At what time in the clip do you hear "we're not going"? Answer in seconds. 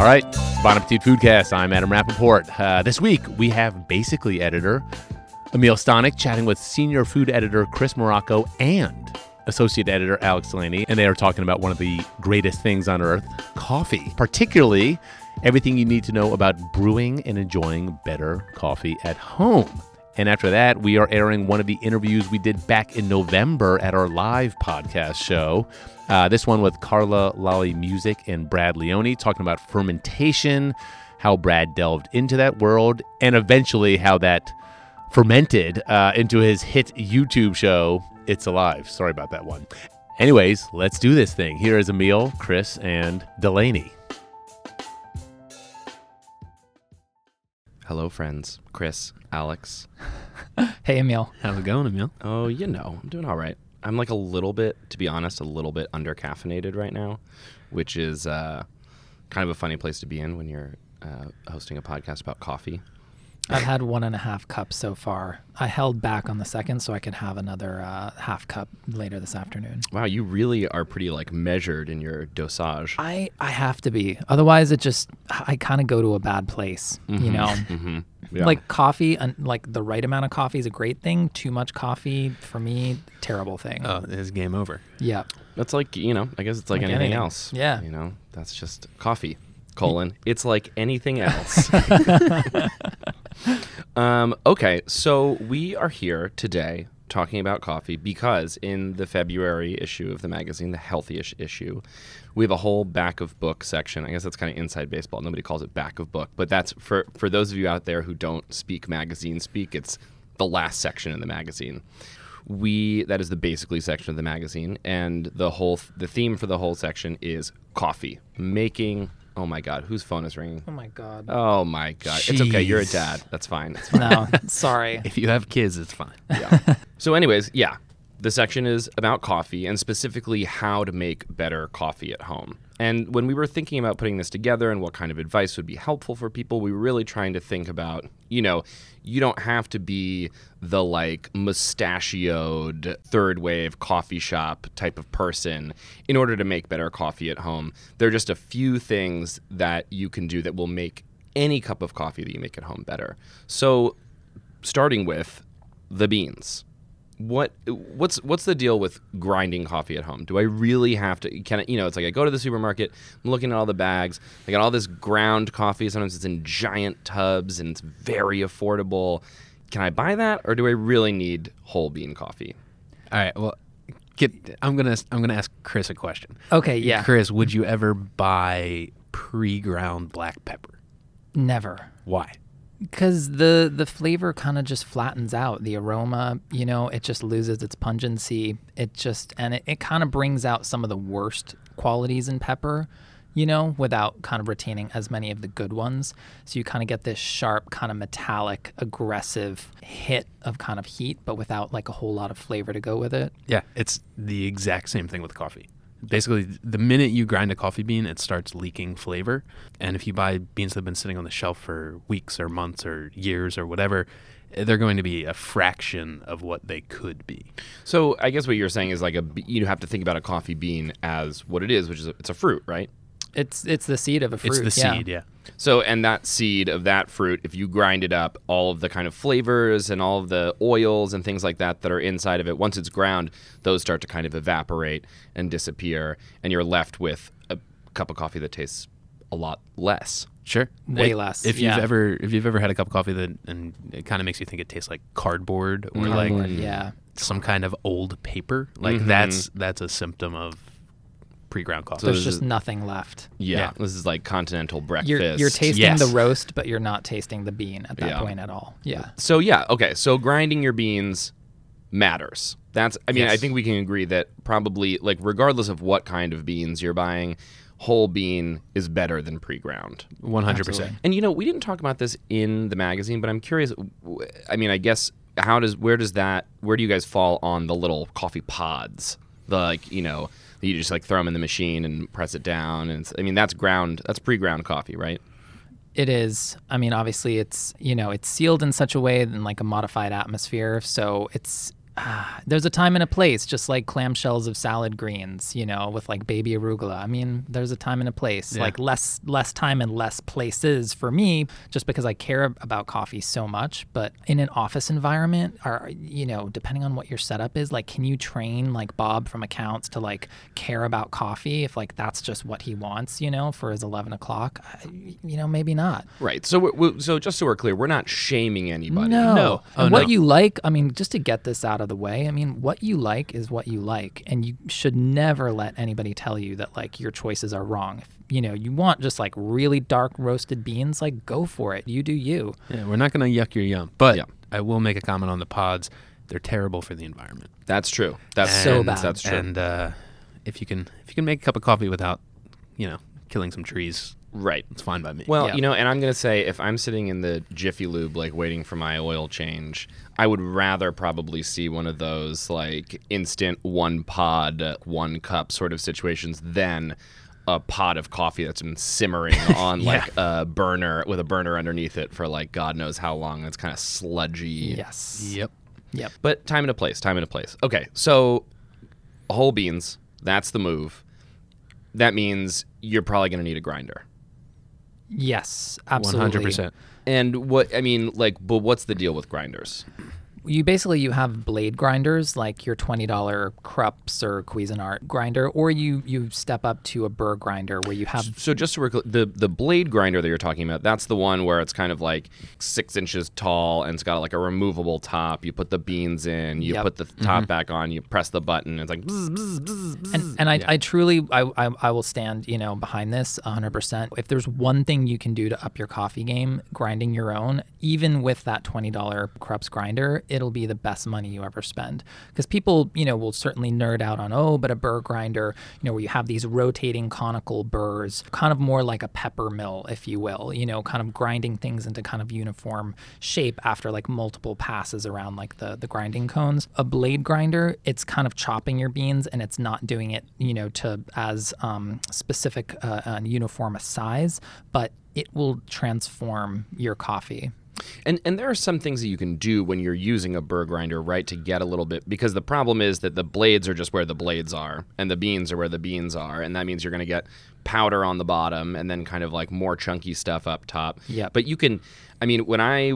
332.86-333.30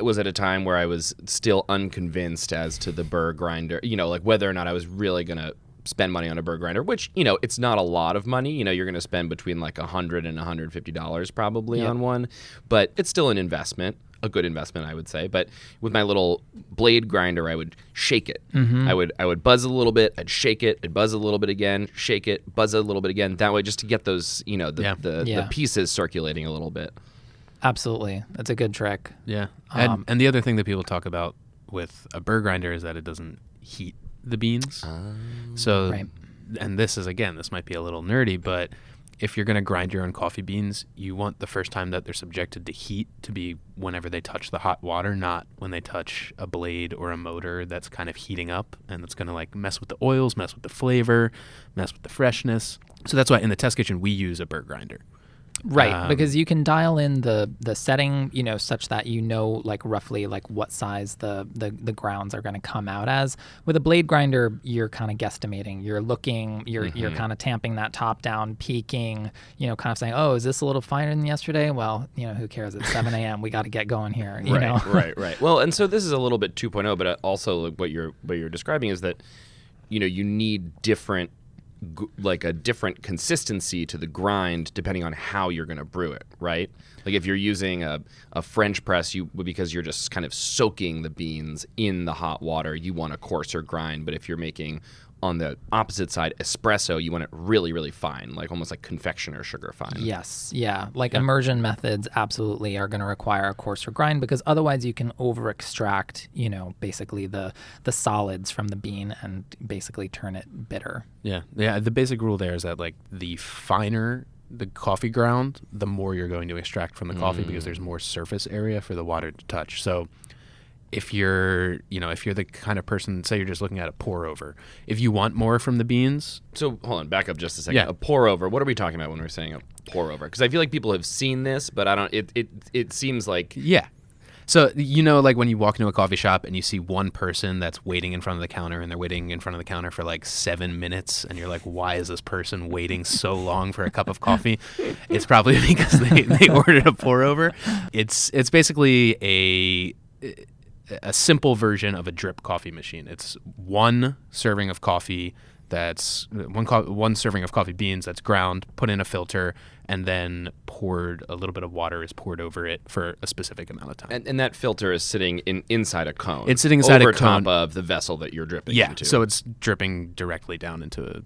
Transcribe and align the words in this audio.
was 0.00 0.18
at 0.18 0.26
a 0.26 0.32
time 0.32 0.64
where 0.64 0.76
I 0.76 0.86
was 0.86 1.14
still 1.26 1.64
unconvinced 1.68 2.52
as 2.52 2.78
to 2.78 2.92
the 2.92 3.02
burr 3.04 3.32
grinder, 3.32 3.80
you 3.82 3.96
know, 3.96 4.08
like 4.08 4.22
whether 4.22 4.48
or 4.48 4.52
not 4.52 4.68
I 4.68 4.72
was 4.72 4.86
really 4.86 5.24
going 5.24 5.38
to 5.38 5.54
spend 5.84 6.12
money 6.12 6.28
on 6.28 6.38
a 6.38 6.42
burr 6.42 6.58
grinder, 6.58 6.80
which, 6.80 7.10
you 7.16 7.24
know, 7.24 7.38
it's 7.42 7.58
not 7.58 7.76
a 7.76 7.82
lot 7.82 8.14
of 8.14 8.24
money. 8.24 8.52
You 8.52 8.62
know, 8.62 8.70
you're 8.70 8.86
going 8.86 8.94
to 8.94 9.00
spend 9.00 9.28
between 9.28 9.58
like 9.58 9.78
a 9.78 9.82
100 9.82 10.24
and 10.26 10.38
a 10.38 10.42
150 10.42 10.92
dollars 10.92 11.30
probably 11.32 11.80
Yep. 11.80 11.90
on 11.90 12.00
one, 12.00 12.28
but 12.68 12.92
it's 12.96 13.10
still 13.10 13.30
an 13.30 13.38
investment, 13.38 13.96
a 14.22 14.28
good 14.28 14.44
investment, 14.44 14.86
I 14.86 14.94
would 14.94 15.08
say. 15.08 15.26
But 15.28 15.48
with 15.80 15.92
my 15.92 16.02
little 16.02 16.42
blade 16.70 17.08
grinder, 17.08 17.48
I 17.48 17.54
would 17.56 17.74
shake 17.92 18.28
it. 18.28 18.40
I 18.54 18.94
would 18.94 19.12
I 19.18 19.26
would 19.26 19.42
buzz 19.42 19.64
a 19.64 19.68
little 19.68 19.92
bit, 19.92 20.14
I'd 20.16 20.30
shake 20.30 20.62
it, 20.62 20.78
I'd 20.84 20.94
buzz 20.94 21.12
a 21.12 21.18
little 21.18 21.38
bit 21.38 21.48
again, 21.50 21.88
shake 21.94 22.28
it, 22.28 22.54
buzz 22.54 22.72
a 22.74 22.80
little 22.80 23.02
bit 23.02 23.10
again. 23.10 23.36
That 23.36 23.52
way, 23.52 23.62
just 23.62 23.78
to 23.80 23.86
get 23.86 24.04
those, 24.04 24.42
you 24.46 24.56
know, 24.56 24.70
the 24.70 24.82
Yeah. 24.82 24.94
the, 24.98 25.24
Yeah. 25.26 25.40
the 25.42 25.46
pieces 25.48 25.90
circulating 25.90 26.46
a 26.46 26.50
little 26.52 26.70
bit. 26.70 26.92
absolutely 27.64 28.24
that's 28.32 28.50
a 28.50 28.54
good 28.56 28.74
trick 28.74 29.10
Yeah. 29.24 29.46
And, 29.74 29.92
Um, 29.92 30.04
and 30.08 30.20
the 30.20 30.26
other 30.26 30.40
thing 30.40 30.56
that 30.56 30.64
people 30.64 30.82
talk 30.82 31.06
about 31.06 31.36
with 31.70 32.06
a 32.12 32.20
burr 32.20 32.40
grinder 32.40 32.72
is 32.72 32.82
that 32.82 32.96
it 32.96 33.04
doesn't 33.04 33.38
heat 33.60 33.94
the 34.24 34.36
beans. 34.36 34.84
so, 35.54 35.90
Right. 35.90 36.06
and 36.60 36.78
this 36.78 36.98
is 36.98 37.06
again, 37.06 37.36
this 37.36 37.50
might 37.52 37.64
be 37.64 37.74
a 37.74 37.80
little 37.82 38.02
nerdy, 38.02 38.40
but 38.40 38.70
if 39.22 39.36
you're 39.36 39.46
going 39.46 39.54
to 39.54 39.62
grind 39.62 39.92
your 39.92 40.02
own 40.02 40.12
coffee 40.12 40.42
beans, 40.42 40.84
you 40.96 41.14
want 41.14 41.38
the 41.38 41.46
first 41.46 41.70
time 41.70 41.90
that 41.90 42.04
they're 42.04 42.12
subjected 42.12 42.66
to 42.66 42.72
heat 42.72 43.06
to 43.22 43.30
be 43.30 43.56
whenever 43.76 44.10
they 44.10 44.20
touch 44.20 44.50
the 44.50 44.58
hot 44.58 44.82
water, 44.82 45.14
not 45.14 45.46
when 45.58 45.70
they 45.70 45.80
touch 45.80 46.32
a 46.38 46.46
blade 46.46 46.92
or 46.92 47.12
a 47.12 47.16
motor 47.16 47.64
that's 47.64 47.88
kind 47.88 48.10
of 48.10 48.16
heating 48.16 48.50
up 48.50 48.76
and 48.88 49.00
that's 49.00 49.14
going 49.14 49.28
to 49.28 49.32
like 49.32 49.54
mess 49.54 49.78
with 49.78 49.88
the 49.88 49.96
oils, 50.02 50.36
mess 50.36 50.54
with 50.54 50.64
the 50.64 50.68
flavor, 50.68 51.30
mess 51.76 51.92
with 51.92 52.02
the 52.02 52.08
freshness. 52.08 52.80
So 53.06 53.16
that's 53.16 53.30
why 53.30 53.38
in 53.38 53.48
the 53.48 53.54
test 53.54 53.76
kitchen 53.76 54.00
we 54.00 54.10
use 54.10 54.40
a 54.40 54.46
burr 54.46 54.62
grinder. 54.62 54.98
Right, 55.64 55.92
Um, 55.92 56.08
because 56.08 56.34
you 56.34 56.44
can 56.44 56.64
dial 56.64 56.98
in 56.98 57.20
the 57.20 57.48
the 57.60 57.74
setting, 57.76 58.30
you 58.32 58.42
know, 58.42 58.56
such 58.56 58.88
that 58.88 59.06
you 59.06 59.22
know 59.22 59.62
like 59.64 59.80
roughly 59.84 60.26
like 60.26 60.50
what 60.50 60.72
size 60.72 61.14
the 61.16 61.46
the, 61.54 61.70
the 61.70 61.92
grounds 61.92 62.34
are 62.34 62.42
going 62.42 62.54
to 62.56 62.60
come 62.60 62.88
out 62.88 63.08
as. 63.08 63.36
With 63.64 63.76
a 63.76 63.80
blade 63.80 64.08
grinder, 64.08 64.58
you're 64.64 64.88
kind 64.88 65.10
of 65.12 65.18
guesstimating. 65.18 65.84
You're 65.84 66.00
looking, 66.02 66.64
you're 66.66 66.86
you're 66.86 67.10
Mm-hmm. 67.10 67.16
kind 67.16 67.30
of 67.32 67.38
tamping 67.38 67.76
that 67.76 67.92
top 67.92 68.22
down, 68.22 68.56
peaking, 68.56 69.30
you 69.58 69.68
know, 69.68 69.76
kind 69.76 69.92
of 69.92 69.98
saying, 69.98 70.14
"Oh, 70.14 70.34
is 70.34 70.42
this 70.42 70.62
a 70.62 70.66
little 70.66 70.82
finer 70.82 71.10
than 71.14 71.24
yesterday?" 71.24 71.70
Well, 71.70 72.08
you 72.16 72.26
know, 72.26 72.34
who 72.34 72.48
cares? 72.48 72.74
It's 72.74 72.90
7 72.92 73.14
a.m. 73.14 73.40
We 73.40 73.50
got 73.50 73.62
to 73.62 73.70
get 73.70 73.86
going 73.86 74.12
here. 74.14 74.42
You 74.44 74.54
right, 74.54 74.60
know, 74.62 74.80
right, 74.92 75.16
right. 75.16 75.40
Well, 75.40 75.60
and 75.60 75.72
so 75.72 75.86
this 75.86 76.04
is 76.04 76.10
a 76.12 76.18
little 76.18 76.38
bit 76.38 76.56
2.0, 76.56 76.98
but 76.98 77.06
uh, 77.06 77.16
also 77.22 77.58
like, 77.66 77.74
what 77.76 77.90
you're 77.92 78.12
what 78.22 78.36
you're 78.36 78.48
describing 78.48 78.90
is 78.90 79.00
that 79.02 79.22
you 79.88 80.00
know 80.00 80.06
you 80.06 80.24
need 80.24 80.82
different 80.82 81.30
like 82.18 82.44
a 82.44 82.52
different 82.52 83.02
consistency 83.02 83.84
to 83.86 83.98
the 83.98 84.06
grind 84.06 84.72
depending 84.74 85.02
on 85.04 85.12
how 85.12 85.48
you're 85.48 85.66
going 85.66 85.78
to 85.78 85.84
brew 85.84 86.12
it, 86.12 86.24
right? 86.38 86.70
Like 87.04 87.14
if 87.14 87.26
you're 87.26 87.36
using 87.36 87.82
a, 87.82 88.00
a 88.32 88.42
French 88.42 88.84
press, 88.84 89.14
you 89.14 89.26
because 89.26 89.74
you're 89.74 89.82
just 89.82 90.10
kind 90.10 90.24
of 90.24 90.32
soaking 90.32 91.02
the 91.02 91.10
beans 91.10 91.66
in 91.76 92.04
the 92.04 92.14
hot 92.14 92.40
water, 92.42 92.74
you 92.74 92.94
want 92.94 93.12
a 93.12 93.16
coarser 93.16 93.62
grind. 93.62 94.04
But 94.04 94.14
if 94.14 94.28
you're 94.28 94.38
making 94.38 94.80
on 95.22 95.38
the 95.38 95.56
opposite 95.70 96.10
side 96.10 96.34
espresso, 96.40 97.02
you 97.02 97.12
want 97.12 97.22
it 97.22 97.30
really, 97.32 97.72
really 97.72 97.92
fine, 97.92 98.34
like 98.34 98.50
almost 98.50 98.70
like 98.70 98.82
confectioner 98.82 99.44
sugar 99.44 99.72
fine. 99.72 99.92
Yes, 99.98 100.50
yeah. 100.52 100.88
Like 100.94 101.14
immersion 101.14 101.62
methods 101.62 102.08
absolutely 102.16 102.76
are 102.76 102.88
going 102.88 103.00
to 103.00 103.06
require 103.06 103.48
a 103.48 103.54
coarser 103.54 103.92
grind 103.92 104.20
because 104.20 104.42
otherwise 104.46 104.84
you 104.84 104.92
can 104.92 105.12
over 105.18 105.48
extract, 105.48 106.28
you 106.34 106.50
know, 106.50 106.74
basically 106.80 107.26
the 107.26 107.52
the 107.84 107.92
solids 107.92 108.50
from 108.50 108.68
the 108.68 108.76
bean 108.76 109.14
and 109.22 109.44
basically 109.64 110.08
turn 110.08 110.34
it 110.34 110.68
bitter. 110.68 111.06
Yeah, 111.22 111.42
yeah. 111.56 111.78
The 111.78 111.92
basic 111.92 112.20
rule 112.20 112.36
there 112.36 112.54
is 112.54 112.64
that 112.64 112.78
like 112.78 112.96
the 113.10 113.36
finer 113.36 114.26
the 114.54 114.66
coffee 114.66 115.08
ground, 115.08 115.62
the 115.72 115.86
more 115.86 116.14
you're 116.14 116.28
going 116.28 116.48
to 116.48 116.58
extract 116.58 116.96
from 116.96 117.08
the 117.08 117.14
coffee 117.14 117.42
because 117.42 117.62
mm. 117.62 117.66
there's 117.66 117.80
more 117.80 117.98
surface 117.98 118.46
area 118.48 118.82
for 118.82 118.94
the 118.94 119.02
water 119.02 119.30
to 119.30 119.44
touch. 119.46 119.82
So 119.82 120.08
if 120.92 121.12
you're, 121.14 121.78
you 121.88 121.98
know, 121.98 122.10
if 122.10 122.24
you're 122.24 122.34
the 122.34 122.44
kind 122.44 122.78
of 122.78 122.86
person, 122.86 123.24
say 123.24 123.38
you're 123.38 123.46
just 123.46 123.62
looking 123.62 123.78
at 123.78 123.88
a 123.88 123.92
pour 123.92 124.26
over, 124.26 124.54
if 124.86 125.00
you 125.00 125.10
want 125.10 125.34
more 125.34 125.58
from 125.58 125.78
the 125.78 125.84
beans, 125.84 126.42
So 126.54 126.78
hold 126.84 127.00
on, 127.00 127.08
back 127.08 127.28
up 127.28 127.38
just 127.38 127.58
a 127.58 127.62
second. 127.62 127.76
Yeah. 127.76 127.88
A 127.88 127.94
pour 127.94 128.28
over. 128.28 128.48
What 128.48 128.60
are 128.62 128.66
we 128.66 128.74
talking 128.74 128.96
about 129.00 129.10
when 129.10 129.18
we're 129.18 129.28
saying 129.28 129.54
a 129.54 129.60
pour 129.90 130.12
over? 130.12 130.26
Because 130.26 130.42
I 130.42 130.48
feel 130.48 130.60
like 130.60 130.70
people 130.70 130.92
have 130.92 131.06
seen 131.06 131.42
this, 131.42 131.70
but 131.70 131.88
I 131.88 131.94
don't. 131.94 132.12
It 132.12 132.30
it 132.34 132.48
it 132.72 132.92
seems 132.92 133.26
like 133.26 133.54
yeah. 133.56 133.86
So 134.44 134.70
you 134.76 135.02
know, 135.02 135.20
like 135.20 135.36
when 135.36 135.48
you 135.48 135.56
walk 135.56 135.78
into 135.78 135.88
a 135.88 135.92
coffee 135.92 136.16
shop 136.16 136.44
and 136.44 136.54
you 136.54 136.60
see 136.60 136.78
one 136.78 137.10
person 137.10 137.58
that's 137.58 137.86
waiting 137.86 138.12
in 138.12 138.20
front 138.20 138.36
of 138.36 138.40
the 138.42 138.48
counter, 138.48 138.80
and 138.82 138.90
they're 138.90 138.98
waiting 138.98 139.30
in 139.30 139.40
front 139.40 139.54
of 139.54 139.60
the 139.60 139.64
counter 139.64 139.90
for 139.90 140.02
like 140.04 140.26
seven 140.26 140.78
minutes, 140.78 141.24
and 141.24 141.38
you're 141.38 141.48
like, 141.48 141.62
"Why 141.62 141.94
is 141.94 142.08
this 142.08 142.20
person 142.20 142.68
waiting 142.68 143.04
so 143.04 143.34
long 143.34 143.72
for 143.72 143.84
a 143.84 143.90
cup 143.90 144.08
of 144.08 144.20
coffee?" 144.20 144.58
It's 145.08 145.24
probably 145.26 145.58
because 145.66 146.00
they, 146.00 146.22
they 146.22 146.48
ordered 146.48 146.86
a 146.86 146.92
pour 146.92 147.22
over. 147.22 147.52
It's 147.92 148.30
it's 148.34 148.50
basically 148.50 149.16
a 149.22 149.94
a 151.02 151.12
simple 151.12 151.54
version 151.54 151.94
of 151.94 152.06
a 152.06 152.12
drip 152.12 152.42
coffee 152.42 152.70
machine. 152.70 153.06
It's 153.08 153.36
one 153.56 154.16
serving 154.30 154.70
of 154.70 154.80
coffee 154.80 155.34
that's 155.72 156.28
one 156.30 156.66
co- 156.66 156.92
one 156.92 157.14
serving 157.14 157.42
of 157.42 157.50
coffee 157.50 157.72
beans 157.72 158.04
that's 158.04 158.20
ground, 158.20 158.66
put 158.76 158.90
in 158.90 159.00
a 159.00 159.06
filter, 159.06 159.54
and 159.86 160.04
then 160.04 160.50
poured. 160.66 161.24
A 161.30 161.34
little 161.34 161.54
bit 161.54 161.62
of 161.62 161.72
water 161.72 162.02
is 162.02 162.12
poured 162.12 162.42
over 162.42 162.66
it 162.66 162.82
for 162.88 163.16
a 163.22 163.26
specific 163.26 163.70
amount 163.70 163.90
of 163.90 163.96
time. 163.96 164.10
And, 164.12 164.28
and 164.28 164.38
that 164.38 164.54
filter 164.54 164.92
is 164.92 165.02
sitting 165.02 165.38
in 165.40 165.64
inside 165.70 166.08
a 166.08 166.12
cone. 166.12 166.50
It's 166.50 166.60
sitting 166.60 166.80
inside 166.80 167.00
a 167.00 167.06
cone. 167.06 167.44
top 167.44 167.46
of 167.46 167.72
the 167.72 167.80
vessel 167.80 168.18
that 168.18 168.34
you're 168.34 168.44
dripping 168.44 168.74
yeah, 168.74 168.90
into. 168.90 169.06
so 169.06 169.22
it's 169.22 169.40
dripping 169.60 170.12
directly 170.12 170.58
down 170.58 170.82
into 170.82 171.24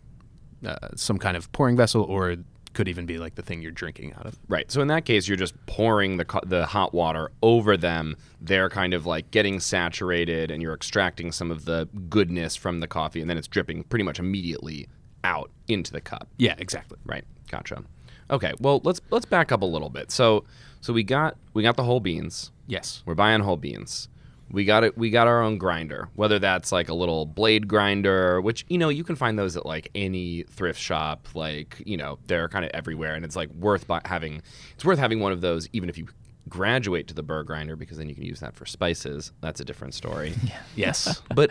uh, 0.64 0.76
some 0.94 1.18
kind 1.18 1.36
of 1.36 1.50
pouring 1.50 1.76
vessel, 1.76 2.02
or 2.02 2.36
could 2.76 2.88
even 2.88 3.06
be 3.06 3.16
like 3.16 3.34
the 3.34 3.42
thing 3.42 3.62
you're 3.62 3.72
drinking 3.72 4.12
out 4.18 4.26
of. 4.26 4.38
Right. 4.48 4.70
So 4.70 4.82
in 4.82 4.88
that 4.88 5.06
case, 5.06 5.26
you're 5.26 5.38
just 5.38 5.54
pouring 5.64 6.18
the 6.18 6.26
co- 6.26 6.42
the 6.44 6.66
hot 6.66 6.92
water 6.92 7.32
over 7.42 7.74
them. 7.76 8.16
They're 8.40 8.68
kind 8.68 8.92
of 8.92 9.06
like 9.06 9.30
getting 9.30 9.60
saturated, 9.60 10.50
and 10.50 10.62
you're 10.62 10.74
extracting 10.74 11.32
some 11.32 11.50
of 11.50 11.64
the 11.64 11.88
goodness 12.10 12.54
from 12.54 12.80
the 12.80 12.86
coffee, 12.86 13.22
and 13.22 13.30
then 13.30 13.38
it's 13.38 13.48
dripping 13.48 13.84
pretty 13.84 14.04
much 14.04 14.18
immediately 14.18 14.88
out 15.24 15.50
into 15.66 15.90
the 15.90 16.02
cup. 16.02 16.28
Yeah, 16.36 16.54
exactly. 16.58 16.98
Right. 17.06 17.24
Gotcha. 17.50 17.82
Okay. 18.30 18.52
Well, 18.60 18.82
let's 18.84 19.00
let's 19.10 19.24
back 19.24 19.50
up 19.50 19.62
a 19.62 19.66
little 19.66 19.90
bit. 19.90 20.10
So 20.10 20.44
so 20.82 20.92
we 20.92 21.02
got 21.02 21.36
we 21.54 21.62
got 21.62 21.76
the 21.76 21.84
whole 21.84 22.00
beans. 22.00 22.52
Yes. 22.66 23.02
We're 23.06 23.14
buying 23.14 23.40
whole 23.40 23.56
beans. 23.56 24.08
We 24.50 24.64
got 24.64 24.84
it. 24.84 24.96
We 24.96 25.10
got 25.10 25.26
our 25.26 25.42
own 25.42 25.58
grinder, 25.58 26.08
whether 26.14 26.38
that's 26.38 26.70
like 26.70 26.88
a 26.88 26.94
little 26.94 27.26
blade 27.26 27.66
grinder, 27.66 28.40
which 28.40 28.64
you 28.68 28.78
know 28.78 28.88
you 28.88 29.02
can 29.04 29.16
find 29.16 29.38
those 29.38 29.56
at 29.56 29.66
like 29.66 29.90
any 29.94 30.44
thrift 30.44 30.80
shop. 30.80 31.28
Like 31.34 31.82
you 31.84 31.96
know 31.96 32.18
they're 32.26 32.48
kind 32.48 32.64
of 32.64 32.70
everywhere, 32.72 33.14
and 33.14 33.24
it's 33.24 33.36
like 33.36 33.50
worth 33.50 33.86
having. 34.04 34.42
It's 34.74 34.84
worth 34.84 34.98
having 34.98 35.20
one 35.20 35.32
of 35.32 35.40
those, 35.40 35.68
even 35.72 35.88
if 35.88 35.98
you 35.98 36.06
graduate 36.48 37.08
to 37.08 37.14
the 37.14 37.22
burr 37.22 37.42
grinder, 37.42 37.76
because 37.76 37.98
then 37.98 38.08
you 38.08 38.14
can 38.14 38.24
use 38.24 38.40
that 38.40 38.54
for 38.54 38.66
spices. 38.66 39.32
That's 39.40 39.60
a 39.60 39.64
different 39.64 39.94
story. 39.94 40.34
Yes. 40.76 41.22
But 41.34 41.50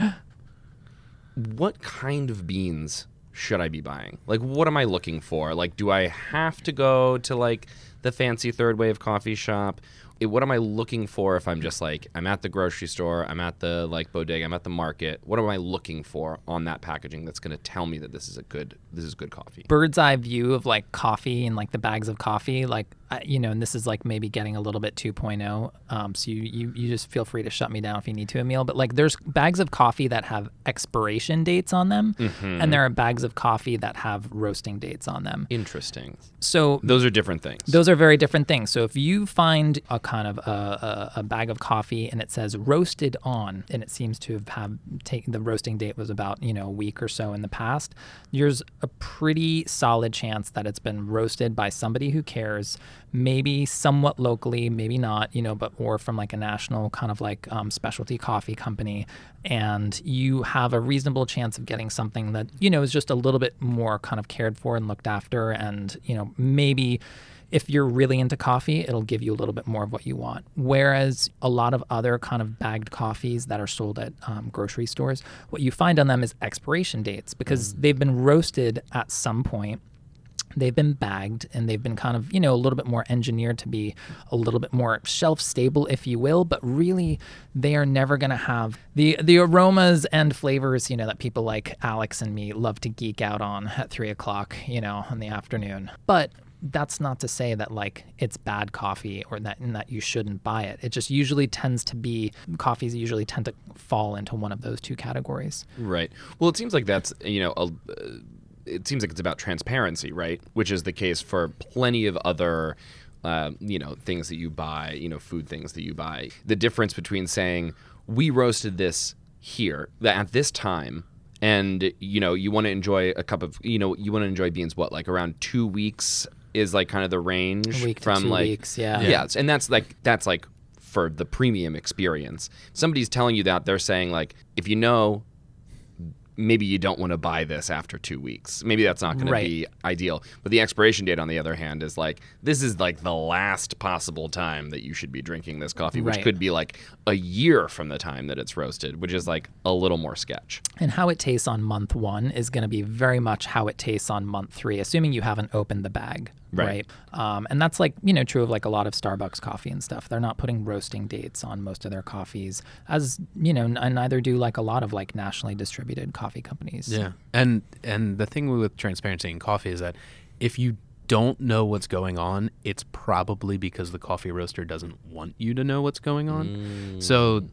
what 1.36 1.82
kind 1.82 2.30
of 2.30 2.48
beans 2.48 3.08
should 3.32 3.60
I 3.60 3.68
be 3.68 3.82
buying? 3.82 4.18
Like, 4.28 4.40
what 4.40 4.68
am 4.68 4.78
I 4.78 4.86
looking 4.86 5.20
for? 5.20 5.54
Like, 5.54 5.75
do 5.75 5.92
I 5.92 6.08
have 6.08 6.62
to 6.64 6.72
go 6.72 7.18
to 7.20 7.36
like 7.36 7.68
the 8.02 8.12
fancy 8.12 8.52
third 8.52 8.78
wave 8.78 9.00
coffee 9.00 9.36
shop? 9.36 9.82
It, 10.20 10.28
what 10.28 10.44
am 10.44 10.52
I 10.52 10.58
looking 10.58 11.08
for 11.08 11.36
if 11.36 11.48
I'm 11.48 11.62
just 11.62 11.82
like 11.82 12.08
I'm 12.16 12.26
at 12.26 12.42
the 12.42 12.50
grocery 12.50 12.88
store, 12.88 13.26
I'm 13.26 13.40
at 13.40 13.60
the 13.60 13.86
like 13.88 14.12
bodega, 14.12 14.46
I'm 14.46 14.54
at 14.54 14.64
the 14.64 14.70
market? 14.70 15.20
What 15.24 15.40
am 15.40 15.50
I 15.50 15.58
looking 15.58 16.04
for 16.04 16.40
on 16.48 16.66
that 16.66 16.82
packaging 16.82 17.26
that's 17.26 17.40
going 17.40 17.56
to 17.56 17.62
tell 17.62 17.86
me 17.86 17.98
that 17.98 18.12
this 18.12 18.30
is 18.30 18.38
a 18.38 18.44
good 18.44 18.78
this 18.96 19.06
is 19.06 19.14
good 19.16 19.32
coffee? 19.32 19.64
bird's 19.68 19.98
eye 19.98 20.16
view 20.16 20.54
of 20.54 20.66
like 20.66 20.92
coffee 20.92 21.46
and 21.46 21.56
like 21.56 21.72
the 21.72 21.78
bags 21.78 22.08
of 22.08 22.18
coffee 22.18 22.66
like 22.66 22.88
I- 23.12 23.22
you 23.24 23.40
know 23.40 23.52
and 23.52 23.62
this 23.62 23.75
is 23.75 23.86
like 23.86 24.04
maybe 24.04 24.30
getting 24.30 24.56
a 24.56 24.62
little 24.62 24.82
bit 24.82 24.96
2.0 24.96 25.72
um, 25.92 26.16
so 26.16 26.32
you, 26.32 26.42
you 26.42 26.74
you 26.75 26.88
just 26.90 27.10
feel 27.12 27.24
free 27.25 27.44
to 27.44 27.50
shut 27.52 27.70
me 27.72 27.80
down 27.82 27.98
if 28.00 28.08
you 28.08 28.14
need 28.14 28.30
to 28.30 28.40
amiel 28.40 28.64
but 28.64 28.75
like 28.75 28.96
there's 28.96 29.16
bags 29.28 29.60
of 29.60 29.70
coffee 29.72 30.08
that 30.08 30.25
have 30.25 30.50
expiration 30.66 31.44
dates 31.44 31.72
on 31.74 31.90
them 31.90 32.16
and 32.42 32.74
there 32.74 32.84
are 32.86 32.90
bags 32.90 33.24
of 33.24 33.36
coffee 33.36 33.78
that 33.78 33.96
have 33.98 34.28
roasting 34.32 34.80
dates 34.80 35.08
on 35.08 35.24
them 35.24 35.46
Interesting. 35.50 36.18
so 36.40 36.80
Those 36.84 37.06
are 37.06 37.10
different 37.10 37.42
things. 37.42 37.62
those 37.68 37.88
are 37.90 37.96
very 37.96 38.18
different 38.18 38.48
things. 38.48 38.70
So 38.72 38.84
if 38.84 38.96
you 38.96 39.25
find 39.25 39.80
a 39.90 40.00
kind 40.00 40.28
of 40.28 40.38
a, 40.40 41.12
a, 41.16 41.20
a 41.20 41.24
bag 41.24 41.50
of 41.50 41.60
coffee 41.60 42.10
and 42.10 42.22
it 42.22 42.32
says 42.32 42.56
roasted 42.58 43.18
on, 43.24 43.64
and 43.70 43.82
it 43.84 43.90
seems 43.90 44.18
to 44.20 44.34
have, 44.34 44.48
have 44.50 44.72
taken 45.04 45.32
the 45.34 45.42
roasting 45.42 45.78
date 45.78 45.98
was 45.98 46.10
about 46.10 46.42
you 46.42 46.54
know 46.54 46.68
a 46.68 46.72
week 46.72 47.02
or 47.02 47.08
so 47.08 47.34
in 47.34 47.42
the 47.42 47.48
past, 47.48 47.94
there's 48.32 48.62
a 48.86 48.88
pretty 49.00 49.65
solid 49.65 50.13
chance 50.13 50.51
that 50.51 50.68
it's 50.68 50.80
been 50.80 51.08
roasted 51.08 51.56
by 51.56 51.70
somebody 51.70 52.12
who 52.12 52.22
cares, 52.22 52.77
maybe 53.12 53.65
somewhat 53.65 54.20
locally, 54.20 54.70
maybe 54.70 54.98
not, 54.98 55.36
you 55.36 55.42
know, 55.42 55.56
but 55.56 55.74
or 55.77 55.98
from 55.98 56.15
like 56.15 56.34
a 56.34 56.38
national 56.38 56.92
kind 56.92 57.12
of 57.12 57.20
like 57.20 57.51
um, 57.51 57.72
specialty 57.72 58.18
coffee 58.18 58.56
company, 58.56 59.08
and 59.44 60.01
you 60.06 60.44
have 60.44 60.72
a 60.74 60.80
reasonable 60.80 61.25
chance 61.25 61.58
of 61.58 61.65
getting 61.65 61.89
something 61.89 62.34
that 62.34 62.48
you 62.60 62.70
know 62.70 62.82
is 62.82 62.92
just 62.92 63.10
a 63.10 63.15
little 63.15 63.39
bit 63.39 63.56
more 63.60 64.00
kind 64.00 64.20
of 64.20 64.27
cared 64.27 64.58
for 64.58 64.77
and 64.77 64.88
looked 64.88 65.08
after, 65.08 65.51
and 65.51 65.98
you 66.06 66.15
know 66.15 66.32
maybe 66.38 67.00
if 67.56 67.70
you're 67.70 67.88
really 67.88 68.20
into 68.20 68.36
coffee, 68.36 68.82
it'll 68.82 69.02
give 69.02 69.24
you 69.24 69.32
a 69.34 69.38
little 69.38 69.54
bit 69.54 69.66
more 69.66 69.86
of 69.86 69.94
what 69.94 70.06
you 70.06 70.14
want. 70.14 70.46
Whereas 70.58 71.30
a 71.42 71.48
lot 71.48 71.74
of 71.74 71.82
other 71.90 72.20
kind 72.20 72.42
of 72.42 72.60
bagged 72.60 72.92
coffees 72.92 73.46
that 73.46 73.62
are 73.62 73.68
sold 73.68 73.98
at 73.98 74.12
um, 74.28 74.50
grocery 74.52 74.86
stores, 74.86 75.24
what 75.52 75.62
you 75.62 75.72
find 75.72 75.98
on 75.98 76.08
them 76.08 76.22
is 76.22 76.36
expiration 76.42 77.02
dates 77.02 77.34
because 77.34 77.74
they've 77.76 77.98
been 77.98 78.22
roasted 78.22 78.84
at 78.92 79.10
some 79.10 79.42
point. 79.42 79.82
They've 80.58 80.76
been 80.76 80.94
bagged 80.94 81.48
and 81.54 81.70
they've 81.70 81.82
been 81.82 81.96
kind 81.96 82.18
of, 82.18 82.34
you 82.34 82.42
know, 82.42 82.54
a 82.54 82.60
little 82.60 82.76
bit 82.76 82.88
more 82.88 83.06
engineered 83.08 83.58
to 83.60 83.70
be 83.70 83.96
a 84.32 84.36
little 84.36 84.60
bit 84.60 84.74
more 84.74 85.00
shelf 85.06 85.40
stable, 85.40 85.86
if 85.86 86.06
you 86.06 86.20
will. 86.20 86.44
But 86.44 86.60
really, 86.62 87.20
they 87.54 87.78
are 87.78 87.86
never 87.86 88.18
going 88.18 88.32
to 88.32 88.36
have 88.36 88.78
the 88.96 89.18
the 89.22 89.38
aromas 89.38 90.04
and 90.12 90.36
flavors, 90.36 90.90
you 90.90 90.98
know, 90.98 91.08
that 91.08 91.20
people 91.20 91.44
like 91.44 91.78
Alex 91.82 92.22
and 92.22 92.36
me 92.36 92.52
love 92.52 92.82
to 92.82 92.90
geek 92.90 93.22
out 93.22 93.40
on 93.40 93.68
at 93.68 93.90
three 93.90 94.10
o'clock, 94.10 94.58
you 94.68 94.82
know, 94.82 95.06
in 95.10 95.20
the 95.20 95.28
afternoon. 95.28 95.92
But 96.06 96.32
that's 96.62 97.00
not 97.00 97.20
to 97.20 97.28
say 97.28 97.54
that 97.56 97.72
like 97.72 98.06
it's 98.18 98.38
bad 98.38 98.72
coffee 98.72 99.24
or 99.30 99.40
that 99.40 99.60
and 99.60 99.76
that 99.76 99.92
you 99.92 100.00
shouldn't 100.00 100.44
buy 100.44 100.64
it. 100.64 100.80
It 100.82 100.90
just 100.90 101.10
usually 101.10 101.48
tends 101.48 101.84
to 101.86 101.96
be 101.96 102.32
coffees 102.58 102.96
usually 102.96 103.26
tend 103.26 103.46
to 103.46 103.54
fall 103.76 104.16
into 104.16 104.36
one 104.36 104.52
of 104.52 104.62
those 104.62 104.82
two 104.82 104.96
categories. 104.96 105.66
Right. 105.78 106.12
Well, 106.40 106.50
it 106.50 106.58
seems 106.58 106.74
like 106.74 106.86
that's 106.86 107.14
you 107.24 107.42
know, 107.42 107.54
a, 107.58 107.70
it 108.66 108.88
seems 108.88 109.04
like 109.04 109.12
it's 109.12 109.20
about 109.20 109.38
transparency, 109.38 110.12
right? 110.12 110.42
Which 110.54 110.72
is 110.72 110.84
the 110.84 110.92
case 110.92 111.22
for 111.22 111.50
plenty 111.50 112.08
of 112.08 112.18
other, 112.18 112.78
uh, 113.24 113.52
you 113.60 113.80
know, 113.80 113.96
things 114.04 114.30
that 114.30 114.38
you 114.38 114.50
buy, 114.50 114.94
you 114.94 115.10
know, 115.10 115.20
food 115.20 115.48
things 115.48 115.74
that 115.74 115.84
you 115.84 115.94
buy. 115.94 116.30
The 116.46 116.56
difference 116.56 116.94
between 116.94 117.28
saying 117.28 117.74
we 118.08 118.30
roasted 118.30 118.78
this 118.78 119.16
here 119.40 119.90
at 120.04 120.32
this 120.32 120.52
time. 120.52 121.04
And 121.42 121.92
you 122.00 122.22
know 122.22 122.34
you 122.34 122.50
want 122.50 122.66
to 122.66 122.72
enjoy 122.72 123.12
a 123.12 123.22
cup 123.22 123.44
of 123.44 123.60
you 123.62 123.78
know 123.78 123.96
you 123.98 124.12
want 124.12 124.24
to 124.24 124.28
enjoy 124.28 124.50
beans 124.50 124.76
what 124.78 124.94
like 124.94 125.08
around 125.08 125.40
two 125.42 125.68
weeks 125.68 126.26
is 126.56 126.74
like 126.74 126.88
kind 126.88 127.04
of 127.04 127.10
the 127.12 127.20
range 127.20 128.02
from 128.02 128.24
two 128.24 128.28
like 128.30 128.44
weeks, 128.44 128.78
yeah. 128.78 129.02
yeah 129.02 129.28
and 129.36 129.48
that's 129.50 129.70
like 129.70 129.96
that's 130.04 130.26
like 130.26 130.48
for 130.80 131.10
the 131.10 131.26
premium 131.26 131.76
experience. 131.76 132.50
Somebody's 132.74 133.10
telling 133.10 133.36
you 133.36 133.44
that 133.44 133.66
they're 133.66 133.80
saying 133.80 134.12
like 134.12 134.34
if 134.56 134.68
you 134.68 134.76
know 134.76 135.24
maybe 136.38 136.66
you 136.66 136.78
don't 136.78 137.00
want 137.00 137.12
to 137.12 137.18
buy 137.18 137.46
this 137.46 137.70
after 137.70 137.98
2 137.98 138.20
weeks. 138.20 138.62
Maybe 138.64 138.84
that's 138.84 139.02
not 139.02 139.18
going 139.18 139.30
Right. 139.30 139.44
to 139.44 139.48
be 139.50 139.68
ideal. 139.86 140.22
But 140.44 140.52
the 140.52 140.60
expiration 140.60 141.06
date 141.06 141.18
on 141.18 141.30
the 141.30 141.40
other 141.40 141.56
hand 141.56 141.82
is 141.82 141.98
like 141.98 142.20
this 142.44 142.62
is 142.62 142.78
like 142.80 143.02
the 143.04 143.14
last 143.14 143.80
possible 143.80 144.28
time 144.28 144.70
that 144.72 144.84
you 144.84 144.94
should 144.94 145.12
be 145.14 145.22
drinking 145.22 145.60
this 145.60 145.72
coffee, 145.72 146.02
which 146.02 146.16
Right. 146.16 146.24
could 146.24 146.38
be 146.38 146.52
like 146.52 146.78
a 147.08 147.14
year 147.14 147.68
from 147.70 147.88
the 147.88 147.98
time 147.98 148.28
that 148.28 148.38
it's 148.38 148.58
roasted, 148.58 149.00
which 149.02 149.14
is 149.14 149.28
like 149.28 149.50
a 149.64 149.72
little 149.74 149.98
more 149.98 150.16
sketch. 150.16 150.62
And 150.78 150.92
how 150.92 151.08
it 151.10 151.20
tastes 151.20 151.48
on 151.48 151.62
month 151.64 151.96
one 151.96 152.32
is 152.32 152.50
going 152.50 152.64
to 152.64 152.68
be 152.68 152.82
very 152.82 153.22
much 153.22 153.46
how 153.46 153.68
it 153.68 153.78
tastes 153.78 154.10
on 154.10 154.26
month 154.26 154.54
three, 154.54 154.80
assuming 154.80 155.14
you 155.14 155.22
haven't 155.22 155.56
opened 155.56 155.86
the 155.86 155.90
bag. 155.90 156.32
Right. 156.54 156.88
Um, 157.12 157.48
and 157.50 157.62
that's 157.62 157.80
like, 157.80 157.96
you 158.04 158.14
know, 158.14 158.24
true 158.24 158.44
of 158.44 158.50
like 158.50 158.66
a 158.66 158.70
lot 158.70 158.88
of 158.88 158.94
Starbucks 158.94 159.42
coffee 159.42 159.70
and 159.70 159.84
stuff. 159.84 160.08
They're 160.08 160.20
not 160.20 160.38
putting 160.38 160.64
roasting 160.64 161.08
dates 161.08 161.44
on 161.44 161.62
most 161.62 161.84
of 161.86 161.92
their 161.92 162.02
coffees, 162.02 162.62
as, 162.88 163.20
you 163.36 163.54
know, 163.54 163.66
and 163.66 163.96
neither 163.96 164.22
do 164.22 164.38
like 164.38 164.58
a 164.58 164.62
lot 164.62 164.84
of 164.84 164.94
like 164.94 165.16
nationally 165.16 165.56
distributed 165.56 166.14
coffee 166.14 166.42
companies. 166.42 166.88
Yeah. 166.88 167.12
And 167.34 167.62
and 167.84 168.18
the 168.18 168.25
thing 168.25 168.50
with 168.50 168.78
transparency 168.78 169.30
in 169.30 169.40
coffee 169.40 169.72
is 169.72 169.80
that 169.82 169.96
if 170.40 170.58
you 170.58 170.78
don't 171.08 171.40
know 171.40 171.66
what's 171.66 171.88
going 171.88 172.18
on, 172.18 172.50
it's 172.64 172.84
probably 172.92 173.58
because 173.58 173.92
the 173.92 174.00
coffee 174.00 174.32
roaster 174.32 174.66
doesn't 174.66 175.06
want 175.06 175.36
you 175.38 175.54
to 175.54 175.64
know 175.64 175.82
what's 175.82 176.00
going 176.00 176.30
on. 176.30 176.98
So 177.00 177.48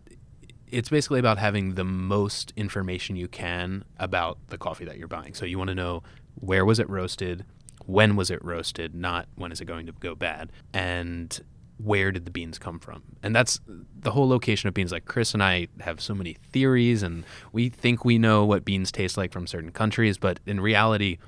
it's 0.70 0.88
basically 0.88 1.20
about 1.20 1.38
having 1.38 1.74
the 1.74 1.84
most 1.84 2.52
information 2.56 3.14
you 3.14 3.28
can 3.28 3.84
about 3.98 4.38
the 4.48 4.56
coffee 4.56 4.86
that 4.86 4.96
you're 4.96 5.08
buying. 5.08 5.34
So 5.34 5.44
you 5.44 5.58
want 5.58 5.68
to 5.68 5.74
know 5.74 6.02
where 6.34 6.64
was 6.64 6.78
it 6.78 6.88
roasted, 6.88 7.44
when 7.86 8.16
was 8.16 8.30
it 8.30 8.44
roasted, 8.44 8.94
not 8.94 9.28
when 9.34 9.52
is 9.52 9.60
it 9.60 9.66
going 9.66 9.86
to 9.86 9.92
go 9.92 10.14
bad, 10.14 10.50
and 10.72 11.40
where 11.78 12.12
did 12.12 12.24
the 12.24 12.30
beans 12.30 12.58
come 12.58 12.78
from? 12.78 13.02
And 13.22 13.34
that's 13.34 13.60
the 13.98 14.12
whole 14.12 14.28
location 14.28 14.68
of 14.68 14.74
beans. 14.74 14.92
Like 14.92 15.04
Chris 15.04 15.34
and 15.34 15.42
I 15.42 15.68
have 15.80 16.00
so 16.00 16.14
many 16.14 16.36
theories, 16.52 17.02
and 17.02 17.24
we 17.52 17.68
think 17.68 18.04
we 18.04 18.18
know 18.18 18.44
what 18.44 18.64
beans 18.64 18.92
taste 18.92 19.16
like 19.16 19.32
from 19.32 19.46
certain 19.46 19.72
countries, 19.72 20.18
but 20.18 20.40
in 20.46 20.60
reality, 20.60 21.18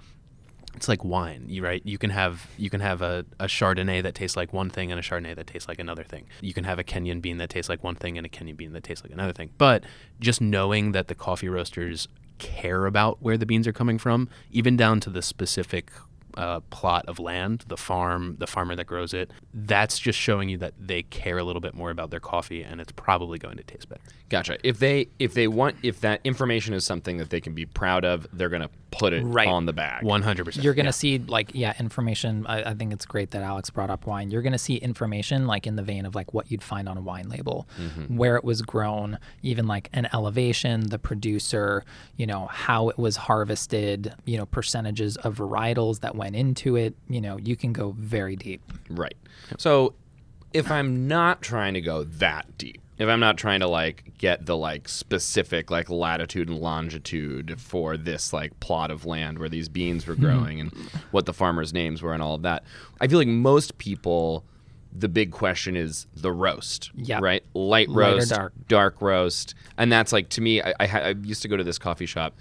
it's 0.77 0.89
like 0.89 1.05
wine, 1.05 1.49
right? 1.61 1.83
You 1.85 1.99
can 1.99 2.11
have 2.11 2.49
you 2.59 2.71
can 2.71 2.81
have 2.81 3.03
a, 3.03 3.25
a 3.39 3.47
Chardonnay 3.47 4.03
that 4.03 4.15
tastes 4.15 4.37
like 4.37 4.53
one 4.53 4.71
thing 4.71 4.91
and 4.91 4.99
a 4.99 5.03
Chardonnay 5.03 5.37
that 5.37 5.47
tastes 5.47 5.69
like 5.69 5.79
another 5.79 6.05
thing. 6.05 6.27
You 6.41 6.53
can 6.53 6.65
have 6.65 6.79
a 6.79 6.85
Kenyan 6.85 7.23
bean 7.23 7.39
that 7.39 7.51
tastes 7.51 7.69
like 7.69 7.85
one 7.85 7.95
thing 7.95 8.19
and 8.19 8.27
a 8.27 8.31
Kenyan 8.31 8.57
bean 8.57 8.73
that 8.73 8.85
tastes 8.85 9.05
like 9.05 9.13
another 9.13 9.33
thing. 9.33 9.51
But 9.57 9.85
just 10.21 10.41
knowing 10.41 10.93
that 10.93 11.09
the 11.09 11.15
coffee 11.15 11.49
roasters 11.49 12.09
care 12.39 12.87
about 12.87 13.23
where 13.23 13.39
the 13.39 13.47
beans 13.47 13.69
are 13.69 13.73
coming 13.73 13.99
from, 13.99 14.29
even 14.51 14.77
down 14.77 15.01
to 15.01 15.11
the 15.11 15.23
specific 15.23 15.93
uh, 16.37 16.61
plot 16.71 17.05
of 17.07 17.19
land, 17.19 17.65
the 17.69 17.77
farm, 17.77 18.37
the 18.39 18.47
farmer 18.47 18.77
that 18.77 18.87
grows 18.87 19.15
it. 19.15 19.31
That's 19.53 19.99
just 19.99 20.19
showing 20.19 20.49
you 20.49 20.59
that 20.59 20.75
they 20.79 21.03
care 21.03 21.39
a 21.39 21.45
little 21.45 21.61
bit 21.61 21.75
more 21.75 21.91
about 21.91 22.11
their 22.11 22.21
coffee, 22.21 22.63
and 22.63 22.81
it's 22.81 22.93
probably 22.93 23.39
going 23.39 23.57
to 23.57 23.63
taste 23.63 23.89
better. 23.89 24.03
Gotcha. 24.29 24.59
If 24.63 24.79
they 24.79 25.09
if 25.19 25.35
they 25.35 25.49
want 25.49 25.77
if 25.83 26.01
that 26.01 26.21
information 26.25 26.75
is 26.75 26.85
something 26.85 27.19
that 27.19 27.31
they 27.31 27.41
can 27.41 27.55
be 27.55 27.67
proud 27.67 28.05
of, 28.05 28.27
they're 28.33 28.49
gonna 28.49 28.71
put 28.99 29.13
it 29.13 29.23
Right. 29.25 29.49
on 29.49 29.67
the 29.67 29.73
bag. 29.73 30.03
One 30.03 30.23
hundred 30.23 30.45
percent. 30.45 30.65
You're 30.65 30.75
gonna 30.75 30.93
see 30.93 31.19
like 31.19 31.51
yeah 31.55 31.75
information. 31.79 32.47
I, 32.47 32.71
I 32.71 32.75
think 32.75 32.93
it's 32.93 33.07
great 33.07 33.31
that 33.33 33.43
Alex 33.43 33.71
brought 33.71 33.91
up 33.91 34.07
wine. 34.07 34.31
You're 34.31 34.43
gonna 34.43 34.59
see 34.59 34.77
information 34.77 35.47
like 35.47 35.67
in 35.67 35.77
the 35.77 35.83
vein 35.83 36.07
of 36.07 36.15
like 36.15 36.33
what 36.35 36.51
you'd 36.51 36.63
find 36.63 36.89
on 36.89 36.97
a 36.97 37.01
wine 37.01 37.29
label, 37.29 37.69
mm-hmm. 37.81 38.17
where 38.17 38.37
it 38.37 38.45
was 38.45 38.63
grown, 38.63 39.19
even 39.43 39.67
like 39.67 39.91
an 39.93 40.09
elevation, 40.13 40.89
the 40.89 40.99
producer, 40.99 41.85
you 42.17 42.27
know 42.27 42.47
how 42.47 42.89
it 42.89 42.99
was 42.99 43.17
harvested, 43.17 44.15
you 44.25 44.37
know 44.39 44.47
percentages 44.47 45.17
of 45.19 45.37
varietals 45.37 46.01
that 46.01 46.15
went 46.15 46.37
into 46.37 46.77
it. 46.77 46.95
You 47.09 47.21
know 47.21 47.39
you 47.39 47.57
can 47.57 47.73
go 47.73 47.95
very 47.99 48.37
deep. 48.37 48.63
Right. 48.89 49.17
So 49.59 49.95
if 50.53 50.71
I'm 50.71 51.09
not 51.09 51.43
trying 51.43 51.75
to 51.75 51.81
go 51.81 52.05
that 52.05 52.47
deep, 52.59 52.81
if 52.99 53.09
I'm 53.09 53.21
not 53.21 53.37
trying 53.37 53.61
to 53.61 53.67
like 53.67 54.17
get 54.19 54.47
the 54.47 54.57
like 54.57 54.89
specific 54.89 55.71
like 55.71 55.91
latitude 55.91 56.49
and 56.49 56.59
longitude 56.59 57.61
for 57.61 57.97
this 57.97 58.33
like 58.33 58.59
plot 58.61 58.91
of 58.91 59.05
land 59.05 59.39
where 59.39 59.49
these 59.49 59.69
beans 59.69 60.07
were 60.07 60.15
growing 60.15 60.61
and 60.61 60.73
what 61.11 61.27
the 61.27 61.33
farmers' 61.33 61.73
names 61.73 62.03
were 62.03 62.13
and 62.13 62.23
all 62.23 62.35
of 62.35 62.43
that, 62.43 62.65
I 63.01 63.09
feel 63.09 63.19
like 63.19 63.29
most 63.29 63.79
people 63.79 64.45
the 64.97 65.09
big 65.09 65.33
question 65.33 65.77
is 65.77 66.07
the 66.15 66.31
roast. 66.31 66.93
Yep. 66.95 67.21
Right? 67.21 67.43
Light 67.53 67.89
Light 67.89 67.97
roast, 67.97 68.31
dark. 68.31 68.53
dark 68.69 69.03
roast, 69.03 69.55
and 69.77 69.91
that's 69.91 70.13
like 70.13 70.29
to 70.31 70.41
me. 70.41 70.63
I, 70.63 70.73
I, 70.79 70.87
I 70.87 71.15
used 71.23 71.43
to 71.43 71.49
go 71.49 71.57
to 71.57 71.65
this 71.65 71.79
coffee 71.79 72.07
shop 72.07 72.35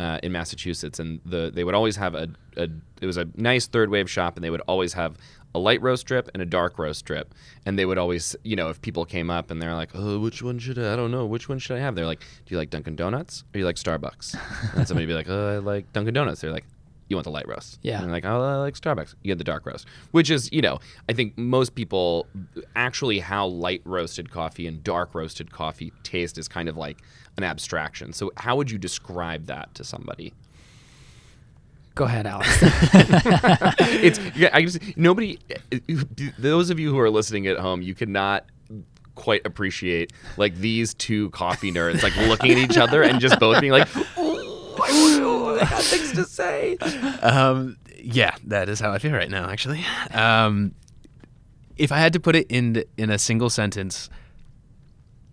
uh, 0.00 0.18
in 0.22 0.32
Massachusetts, 0.32 0.98
and 0.98 1.20
the 1.26 1.50
they 1.52 1.64
would 1.64 1.74
always 1.74 1.96
have 1.96 2.14
a, 2.14 2.28
a 2.56 2.68
it 3.00 3.06
was 3.06 3.18
a 3.18 3.28
nice 3.36 3.66
third 3.66 3.90
wave 3.90 4.10
shop, 4.10 4.36
and 4.36 4.44
they 4.44 4.50
would 4.50 4.62
always 4.62 4.94
have 4.94 5.16
a 5.54 5.58
light 5.58 5.80
roast 5.82 6.02
strip 6.02 6.28
and 6.34 6.42
a 6.42 6.46
dark 6.46 6.78
roast 6.78 7.00
strip, 7.00 7.34
and 7.66 7.78
they 7.78 7.86
would 7.86 7.98
always 7.98 8.36
you 8.44 8.56
know 8.56 8.68
if 8.68 8.80
people 8.82 9.04
came 9.04 9.30
up 9.30 9.50
and 9.50 9.60
they're 9.60 9.74
like, 9.74 9.90
oh, 9.94 10.18
which 10.18 10.42
one 10.42 10.58
should 10.58 10.78
I? 10.78 10.92
I 10.92 10.96
don't 10.96 11.10
know, 11.10 11.26
which 11.26 11.48
one 11.48 11.58
should 11.58 11.76
I 11.76 11.80
have? 11.80 11.94
They're 11.94 12.06
like, 12.06 12.20
do 12.20 12.54
you 12.54 12.58
like 12.58 12.70
Dunkin' 12.70 12.96
Donuts 12.96 13.42
or 13.42 13.52
do 13.54 13.58
you 13.60 13.64
like 13.64 13.76
Starbucks? 13.76 14.38
and 14.76 14.86
somebody 14.86 15.06
would 15.06 15.12
be 15.12 15.14
like, 15.14 15.28
oh, 15.28 15.56
I 15.56 15.58
like 15.58 15.92
Dunkin' 15.92 16.14
Donuts. 16.14 16.40
They're 16.40 16.52
like. 16.52 16.64
You 17.10 17.16
want 17.16 17.24
the 17.24 17.30
light 17.30 17.48
roast? 17.48 17.78
Yeah. 17.80 17.94
And 17.94 18.04
they're 18.04 18.12
like, 18.12 18.26
oh, 18.26 18.42
I 18.42 18.56
like 18.56 18.74
Starbucks. 18.74 19.14
You 19.22 19.30
get 19.30 19.38
the 19.38 19.44
dark 19.44 19.64
roast, 19.64 19.86
which 20.10 20.28
is, 20.28 20.52
you 20.52 20.60
know, 20.60 20.78
I 21.08 21.14
think 21.14 21.38
most 21.38 21.74
people 21.74 22.26
actually 22.76 23.18
how 23.18 23.46
light 23.46 23.80
roasted 23.86 24.30
coffee 24.30 24.66
and 24.66 24.84
dark 24.84 25.14
roasted 25.14 25.50
coffee 25.50 25.90
taste 26.02 26.36
is 26.36 26.48
kind 26.48 26.68
of 26.68 26.76
like 26.76 26.98
an 27.38 27.44
abstraction. 27.44 28.12
So, 28.12 28.30
how 28.36 28.56
would 28.56 28.70
you 28.70 28.76
describe 28.76 29.46
that 29.46 29.74
to 29.76 29.84
somebody? 29.84 30.34
Go 31.98 32.04
ahead, 32.04 32.28
Alex. 32.28 32.48
it's 32.62 34.20
yeah, 34.36 34.50
I 34.52 34.62
just 34.62 34.96
nobody. 34.96 35.36
Those 36.38 36.70
of 36.70 36.78
you 36.78 36.92
who 36.92 36.98
are 37.00 37.10
listening 37.10 37.48
at 37.48 37.58
home, 37.58 37.82
you 37.82 37.92
cannot 37.92 38.44
quite 39.16 39.44
appreciate 39.44 40.12
like 40.36 40.54
these 40.54 40.94
two 40.94 41.28
coffee 41.30 41.72
nerds 41.72 42.04
like 42.04 42.16
looking 42.16 42.52
at 42.52 42.58
each 42.58 42.76
other 42.76 43.02
and 43.02 43.18
just 43.18 43.40
both 43.40 43.60
being 43.60 43.72
like, 43.72 43.88
"Oh, 44.16 44.78
I, 44.80 45.60
I 45.60 45.68
got 45.68 45.82
things 45.82 46.12
to 46.12 46.22
say." 46.22 46.76
Um, 47.20 47.76
yeah, 48.00 48.36
that 48.44 48.68
is 48.68 48.78
how 48.78 48.92
I 48.92 49.00
feel 49.00 49.10
right 49.12 49.28
now. 49.28 49.50
Actually, 49.50 49.84
um, 50.12 50.76
if 51.76 51.90
I 51.90 51.98
had 51.98 52.12
to 52.12 52.20
put 52.20 52.36
it 52.36 52.46
in 52.48 52.84
in 52.96 53.10
a 53.10 53.18
single 53.18 53.50
sentence, 53.50 54.08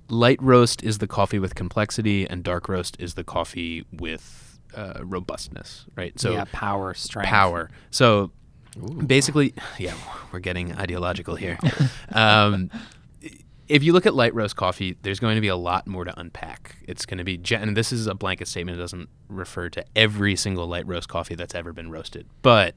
light 0.10 0.42
roast 0.42 0.82
is 0.82 0.98
the 0.98 1.06
coffee 1.06 1.38
with 1.38 1.54
complexity, 1.54 2.28
and 2.28 2.44
dark 2.44 2.68
roast 2.68 2.98
is 3.00 3.14
the 3.14 3.24
coffee 3.24 3.86
with 3.92 4.55
uh, 4.74 5.02
robustness. 5.04 5.86
Right. 5.96 6.20
So 6.20 6.32
yeah, 6.32 6.46
power, 6.52 6.94
strength, 6.94 7.30
power. 7.30 7.70
So 7.92 8.32
basically, 9.06 9.54
yeah, 9.78 9.94
we're 10.32 10.40
getting 10.40 10.74
ideological 10.74 11.36
here. 11.36 11.58
um, 12.12 12.70
if 13.68 13.84
you 13.84 13.94
look 13.94 14.06
at 14.06 14.14
light 14.14 14.34
roast 14.36 14.56
coffee, 14.56 14.96
there's 15.02 15.20
going 15.20 15.36
to 15.36 15.42
be 15.42 15.48
a 15.48 15.56
lot 15.56 15.88
more 15.88 16.06
to 16.06 16.20
unpack. 16.20 16.76
It's 16.88 17.06
going 17.06 17.18
to 17.18 17.24
be, 17.24 17.38
gen- 17.38 17.64
and 17.64 17.78
this 17.78 17.92
is 17.92 18.06
a 18.08 18.14
blanket 18.14 18.48
statement. 18.48 18.78
It 18.78 18.82
doesn't 18.82 19.10
refer 19.28 19.70
to 19.70 19.84
every 19.96 20.36
single 20.36 20.68
light 20.68 20.86
roast 20.86 21.10
coffee 21.10 21.36
that's 21.36 21.56
ever 21.56 21.74
been 21.74 21.90
roasted. 21.90 22.28
But 22.44 22.76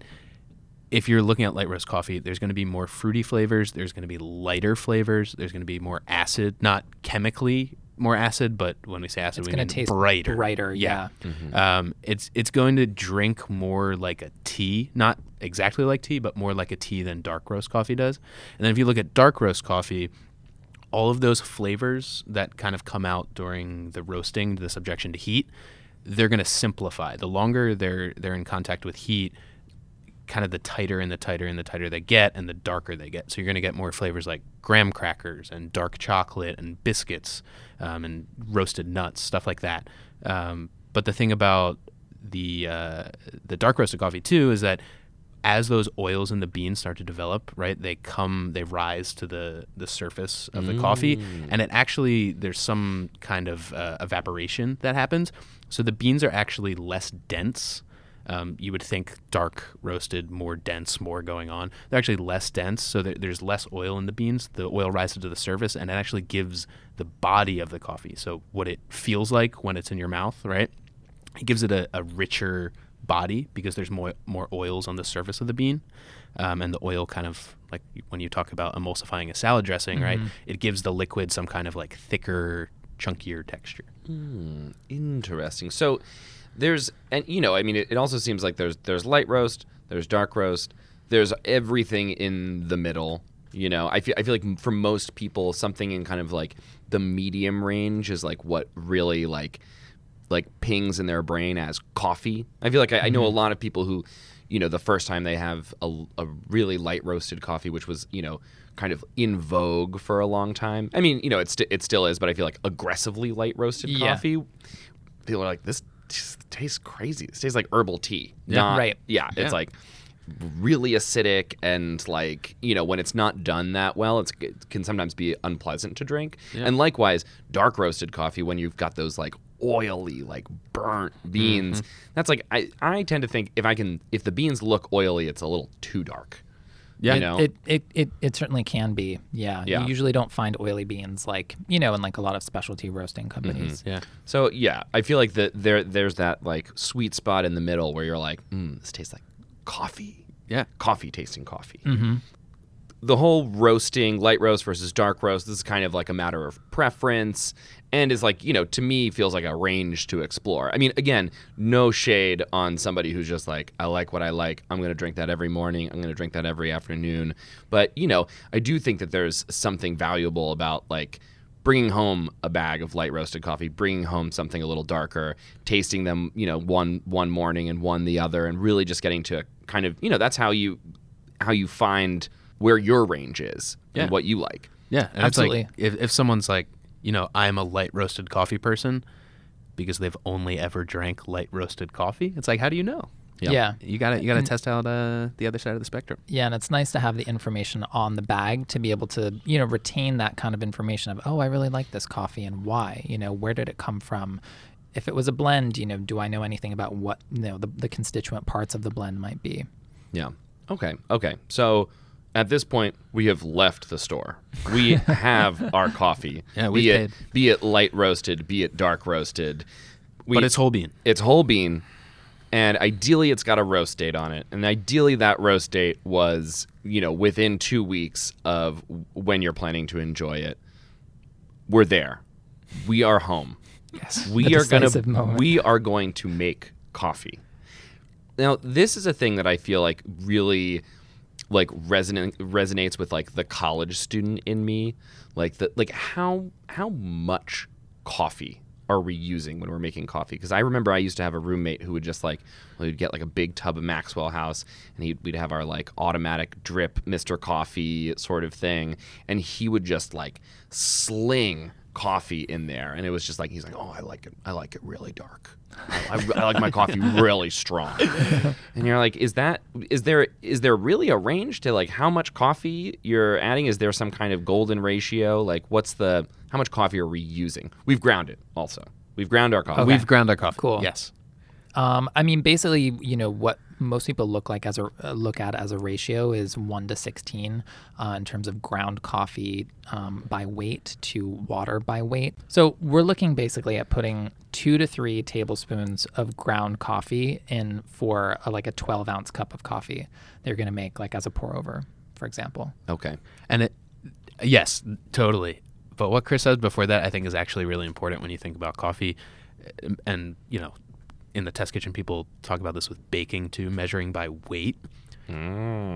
if 0.91 1.07
you're 1.07 1.21
looking 1.21 1.45
at 1.45 1.55
light 1.55 1.69
roast 1.69 1.87
coffee, 1.87 2.19
there's 2.19 2.39
going 2.39 2.49
to 2.49 2.55
be 2.55 2.65
more 2.65 2.87
fruity 2.87 3.23
flavors. 3.23 3.73
There's 3.73 3.93
going 3.93 4.03
to 4.03 4.09
be 4.09 4.17
lighter 4.17 4.75
flavors. 4.75 5.35
There's 5.37 5.53
going 5.53 5.61
to 5.61 5.67
be 5.67 5.79
more 5.79 6.03
acid, 6.09 6.57
not 6.63 6.85
chemically 7.03 7.77
more 8.01 8.17
acid, 8.17 8.57
but 8.59 8.77
when 8.85 9.03
we 9.03 9.09
say 9.09 9.21
acid, 9.23 9.41
It's 9.41 9.47
we 9.49 9.53
gonna 9.53 9.63
mean 9.63 9.69
taste 9.69 9.89
brighter. 9.89 10.37
brighter, 10.37 10.75
yeah. 10.75 11.09
Um, 11.53 11.95
it's 12.03 12.31
it's 12.35 12.51
going 12.51 12.77
to 12.77 12.87
drink 12.87 13.49
more 13.51 13.97
like 13.97 14.23
a 14.23 14.31
tea, 14.45 14.91
not 14.95 15.19
exactly 15.41 15.85
like 15.85 16.03
tea, 16.03 16.19
but 16.19 16.37
more 16.37 16.55
like 16.55 16.71
a 16.73 16.77
tea 16.77 17.03
than 17.03 17.21
dark 17.23 17.49
roast 17.51 17.71
coffee 17.71 17.95
does. 17.95 18.19
And 18.59 18.65
then 18.65 18.73
if 18.73 18.79
you 18.79 18.85
look 18.85 18.99
at 18.99 19.15
dark 19.15 19.41
roast 19.41 19.65
coffee, 19.65 20.11
all 20.91 21.11
of 21.11 21.21
those 21.21 21.41
flavors 21.41 22.25
that 22.27 22.57
kind 22.57 22.75
of 22.75 22.85
come 22.85 23.05
out 23.05 23.29
during 23.35 23.91
the 23.91 24.03
roasting, 24.03 24.57
the 24.57 24.69
subjection 24.69 25.13
to 25.13 25.19
heat, 25.19 25.47
they're 26.05 26.29
going 26.29 26.39
to 26.39 26.45
simplify. 26.45 27.17
The 27.17 27.29
longer 27.29 27.75
they're 27.75 28.15
they're 28.17 28.35
in 28.35 28.45
contact 28.45 28.85
with 28.85 28.97
heat, 28.97 29.33
kind 30.29 30.45
of 30.45 30.51
the 30.51 30.59
tighter 30.59 31.01
and 31.01 31.11
the 31.11 31.17
tighter 31.17 31.47
and 31.47 31.59
the 31.59 31.63
tighter 31.65 31.91
they 31.91 32.01
get, 32.01 32.33
and 32.35 32.49
the 32.49 32.55
darker 32.55 32.95
they 32.95 33.11
get. 33.11 33.31
So 33.31 33.41
you're 33.41 33.47
going 33.47 33.55
to 33.57 33.61
get 33.61 33.75
more 33.75 33.91
flavors 33.93 34.27
like 34.27 34.43
graham 34.63 34.93
crackers 34.93 35.51
and 35.51 35.73
dark 35.73 35.99
chocolate 35.99 36.59
and 36.59 36.83
biscuits 36.85 37.43
um, 37.81 38.05
and 38.05 38.27
roasted 38.51 38.87
nuts, 38.87 39.21
stuff 39.21 39.47
like 39.47 39.61
that. 39.61 39.89
Um, 40.25 40.71
but 40.93 41.05
the 41.05 41.13
thing 41.13 41.33
about 41.33 41.79
the 42.23 42.69
uh, 42.69 43.05
the 43.47 43.57
dark 43.57 43.79
roasted 43.79 44.01
coffee 44.01 44.21
too 44.21 44.51
is 44.51 44.61
that 44.61 44.81
as 45.45 45.69
those 45.69 45.89
oils 45.99 46.33
in 46.33 46.41
the 46.41 46.49
beans 46.49 46.81
start 46.81 46.99
to 46.99 47.05
develop, 47.05 47.53
right, 47.55 47.81
they 47.81 47.95
come, 47.95 48.51
they 48.55 48.65
rise 48.65 49.15
to 49.15 49.27
the 49.27 49.65
the 49.77 49.87
surface 49.87 50.49
of 50.53 50.67
the 50.67 50.73
coffee, 50.81 51.15
and 51.51 51.63
it 51.63 51.71
actually 51.73 52.33
there's 52.33 52.59
some 52.59 53.09
kind 53.21 53.47
of 53.49 53.73
uh, 53.73 53.97
evaporation 54.01 54.79
that 54.81 54.95
happens. 54.97 55.31
So 55.69 55.83
the 55.83 55.93
beans 55.93 56.25
are 56.25 56.31
actually 56.31 56.75
less 56.75 57.11
dense. 57.11 57.83
Um, 58.31 58.57
you 58.59 58.73
would 58.73 58.83
think 58.83 59.15
dark 59.31 59.65
roasted, 59.83 60.31
more 60.31 60.55
dense, 60.55 61.01
more 61.01 61.23
going 61.23 61.49
on. 61.49 61.71
They're 61.89 61.99
actually 61.99 62.19
less 62.19 62.51
dense, 62.51 62.83
so 62.83 63.01
there, 63.01 63.15
there's 63.15 63.41
less 63.41 63.67
oil 63.73 63.97
in 63.97 64.05
the 64.05 64.13
beans. 64.13 64.51
The 64.53 64.65
oil 64.67 64.91
rises 64.91 65.23
to 65.23 65.29
the 65.31 65.37
surface, 65.37 65.75
and 65.75 65.91
it 65.91 65.95
actually 65.95 66.23
gives 66.23 66.67
the 66.97 67.07
body 67.07 67.59
of 67.59 67.71
the 67.71 67.79
coffee. 67.79 68.15
So 68.17 68.43
what 68.53 68.69
it 68.69 68.81
feels 68.91 69.33
like 69.33 69.65
when 69.65 69.79
it's 69.79 69.91
in 69.91 69.97
your 69.97 70.09
mouth, 70.09 70.45
right? 70.45 70.71
It 71.37 71.47
gives 71.47 71.63
it 71.63 71.73
a, 71.73 71.89
a 71.95 72.03
richer 72.03 72.73
body 73.03 73.49
because 73.55 73.75
there's 73.77 73.91
more 73.91 74.13
more 74.27 74.49
oils 74.53 74.87
on 74.87 74.97
the 74.97 75.05
surface 75.05 75.41
of 75.41 75.47
the 75.47 75.55
bean, 75.55 75.81
um, 76.37 76.61
and 76.61 76.75
the 76.75 76.79
oil 76.83 77.07
kind 77.07 77.27
of 77.27 77.57
like 77.73 77.81
when 78.11 78.21
you 78.21 78.29
talk 78.29 78.53
about 78.53 78.75
emulsifying 78.75 79.31
a 79.31 79.35
salad 79.35 79.65
dressing, 79.65 80.01
right? 80.03 80.19
It 80.47 80.61
gives 80.61 80.83
the 80.83 80.93
liquid 80.93 81.33
some 81.33 81.47
kind 81.47 81.67
of 81.67 81.75
like 81.77 81.95
thicker, 81.95 82.69
chunkier 82.99 83.47
texture. 83.47 83.85
Interesting. 84.89 85.71
So 85.71 86.01
there's 86.59 86.91
and 87.11 87.27
you 87.27 87.41
know, 87.41 87.55
I 87.55 87.63
mean, 87.63 87.77
it, 87.77 87.89
it 87.91 87.97
also 87.97 88.19
seems 88.19 88.43
like 88.43 88.57
there's 88.57 88.77
there's 88.79 89.07
light 89.07 89.29
roast, 89.29 89.67
there's 89.89 90.07
dark 90.07 90.37
roast, 90.37 90.75
there's 91.09 91.33
everything 91.45 92.11
in 92.11 92.69
the 92.69 92.77
middle. 92.77 93.23
You 93.53 93.69
know, 93.69 93.89
I 93.89 94.01
feel 94.01 94.15
I 94.19 94.23
feel 94.23 94.35
like 94.35 94.59
for 94.59 94.71
most 94.71 95.15
people, 95.15 95.53
something 95.53 95.93
in 95.93 96.05
kind 96.05 96.21
of 96.21 96.33
like 96.33 96.57
the 96.89 96.99
medium 96.99 97.65
range 97.65 98.11
is 98.11 98.23
like 98.23 98.45
what 98.45 98.69
really 98.75 99.27
like 99.27 99.61
like 100.31 100.47
pings 100.61 101.01
in 101.01 101.07
their 101.07 101.23
brain 101.23 101.57
as 101.57 101.81
coffee. 101.95 102.45
I 102.61 102.71
feel 102.71 102.81
like 102.81 102.93
I, 102.93 103.01
I 103.01 103.09
know 103.09 103.25
a 103.25 103.29
mm-hmm. 103.29 103.37
lot 103.37 103.53
of 103.53 103.59
people 103.59 103.85
who, 103.85 104.05
you 104.49 104.59
know, 104.59 104.69
the 104.69 104.79
first 104.79 105.07
time 105.07 105.25
they 105.25 105.37
have 105.37 105.73
a, 105.81 106.05
a 106.19 106.27
really 106.49 106.77
light 106.77 107.03
roasted 107.05 107.41
coffee, 107.41 107.71
which 107.71 107.89
was 107.89 108.07
you 108.11 108.21
know 108.21 108.41
kind 108.77 108.93
of 108.93 109.05
in 109.17 109.39
vogue 109.39 109.99
for 109.99 110.21
a 110.21 110.27
long 110.27 110.55
time. 110.55 110.91
I 110.95 111.01
mean, 111.01 111.21
you 111.23 111.31
know, 111.31 111.39
it 111.39 111.49
st- 111.49 111.69
it 111.71 111.83
still 111.83 112.07
is, 112.07 112.19
but 112.19 112.29
I 112.29 112.35
feel 112.35 112.45
like 112.45 112.59
aggressively 112.65 113.33
light 113.33 113.55
roasted 113.57 113.91
Yeah. 113.91 114.15
coffee. 114.15 114.43
People 115.27 115.43
are 115.43 115.47
like, 115.47 115.63
this 115.65 115.83
tastes 116.51 116.79
crazy. 116.79 117.27
This 117.27 117.41
tastes 117.41 117.57
like 117.57 117.67
herbal 117.73 117.99
tea. 117.99 118.35
Yeah. 118.47 118.57
Not, 118.57 118.79
Right. 118.79 118.99
Yeah, 119.07 119.29
Yeah. 119.37 119.45
it's 119.45 119.53
like 119.53 119.71
really 120.59 120.93
acidic 120.93 121.55
and 121.63 122.07
like 122.07 122.55
you 122.61 122.75
know 122.75 122.85
when 122.85 122.99
it's 122.99 123.15
not 123.15 123.43
done 123.43 123.73
that 123.73 123.97
well 123.97 124.19
it's, 124.19 124.33
it 124.41 124.69
can 124.69 124.85
sometimes 124.85 125.15
be 125.15 125.35
unpleasant 125.45 125.97
to 125.97 126.05
drink 126.05 126.37
and 126.55 126.77
likewise 126.77 127.25
dark 127.51 127.79
roasted 127.79 128.13
coffee 128.13 128.43
when 128.43 128.59
you've 128.59 128.77
got 128.77 128.95
those 128.95 129.17
like 129.17 129.35
oily 129.63 130.23
like 130.23 130.47
burnt 130.73 131.13
beans 131.33 131.81
mm-hmm. 131.81 131.91
that's 132.15 132.29
like 132.29 132.45
I, 132.51 132.69
I 132.81 133.03
tend 133.03 133.23
to 133.23 133.29
think 133.29 133.51
if 133.57 133.65
i 133.65 133.75
can 133.75 134.01
if 134.13 134.25
the 134.25 134.33
beans 134.33 134.63
look 134.63 134.93
oily 134.93 135.29
it's 135.29 135.41
a 135.41 135.47
little 135.47 135.71
too 135.81 136.05
dark 136.05 136.43
Yeah. 137.01 137.15
you 137.15 137.21
know 137.21 137.39
It, 137.39 137.53
it, 137.67 137.83
it, 137.95 138.11
it 138.21 138.37
certainly 138.37 138.65
can 138.65 138.95
be. 138.95 139.19
Yeah. 139.33 139.65
Yeah. 139.67 139.83
You 139.83 139.87
usually 139.89 140.13
don't 140.13 140.33
find 140.33 140.57
oily 140.61 140.85
beans 140.85 141.27
like, 141.27 141.55
you 141.69 141.79
know, 141.79 141.95
in 141.95 142.03
like 142.03 142.17
a 142.17 142.21
lot 142.21 142.35
of 142.37 142.43
specialty 142.43 142.91
roasting 142.91 143.27
Mm-hmm. 143.29 143.35
companies. 143.49 143.83
Yeah. 143.87 144.01
So 144.25 144.51
yeah, 144.51 144.83
I 144.93 145.03
feel 145.03 145.19
like 145.19 145.35
the, 145.35 145.51
there 145.55 145.85
there's 145.85 146.17
that 146.17 146.43
like 146.43 146.71
sweet 146.75 147.15
spot 147.15 147.45
in 147.45 147.55
the 147.55 147.61
middle 147.61 147.95
where 147.95 148.05
you're 148.05 148.19
like, 148.19 148.41
mm, 148.51 148.81
this 148.81 148.91
tastes 148.93 149.13
like 149.13 149.23
coffee. 149.65 150.25
Yeah. 150.49 150.65
Coffee 150.79 151.11
tasting 151.11 151.45
coffee. 151.45 151.81
Mm-hmm. 151.85 152.17
the 153.03 153.17
whole 153.17 153.47
roasting, 153.51 154.19
light 154.19 154.41
roast 154.41 154.65
versus 154.65 154.93
dark 154.93 155.23
roast, 155.23 155.47
this 155.47 155.57
is 155.59 155.63
kind 155.63 155.85
of 155.85 155.95
like 155.95 156.09
a 156.09 156.15
matter 156.15 156.47
of 156.47 156.59
preference 156.73 157.55
and 157.93 158.13
is 158.13 158.23
like, 158.23 158.45
you 158.45 158.53
know, 158.53 158.65
to 158.67 158.83
me 158.83 159.11
feels 159.11 159.33
like 159.33 159.45
a 159.45 159.55
range 159.57 160.07
to 160.09 160.21
explore. 160.21 160.73
I 160.75 160.79
mean, 160.79 160.93
again, 160.97 161.31
no 161.57 161.91
shade 161.91 162.43
on 162.53 162.77
somebody 162.77 163.13
who's 163.13 163.29
just 163.29 163.49
like, 163.49 163.73
I 163.81 163.87
like 163.87 164.13
what 164.13 164.23
I 164.23 164.31
like. 164.31 164.63
I'm 164.71 164.79
going 164.79 164.91
to 164.91 164.95
drink 164.95 165.17
that 165.17 165.31
every 165.31 165.49
morning. 165.49 165.87
I'm 165.91 165.97
going 166.01 166.09
to 166.09 166.15
drink 166.15 166.35
that 166.35 166.45
every 166.45 166.71
afternoon. 166.71 167.35
But, 167.71 167.97
you 167.97 168.07
know, 168.07 168.27
I 168.53 168.59
do 168.59 168.79
think 168.79 168.99
that 168.99 169.11
there's 169.11 169.45
something 169.49 169.97
valuable 169.97 170.53
about 170.53 170.85
like 170.91 171.21
bringing 171.65 171.91
home 171.91 172.31
a 172.43 172.49
bag 172.49 172.83
of 172.83 172.95
light 172.95 173.13
roasted 173.13 173.43
coffee, 173.43 173.69
bringing 173.69 174.05
home 174.05 174.33
something 174.33 174.63
a 174.63 174.67
little 174.67 174.85
darker, 174.85 175.37
tasting 175.65 176.05
them, 176.05 176.31
you 176.35 176.47
know, 176.47 176.59
one 176.61 177.01
one 177.05 177.31
morning 177.31 177.69
and 177.69 177.81
one 177.81 178.05
the 178.05 178.19
other 178.19 178.47
and 178.47 178.59
really 178.59 178.85
just 178.85 179.03
getting 179.03 179.23
to 179.25 179.45
kind 179.67 179.87
of, 179.87 179.97
you 180.01 180.11
know, 180.11 180.19
that's 180.19 180.37
how 180.37 180.51
you 180.51 180.79
how 181.41 181.53
you 181.53 181.67
find 181.67 182.29
where 182.59 182.77
your 182.79 183.05
range 183.05 183.41
is 183.41 183.77
Yeah. 183.95 184.03
and 184.03 184.11
what 184.11 184.25
you 184.25 184.39
like. 184.39 184.69
Yeah, 184.91 185.09
and 185.15 185.25
Absolutely. 185.25 185.61
It's 185.61 185.71
like 185.79 185.95
if, 185.95 186.01
if 186.05 186.11
someone's 186.11 186.49
like, 186.49 186.67
you 187.03 187.13
know, 187.13 187.29
I'm 187.35 187.59
a 187.59 187.63
light 187.63 187.91
roasted 187.93 188.31
coffee 188.31 188.59
person 188.59 189.05
because 189.77 189.99
they've 189.99 190.17
only 190.27 190.59
ever 190.59 190.85
drank 190.85 191.29
light 191.29 191.49
roasted 191.53 191.93
coffee. 191.93 192.35
It's 192.37 192.49
like, 192.49 192.61
how 192.61 192.69
do 192.69 192.77
you 192.77 192.83
know? 192.83 193.09
Yeah. 193.41 193.51
Yeah. 193.53 193.75
You 193.81 193.99
gotta 193.99 194.21
you 194.21 194.27
gotta 194.27 194.43
test 194.43 194.67
out 194.67 194.85
uh, 194.85 195.29
the 195.37 195.47
other 195.47 195.59
side 195.59 195.75
of 195.75 195.79
the 195.79 195.85
spectrum. 195.85 196.19
Yeah, 196.27 196.47
and 196.47 196.55
it's 196.55 196.71
nice 196.71 196.91
to 196.93 196.99
have 196.99 197.17
the 197.17 197.23
information 197.23 197.85
on 197.93 198.17
the 198.17 198.23
bag 198.23 198.67
to 198.69 198.79
be 198.79 198.91
able 198.91 199.07
to, 199.09 199.35
you 199.45 199.59
know, 199.59 199.65
retain 199.65 200.17
that 200.17 200.37
kind 200.37 200.55
of 200.55 200.63
information 200.63 201.13
of, 201.13 201.21
oh, 201.25 201.39
I 201.39 201.47
really 201.47 201.69
like 201.69 201.91
this 201.93 202.07
coffee 202.07 202.45
and 202.45 202.65
why. 202.65 203.05
You 203.07 203.17
know, 203.19 203.33
where 203.33 203.55
did 203.55 203.69
it 203.69 203.79
come 203.79 204.01
from? 204.01 204.41
If 204.95 205.07
it 205.07 205.15
was 205.15 205.29
a 205.29 205.33
blend, 205.33 205.79
you 205.79 205.87
know, 205.87 205.99
do 205.99 206.19
I 206.19 206.27
know 206.27 206.43
anything 206.43 206.73
about 206.73 206.97
what, 206.97 207.21
you 207.31 207.43
know, 207.43 207.59
the, 207.59 207.69
the 207.69 207.89
constituent 207.89 208.47
parts 208.47 208.75
of 208.75 208.83
the 208.83 208.91
blend 208.91 209.21
might 209.21 209.41
be? 209.43 209.67
Yeah. 210.11 210.31
Okay. 210.71 210.95
Okay. 211.11 211.37
So 211.49 211.91
at 212.35 212.49
this 212.49 212.65
point, 212.65 212.95
we 213.13 213.27
have 213.27 213.43
left 213.43 213.91
the 213.91 213.99
store. 213.99 214.39
We 214.73 214.95
have 215.07 215.75
our 215.75 215.91
coffee. 215.91 216.45
Yeah, 216.57 216.69
be 216.69 216.73
we've 216.73 216.91
it 216.91 217.11
be 217.33 217.49
it 217.49 217.63
light 217.63 217.93
roasted, 217.95 218.47
be 218.47 218.63
it 218.63 218.77
dark 218.77 219.07
roasted. 219.07 219.65
We, 220.27 220.37
but 220.37 220.45
it's 220.45 220.55
whole 220.55 220.71
bean. 220.71 220.93
it's 221.05 221.21
whole 221.21 221.43
bean, 221.43 221.83
and 222.53 222.77
ideally 222.79 223.31
it's 223.31 223.43
got 223.43 223.59
a 223.59 223.63
roast 223.63 223.97
date 223.99 224.15
on 224.15 224.33
it. 224.33 224.47
And 224.53 224.65
ideally 224.65 225.15
that 225.17 225.41
roast 225.41 225.71
date 225.71 225.99
was 226.05 226.67
you 226.83 227.01
know 227.01 227.13
within 227.13 227.59
two 227.59 227.83
weeks 227.83 228.33
of 228.45 228.83
when 229.15 229.43
you're 229.43 229.53
planning 229.53 229.87
to 229.89 229.99
enjoy 229.99 230.39
it. 230.39 230.59
We're 231.69 231.85
there. 231.85 232.23
We 232.87 233.03
are 233.03 233.19
home. 233.19 233.57
Yes. 233.93 234.29
We 234.29 234.55
are 234.55 234.65
gonna 234.65 235.35
we 235.37 235.61
are 235.61 235.79
going 235.79 236.13
to 236.15 236.29
make 236.29 236.73
coffee. 236.93 237.41
Now, 238.39 238.57
this 238.63 238.97
is 238.97 239.07
a 239.07 239.13
thing 239.13 239.35
that 239.37 239.47
I 239.47 239.57
feel 239.57 239.83
like 239.83 240.03
really 240.21 240.83
like 241.51 241.69
resonate 241.69 242.37
resonates 242.37 242.99
with 242.99 243.13
like 243.13 243.35
the 243.35 243.45
college 243.45 243.97
student 243.97 244.41
in 244.47 244.65
me. 244.65 244.95
Like 245.35 245.59
the 245.59 245.73
like 245.77 245.91
how 245.91 246.51
how 246.69 246.89
much 246.91 247.69
coffee 248.05 248.63
are 248.91 249.01
we 249.01 249.15
using 249.15 249.61
when 249.61 249.71
we're 249.71 249.79
making 249.79 250.07
coffee? 250.07 250.37
Because 250.37 250.51
I 250.51 250.61
remember 250.61 250.93
I 250.93 250.99
used 250.99 251.19
to 251.19 251.23
have 251.23 251.35
a 251.35 251.39
roommate 251.39 251.83
who 251.83 251.93
would 251.93 252.03
just 252.03 252.25
like 252.25 252.41
we'd 252.79 252.97
get 252.97 253.13
like 253.13 253.23
a 253.23 253.27
big 253.27 253.55
tub 253.55 253.77
of 253.77 253.85
Maxwell 253.85 254.31
House, 254.31 254.65
and 254.97 255.05
he'd, 255.05 255.19
we'd 255.23 255.37
have 255.37 255.53
our 255.53 255.65
like 255.65 255.91
automatic 255.99 256.63
drip 256.63 257.01
Mister 257.07 257.37
Coffee 257.37 258.15
sort 258.17 258.45
of 258.45 258.55
thing, 258.55 258.97
and 259.29 259.41
he 259.41 259.69
would 259.69 259.85
just 259.85 260.15
like 260.15 260.41
sling 260.71 261.71
coffee 261.99 262.43
in 262.43 262.69
there, 262.69 262.93
and 262.93 263.05
it 263.05 263.11
was 263.11 263.25
just 263.25 263.41
like 263.41 263.51
he's 263.51 263.65
like, 263.65 263.75
oh, 263.77 263.93
I 263.97 264.01
like 264.01 264.27
it, 264.27 264.35
I 264.45 264.53
like 264.53 264.77
it 264.77 264.83
really 264.85 265.11
dark. 265.13 265.51
I, 265.89 266.01
I, 266.11 266.41
I 266.41 266.45
like 266.45 266.61
my 266.61 266.71
coffee 266.71 267.01
really 267.21 267.51
strong. 267.51 267.93
And 268.75 268.87
you're 268.87 268.99
like, 268.99 269.17
is 269.17 269.33
that 269.35 269.63
is 269.91 270.03
there 270.03 270.29
is 270.41 270.61
there 270.61 270.77
really 270.77 271.09
a 271.09 271.17
range 271.17 271.61
to 271.63 271.73
like 271.73 271.89
how 271.89 272.09
much 272.09 272.35
coffee 272.35 272.99
you're 273.03 273.39
adding? 273.41 273.67
Is 273.67 273.79
there 273.79 273.93
some 273.93 274.11
kind 274.13 274.33
of 274.33 274.45
golden 274.45 274.81
ratio? 274.81 275.43
Like, 275.43 275.65
what's 275.69 275.95
the 275.95 276.27
how 276.51 276.59
much 276.59 276.71
coffee 276.71 277.01
are 277.01 277.07
we 277.07 277.21
using? 277.21 277.73
We've 277.85 278.01
ground 278.01 278.31
it 278.31 278.39
also. 278.57 278.85
We've 279.17 279.29
ground 279.29 279.53
our 279.53 279.65
coffee. 279.65 279.83
We've 279.85 280.07
ground 280.07 280.31
our 280.31 280.37
coffee. 280.37 280.59
Cool. 280.59 280.81
Yes. 280.83 281.13
Um, 281.79 282.11
I 282.17 282.23
mean, 282.25 282.43
basically, 282.43 282.93
you 283.01 283.17
know, 283.17 283.31
what 283.31 283.59
most 283.79 284.07
people 284.09 284.29
look 284.29 284.49
like 284.49 284.67
as 284.67 284.79
a 284.79 284.91
uh, 285.05 285.13
look 285.13 285.39
at 285.39 285.55
as 285.55 285.71
a 285.71 285.79
ratio 285.79 286.33
is 286.33 286.59
one 286.59 286.89
to 286.89 286.97
sixteen 286.97 287.63
uh, 288.01 288.15
in 288.19 288.25
terms 288.25 288.49
of 288.49 288.61
ground 288.61 289.03
coffee 289.03 289.69
um, 289.93 290.25
by 290.29 290.45
weight 290.45 290.97
to 291.01 291.29
water 291.49 291.79
by 291.79 292.03
weight. 292.03 292.35
So 292.49 292.77
we're 292.81 293.03
looking 293.03 293.37
basically 293.37 293.77
at 293.77 293.89
putting 293.91 294.33
two 294.51 294.77
to 294.79 294.87
three 294.87 295.23
tablespoons 295.23 296.07
of 296.17 296.37
ground 296.37 296.81
coffee 296.81 297.41
in 297.49 297.83
for 297.87 298.39
a, 298.45 298.51
like 298.51 298.67
a 298.67 298.73
twelve 298.73 299.09
ounce 299.09 299.31
cup 299.31 299.55
of 299.55 299.63
coffee. 299.63 300.09
They're 300.43 300.57
going 300.57 300.67
to 300.75 300.75
make 300.75 300.99
like 300.99 301.15
as 301.15 301.27
a 301.27 301.31
pour 301.31 301.57
over, 301.57 301.85
for 302.17 302.27
example. 302.27 302.73
okay. 302.89 303.17
And 303.49 303.63
it, 303.63 303.73
yes, 304.43 304.83
totally. 305.13 305.61
But 305.97 306.11
what 306.11 306.25
Chris 306.25 306.43
said 306.43 306.61
before 306.61 306.87
that, 306.87 307.05
I 307.05 307.11
think, 307.11 307.27
is 307.27 307.35
actually 307.35 307.67
really 307.67 307.87
important 307.87 308.23
when 308.23 308.33
you 308.33 308.39
think 308.39 308.57
about 308.57 308.77
coffee. 308.77 309.17
Um, 309.85 309.97
And, 310.07 310.37
you 310.49 310.61
know, 310.61 310.73
in 311.39 311.45
the 311.45 311.53
test 311.53 311.73
kitchen, 311.73 311.93
people 311.93 312.27
talk 312.43 312.61
about 312.61 312.75
this 312.75 312.89
with 312.89 313.11
baking 313.11 313.51
too, 313.51 313.71
measuring 313.71 314.13
by 314.13 314.29
weight. 314.29 314.77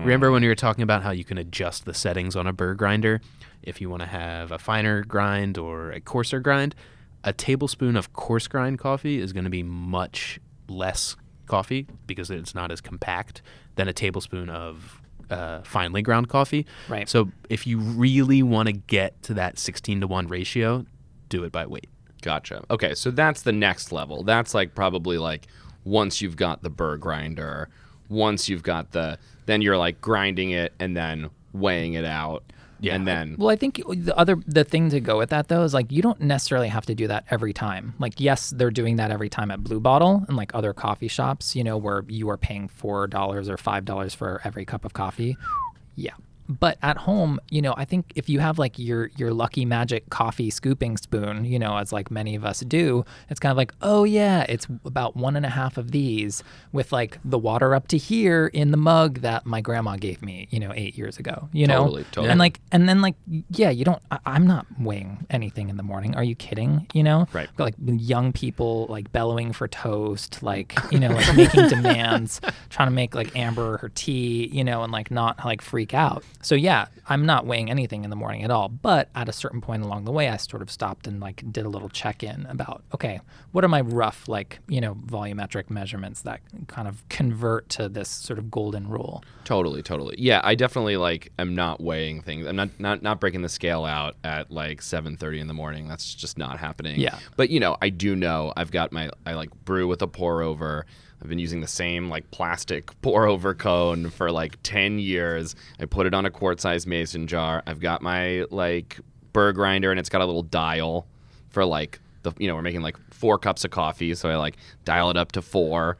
Remember 0.03 0.31
when 0.31 0.41
we 0.41 0.47
were 0.47 0.55
talking 0.55 0.83
about 0.83 1.03
how 1.03 1.11
you 1.11 1.23
can 1.23 1.37
adjust 1.37 1.85
the 1.85 1.93
settings 1.93 2.35
on 2.35 2.45
a 2.47 2.53
burr 2.53 2.75
grinder 2.75 3.19
if 3.63 3.81
you 3.81 3.89
want 3.89 4.01
to 4.01 4.07
have 4.07 4.51
a 4.51 4.59
finer 4.59 5.03
grind 5.03 5.57
or 5.57 5.91
a 5.91 5.99
coarser 5.99 6.39
grind? 6.39 6.75
A 7.23 7.33
tablespoon 7.33 7.95
of 7.95 8.13
coarse 8.13 8.47
grind 8.47 8.79
coffee 8.79 9.19
is 9.19 9.33
going 9.33 9.45
to 9.45 9.49
be 9.49 9.63
much 9.63 10.39
less 10.67 11.15
coffee 11.47 11.87
because 12.05 12.29
it's 12.29 12.53
not 12.53 12.71
as 12.71 12.81
compact 12.81 13.41
than 13.75 13.87
a 13.87 13.93
tablespoon 13.93 14.49
of 14.49 15.01
uh, 15.29 15.61
finely 15.63 16.01
ground 16.01 16.29
coffee. 16.29 16.65
Right. 16.87 17.07
So 17.09 17.31
if 17.49 17.65
you 17.65 17.79
really 17.79 18.43
want 18.43 18.67
to 18.67 18.73
get 18.73 19.21
to 19.23 19.33
that 19.35 19.57
16 19.57 20.01
to 20.01 20.07
1 20.07 20.27
ratio, 20.27 20.85
do 21.29 21.43
it 21.43 21.51
by 21.51 21.65
weight. 21.65 21.89
Gotcha. 22.23 22.63
Okay, 22.71 22.95
so 22.95 23.11
that's 23.11 23.41
the 23.41 23.51
next 23.51 23.91
level. 23.91 24.23
That's 24.23 24.53
like 24.53 24.73
probably 24.73 25.17
like 25.17 25.47
once 25.83 26.21
you've 26.21 26.37
got 26.37 26.63
the 26.63 26.69
burr 26.69 26.97
grinder, 26.97 27.69
once 28.09 28.47
you've 28.47 28.63
got 28.63 28.91
the 28.91 29.19
then 29.45 29.61
you're 29.61 29.77
like 29.77 29.99
grinding 29.99 30.51
it 30.51 30.73
and 30.79 30.95
then 30.95 31.29
weighing 31.51 31.93
it 31.93 32.05
out. 32.05 32.43
Yeah. 32.79 32.95
And 32.95 33.05
then 33.07 33.35
Well, 33.37 33.49
I 33.49 33.55
think 33.55 33.81
the 33.87 34.17
other 34.17 34.37
the 34.45 34.63
thing 34.63 34.89
to 34.89 34.99
go 34.99 35.17
with 35.17 35.29
that 35.29 35.49
though 35.49 35.63
is 35.63 35.73
like 35.73 35.91
you 35.91 36.01
don't 36.01 36.21
necessarily 36.21 36.69
have 36.69 36.85
to 36.85 36.95
do 36.95 37.07
that 37.07 37.25
every 37.29 37.53
time. 37.53 37.93
Like 37.99 38.19
yes, 38.19 38.51
they're 38.55 38.71
doing 38.71 38.95
that 38.97 39.11
every 39.11 39.29
time 39.29 39.51
at 39.51 39.63
Blue 39.63 39.79
Bottle 39.81 40.23
and 40.27 40.37
like 40.37 40.53
other 40.55 40.73
coffee 40.73 41.07
shops, 41.09 41.55
you 41.55 41.63
know, 41.63 41.77
where 41.77 42.03
you 42.07 42.29
are 42.29 42.37
paying 42.37 42.69
four 42.69 43.07
dollars 43.07 43.49
or 43.49 43.57
five 43.57 43.83
dollars 43.83 44.13
for 44.13 44.41
every 44.45 44.65
cup 44.65 44.85
of 44.85 44.93
coffee. 44.93 45.37
Yeah. 45.95 46.13
But 46.49 46.77
at 46.81 46.97
home, 46.97 47.39
you 47.49 47.61
know, 47.61 47.73
I 47.77 47.85
think 47.85 48.11
if 48.15 48.27
you 48.29 48.39
have 48.39 48.59
like 48.59 48.77
your 48.77 49.11
your 49.17 49.33
lucky 49.33 49.65
magic 49.65 50.09
coffee 50.09 50.49
scooping 50.49 50.97
spoon, 50.97 51.45
you 51.45 51.57
know, 51.59 51.77
as 51.77 51.91
like 51.93 52.11
many 52.11 52.35
of 52.35 52.43
us 52.45 52.59
do, 52.61 53.05
it's 53.29 53.39
kind 53.39 53.51
of 53.51 53.57
like, 53.57 53.73
oh 53.81 54.03
yeah, 54.03 54.45
it's 54.49 54.67
about 54.85 55.15
one 55.15 55.35
and 55.35 55.45
a 55.45 55.49
half 55.49 55.77
of 55.77 55.91
these 55.91 56.43
with 56.71 56.91
like 56.91 57.17
the 57.23 57.37
water 57.39 57.73
up 57.75 57.87
to 57.89 57.97
here 57.97 58.47
in 58.47 58.71
the 58.71 58.77
mug 58.77 59.19
that 59.21 59.45
my 59.45 59.61
grandma 59.61 59.95
gave 59.95 60.21
me, 60.21 60.47
you 60.51 60.59
know, 60.59 60.71
eight 60.75 60.97
years 60.97 61.17
ago. 61.17 61.49
You 61.53 61.67
know, 61.67 61.83
Totally, 61.83 62.03
totally. 62.05 62.29
and 62.29 62.39
like 62.39 62.59
and 62.71 62.89
then 62.89 63.01
like 63.01 63.15
yeah 63.49 63.69
you 63.69 63.85
don't 63.85 64.01
I, 64.11 64.19
i'm 64.25 64.45
not 64.45 64.65
weighing 64.79 65.25
anything 65.29 65.69
in 65.69 65.77
the 65.77 65.83
morning 65.83 66.15
are 66.15 66.23
you 66.23 66.35
kidding 66.35 66.87
you 66.93 67.03
know 67.03 67.27
Right. 67.33 67.49
Got, 67.55 67.63
like 67.65 67.75
young 67.79 68.33
people 68.33 68.85
like 68.89 69.11
bellowing 69.11 69.53
for 69.53 69.67
toast 69.67 70.43
like 70.43 70.77
you 70.91 70.99
know 70.99 71.09
like 71.09 71.35
making 71.35 71.67
demands 71.69 72.41
trying 72.69 72.87
to 72.87 72.93
make 72.93 73.15
like 73.15 73.35
amber 73.35 73.77
her 73.77 73.89
tea 73.89 74.47
you 74.51 74.63
know 74.63 74.83
and 74.83 74.91
like 74.91 75.09
not 75.11 75.43
like 75.45 75.61
freak 75.61 75.93
out 75.93 76.23
so 76.43 76.53
yeah 76.55 76.85
i'm 77.07 77.25
not 77.25 77.45
weighing 77.45 77.69
anything 77.69 78.03
in 78.03 78.09
the 78.09 78.15
morning 78.15 78.43
at 78.43 78.51
all 78.51 78.69
but 78.69 79.09
at 79.15 79.27
a 79.27 79.33
certain 79.33 79.61
point 79.61 79.81
along 79.83 80.05
the 80.05 80.11
way 80.11 80.29
i 80.29 80.37
sort 80.37 80.61
of 80.61 80.69
stopped 80.69 81.07
and 81.07 81.19
like 81.19 81.43
did 81.51 81.65
a 81.65 81.69
little 81.69 81.89
check-in 81.89 82.45
about 82.47 82.83
okay 82.93 83.19
what 83.51 83.63
are 83.63 83.69
my 83.69 83.81
rough 83.81 84.27
like 84.27 84.59
you 84.67 84.79
know 84.79 84.93
volumetric 84.93 85.69
measurements 85.69 86.21
that 86.21 86.39
kind 86.67 86.87
of 86.87 87.07
convert 87.09 87.67
to 87.69 87.89
this 87.89 88.09
sort 88.09 88.37
of 88.37 88.51
golden 88.51 88.87
rule 88.87 89.23
Totally, 89.43 89.81
totally. 89.83 90.15
Yeah, 90.17 90.39
I 90.43 90.55
definitely 90.55 90.97
like 90.97 91.31
am 91.37 91.55
not 91.55 91.81
weighing 91.81 92.21
things. 92.21 92.47
I'm 92.47 92.55
not 92.55 92.69
not 92.79 93.01
not 93.01 93.19
breaking 93.19 93.41
the 93.41 93.49
scale 93.49 93.83
out 93.83 94.15
at 94.23 94.51
like 94.51 94.79
7:30 94.81 95.39
in 95.41 95.47
the 95.47 95.53
morning. 95.53 95.87
That's 95.87 96.13
just 96.13 96.37
not 96.37 96.59
happening. 96.59 96.99
Yeah. 96.99 97.17
But 97.35 97.49
you 97.49 97.59
know, 97.59 97.77
I 97.81 97.89
do 97.89 98.15
know 98.15 98.53
I've 98.55 98.71
got 98.71 98.91
my 98.91 99.09
I 99.25 99.33
like 99.33 99.49
brew 99.65 99.87
with 99.87 100.01
a 100.01 100.07
pour 100.07 100.41
over. 100.41 100.85
I've 101.23 101.29
been 101.29 101.39
using 101.39 101.61
the 101.61 101.67
same 101.67 102.09
like 102.09 102.29
plastic 102.31 102.91
pour 103.01 103.25
over 103.25 103.53
cone 103.53 104.09
for 104.09 104.29
like 104.29 104.57
10 104.63 104.99
years. 104.99 105.55
I 105.79 105.85
put 105.85 106.05
it 106.05 106.13
on 106.13 106.25
a 106.25 106.29
quart 106.29 106.59
size 106.59 106.85
mason 106.85 107.27
jar. 107.27 107.63
I've 107.65 107.79
got 107.79 108.01
my 108.01 108.45
like 108.51 108.99
burr 109.31 109.53
grinder 109.53 109.89
and 109.89 109.99
it's 109.99 110.09
got 110.09 110.21
a 110.21 110.25
little 110.25 110.43
dial 110.43 111.07
for 111.49 111.65
like 111.65 111.99
the 112.23 112.33
you 112.37 112.47
know, 112.47 112.55
we're 112.55 112.61
making 112.61 112.81
like 112.81 112.97
4 113.11 113.37
cups 113.37 113.63
of 113.65 113.71
coffee, 113.71 114.13
so 114.15 114.29
I 114.29 114.35
like 114.35 114.57
dial 114.85 115.09
it 115.09 115.17
up 115.17 115.31
to 115.33 115.41
4 115.41 115.97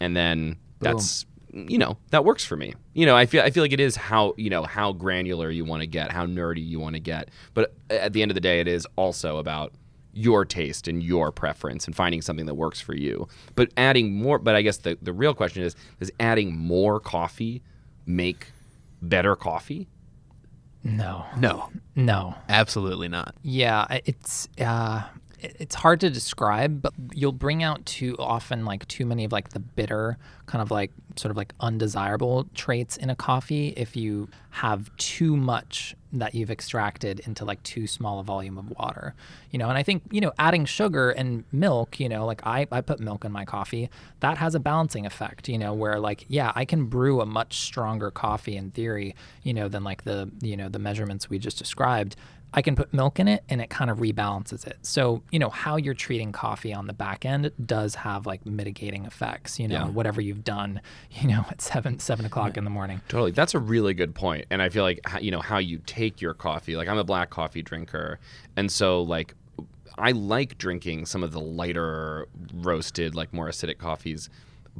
and 0.00 0.16
then 0.16 0.56
that's 0.80 1.26
you 1.52 1.78
know 1.78 1.96
that 2.10 2.24
works 2.24 2.44
for 2.44 2.56
me 2.56 2.74
you 2.94 3.04
know 3.04 3.16
i 3.16 3.26
feel 3.26 3.42
i 3.42 3.50
feel 3.50 3.62
like 3.62 3.72
it 3.72 3.80
is 3.80 3.96
how 3.96 4.34
you 4.36 4.48
know 4.48 4.62
how 4.62 4.92
granular 4.92 5.50
you 5.50 5.64
want 5.64 5.80
to 5.80 5.86
get 5.86 6.12
how 6.12 6.24
nerdy 6.24 6.64
you 6.64 6.78
want 6.78 6.94
to 6.94 7.00
get 7.00 7.28
but 7.54 7.74
uh, 7.90 7.94
at 7.94 8.12
the 8.12 8.22
end 8.22 8.30
of 8.30 8.34
the 8.36 8.40
day 8.40 8.60
it 8.60 8.68
is 8.68 8.86
also 8.96 9.38
about 9.38 9.72
your 10.20 10.44
taste 10.44 10.86
and 10.88 11.02
your 11.02 11.30
preference 11.32 11.86
and 11.86 11.94
finding 11.96 12.20
something 12.22 12.46
that 12.46 12.54
works 12.54 12.80
for 12.80 12.94
you 12.94 13.26
but 13.54 13.70
adding 13.76 14.12
more 14.14 14.38
but 14.38 14.54
i 14.54 14.62
guess 14.62 14.78
the, 14.78 14.96
the 15.02 15.12
real 15.12 15.34
question 15.34 15.62
is 15.62 15.74
does 15.98 16.10
adding 16.20 16.56
more 16.56 17.00
coffee 17.00 17.62
make 18.06 18.48
better 19.02 19.34
coffee 19.36 19.88
No, 20.82 21.24
No, 21.36 21.70
no. 21.94 22.34
absolutely 22.48 23.08
not. 23.08 23.34
Yeah, 23.42 23.86
it's 24.06 24.48
uh, 24.60 25.02
it- 25.14 25.19
it's 25.42 25.74
hard 25.74 26.00
to 26.00 26.10
describe, 26.10 26.82
but 26.82 26.92
you'll 27.12 27.32
bring 27.32 27.62
out 27.62 27.84
too 27.86 28.16
often 28.18 28.64
like 28.64 28.86
too 28.88 29.06
many 29.06 29.24
of 29.24 29.32
like 29.32 29.50
the 29.50 29.60
bitter 29.60 30.18
kind 30.46 30.62
of 30.62 30.70
like 30.70 30.90
sort 31.16 31.30
of 31.30 31.36
like 31.36 31.54
undesirable 31.60 32.46
traits 32.54 32.96
in 32.96 33.08
a 33.08 33.14
coffee 33.14 33.68
if 33.76 33.96
you 33.96 34.28
have 34.50 34.94
too 34.96 35.36
much 35.36 35.94
that 36.12 36.34
you've 36.34 36.50
extracted 36.50 37.20
into 37.20 37.44
like 37.44 37.62
too 37.62 37.86
small 37.86 38.18
a 38.18 38.24
volume 38.24 38.58
of 38.58 38.68
water. 38.70 39.14
You 39.52 39.60
know, 39.60 39.68
and 39.68 39.78
I 39.78 39.84
think, 39.84 40.02
you 40.10 40.20
know, 40.20 40.32
adding 40.38 40.64
sugar 40.64 41.10
and 41.10 41.44
milk, 41.52 42.00
you 42.00 42.08
know, 42.08 42.26
like 42.26 42.44
I, 42.44 42.66
I 42.72 42.80
put 42.80 42.98
milk 42.98 43.24
in 43.24 43.30
my 43.30 43.44
coffee, 43.44 43.90
that 44.18 44.38
has 44.38 44.56
a 44.56 44.60
balancing 44.60 45.06
effect, 45.06 45.48
you 45.48 45.56
know, 45.56 45.72
where 45.72 46.00
like, 46.00 46.24
yeah, 46.28 46.50
I 46.56 46.64
can 46.64 46.86
brew 46.86 47.20
a 47.20 47.26
much 47.26 47.60
stronger 47.60 48.10
coffee 48.10 48.56
in 48.56 48.72
theory, 48.72 49.14
you 49.44 49.54
know, 49.54 49.68
than 49.68 49.84
like 49.84 50.02
the, 50.02 50.30
you 50.42 50.56
know, 50.56 50.68
the 50.68 50.80
measurements 50.80 51.30
we 51.30 51.38
just 51.38 51.58
described. 51.58 52.16
I 52.52 52.62
can 52.62 52.74
put 52.74 52.92
milk 52.92 53.20
in 53.20 53.28
it 53.28 53.44
and 53.48 53.60
it 53.60 53.70
kind 53.70 53.90
of 53.90 53.98
rebalances 53.98 54.66
it. 54.66 54.78
So, 54.82 55.22
you 55.30 55.38
know, 55.38 55.50
how 55.50 55.76
you're 55.76 55.94
treating 55.94 56.32
coffee 56.32 56.72
on 56.74 56.86
the 56.88 56.92
back 56.92 57.24
end 57.24 57.52
does 57.64 57.94
have 57.94 58.26
like 58.26 58.44
mitigating 58.44 59.04
effects, 59.04 59.60
you 59.60 59.68
know, 59.68 59.74
Yeah. 59.74 59.88
whatever 59.88 60.20
you've 60.20 60.42
done, 60.44 60.80
you 61.12 61.28
know, 61.28 61.44
at 61.48 61.60
seven, 61.62 61.98
seven 62.00 62.26
o'clock 62.26 62.56
in 62.56 62.64
the 62.64 62.70
morning. 62.70 63.00
Totally. 63.08 63.30
That's 63.30 63.54
a 63.54 63.58
really 63.60 63.94
good 63.94 64.14
point. 64.14 64.46
And 64.50 64.60
I 64.60 64.68
feel 64.68 64.82
like, 64.82 65.00
you 65.20 65.30
know, 65.30 65.40
how 65.40 65.58
you 65.58 65.78
take 65.86 66.20
your 66.20 66.34
coffee. 66.34 66.76
Like, 66.76 66.88
I'm 66.88 66.98
a 66.98 67.04
black 67.04 67.30
coffee 67.30 67.62
drinker. 67.62 68.18
And 68.56 68.70
so, 68.70 69.02
like, 69.02 69.34
I 69.98 70.12
like 70.12 70.56
drinking 70.58 71.06
some 71.06 71.22
of 71.22 71.32
the 71.32 71.40
lighter 71.40 72.26
roasted, 72.54 73.14
like 73.14 73.32
more 73.32 73.48
acidic 73.48 73.78
coffees 73.78 74.30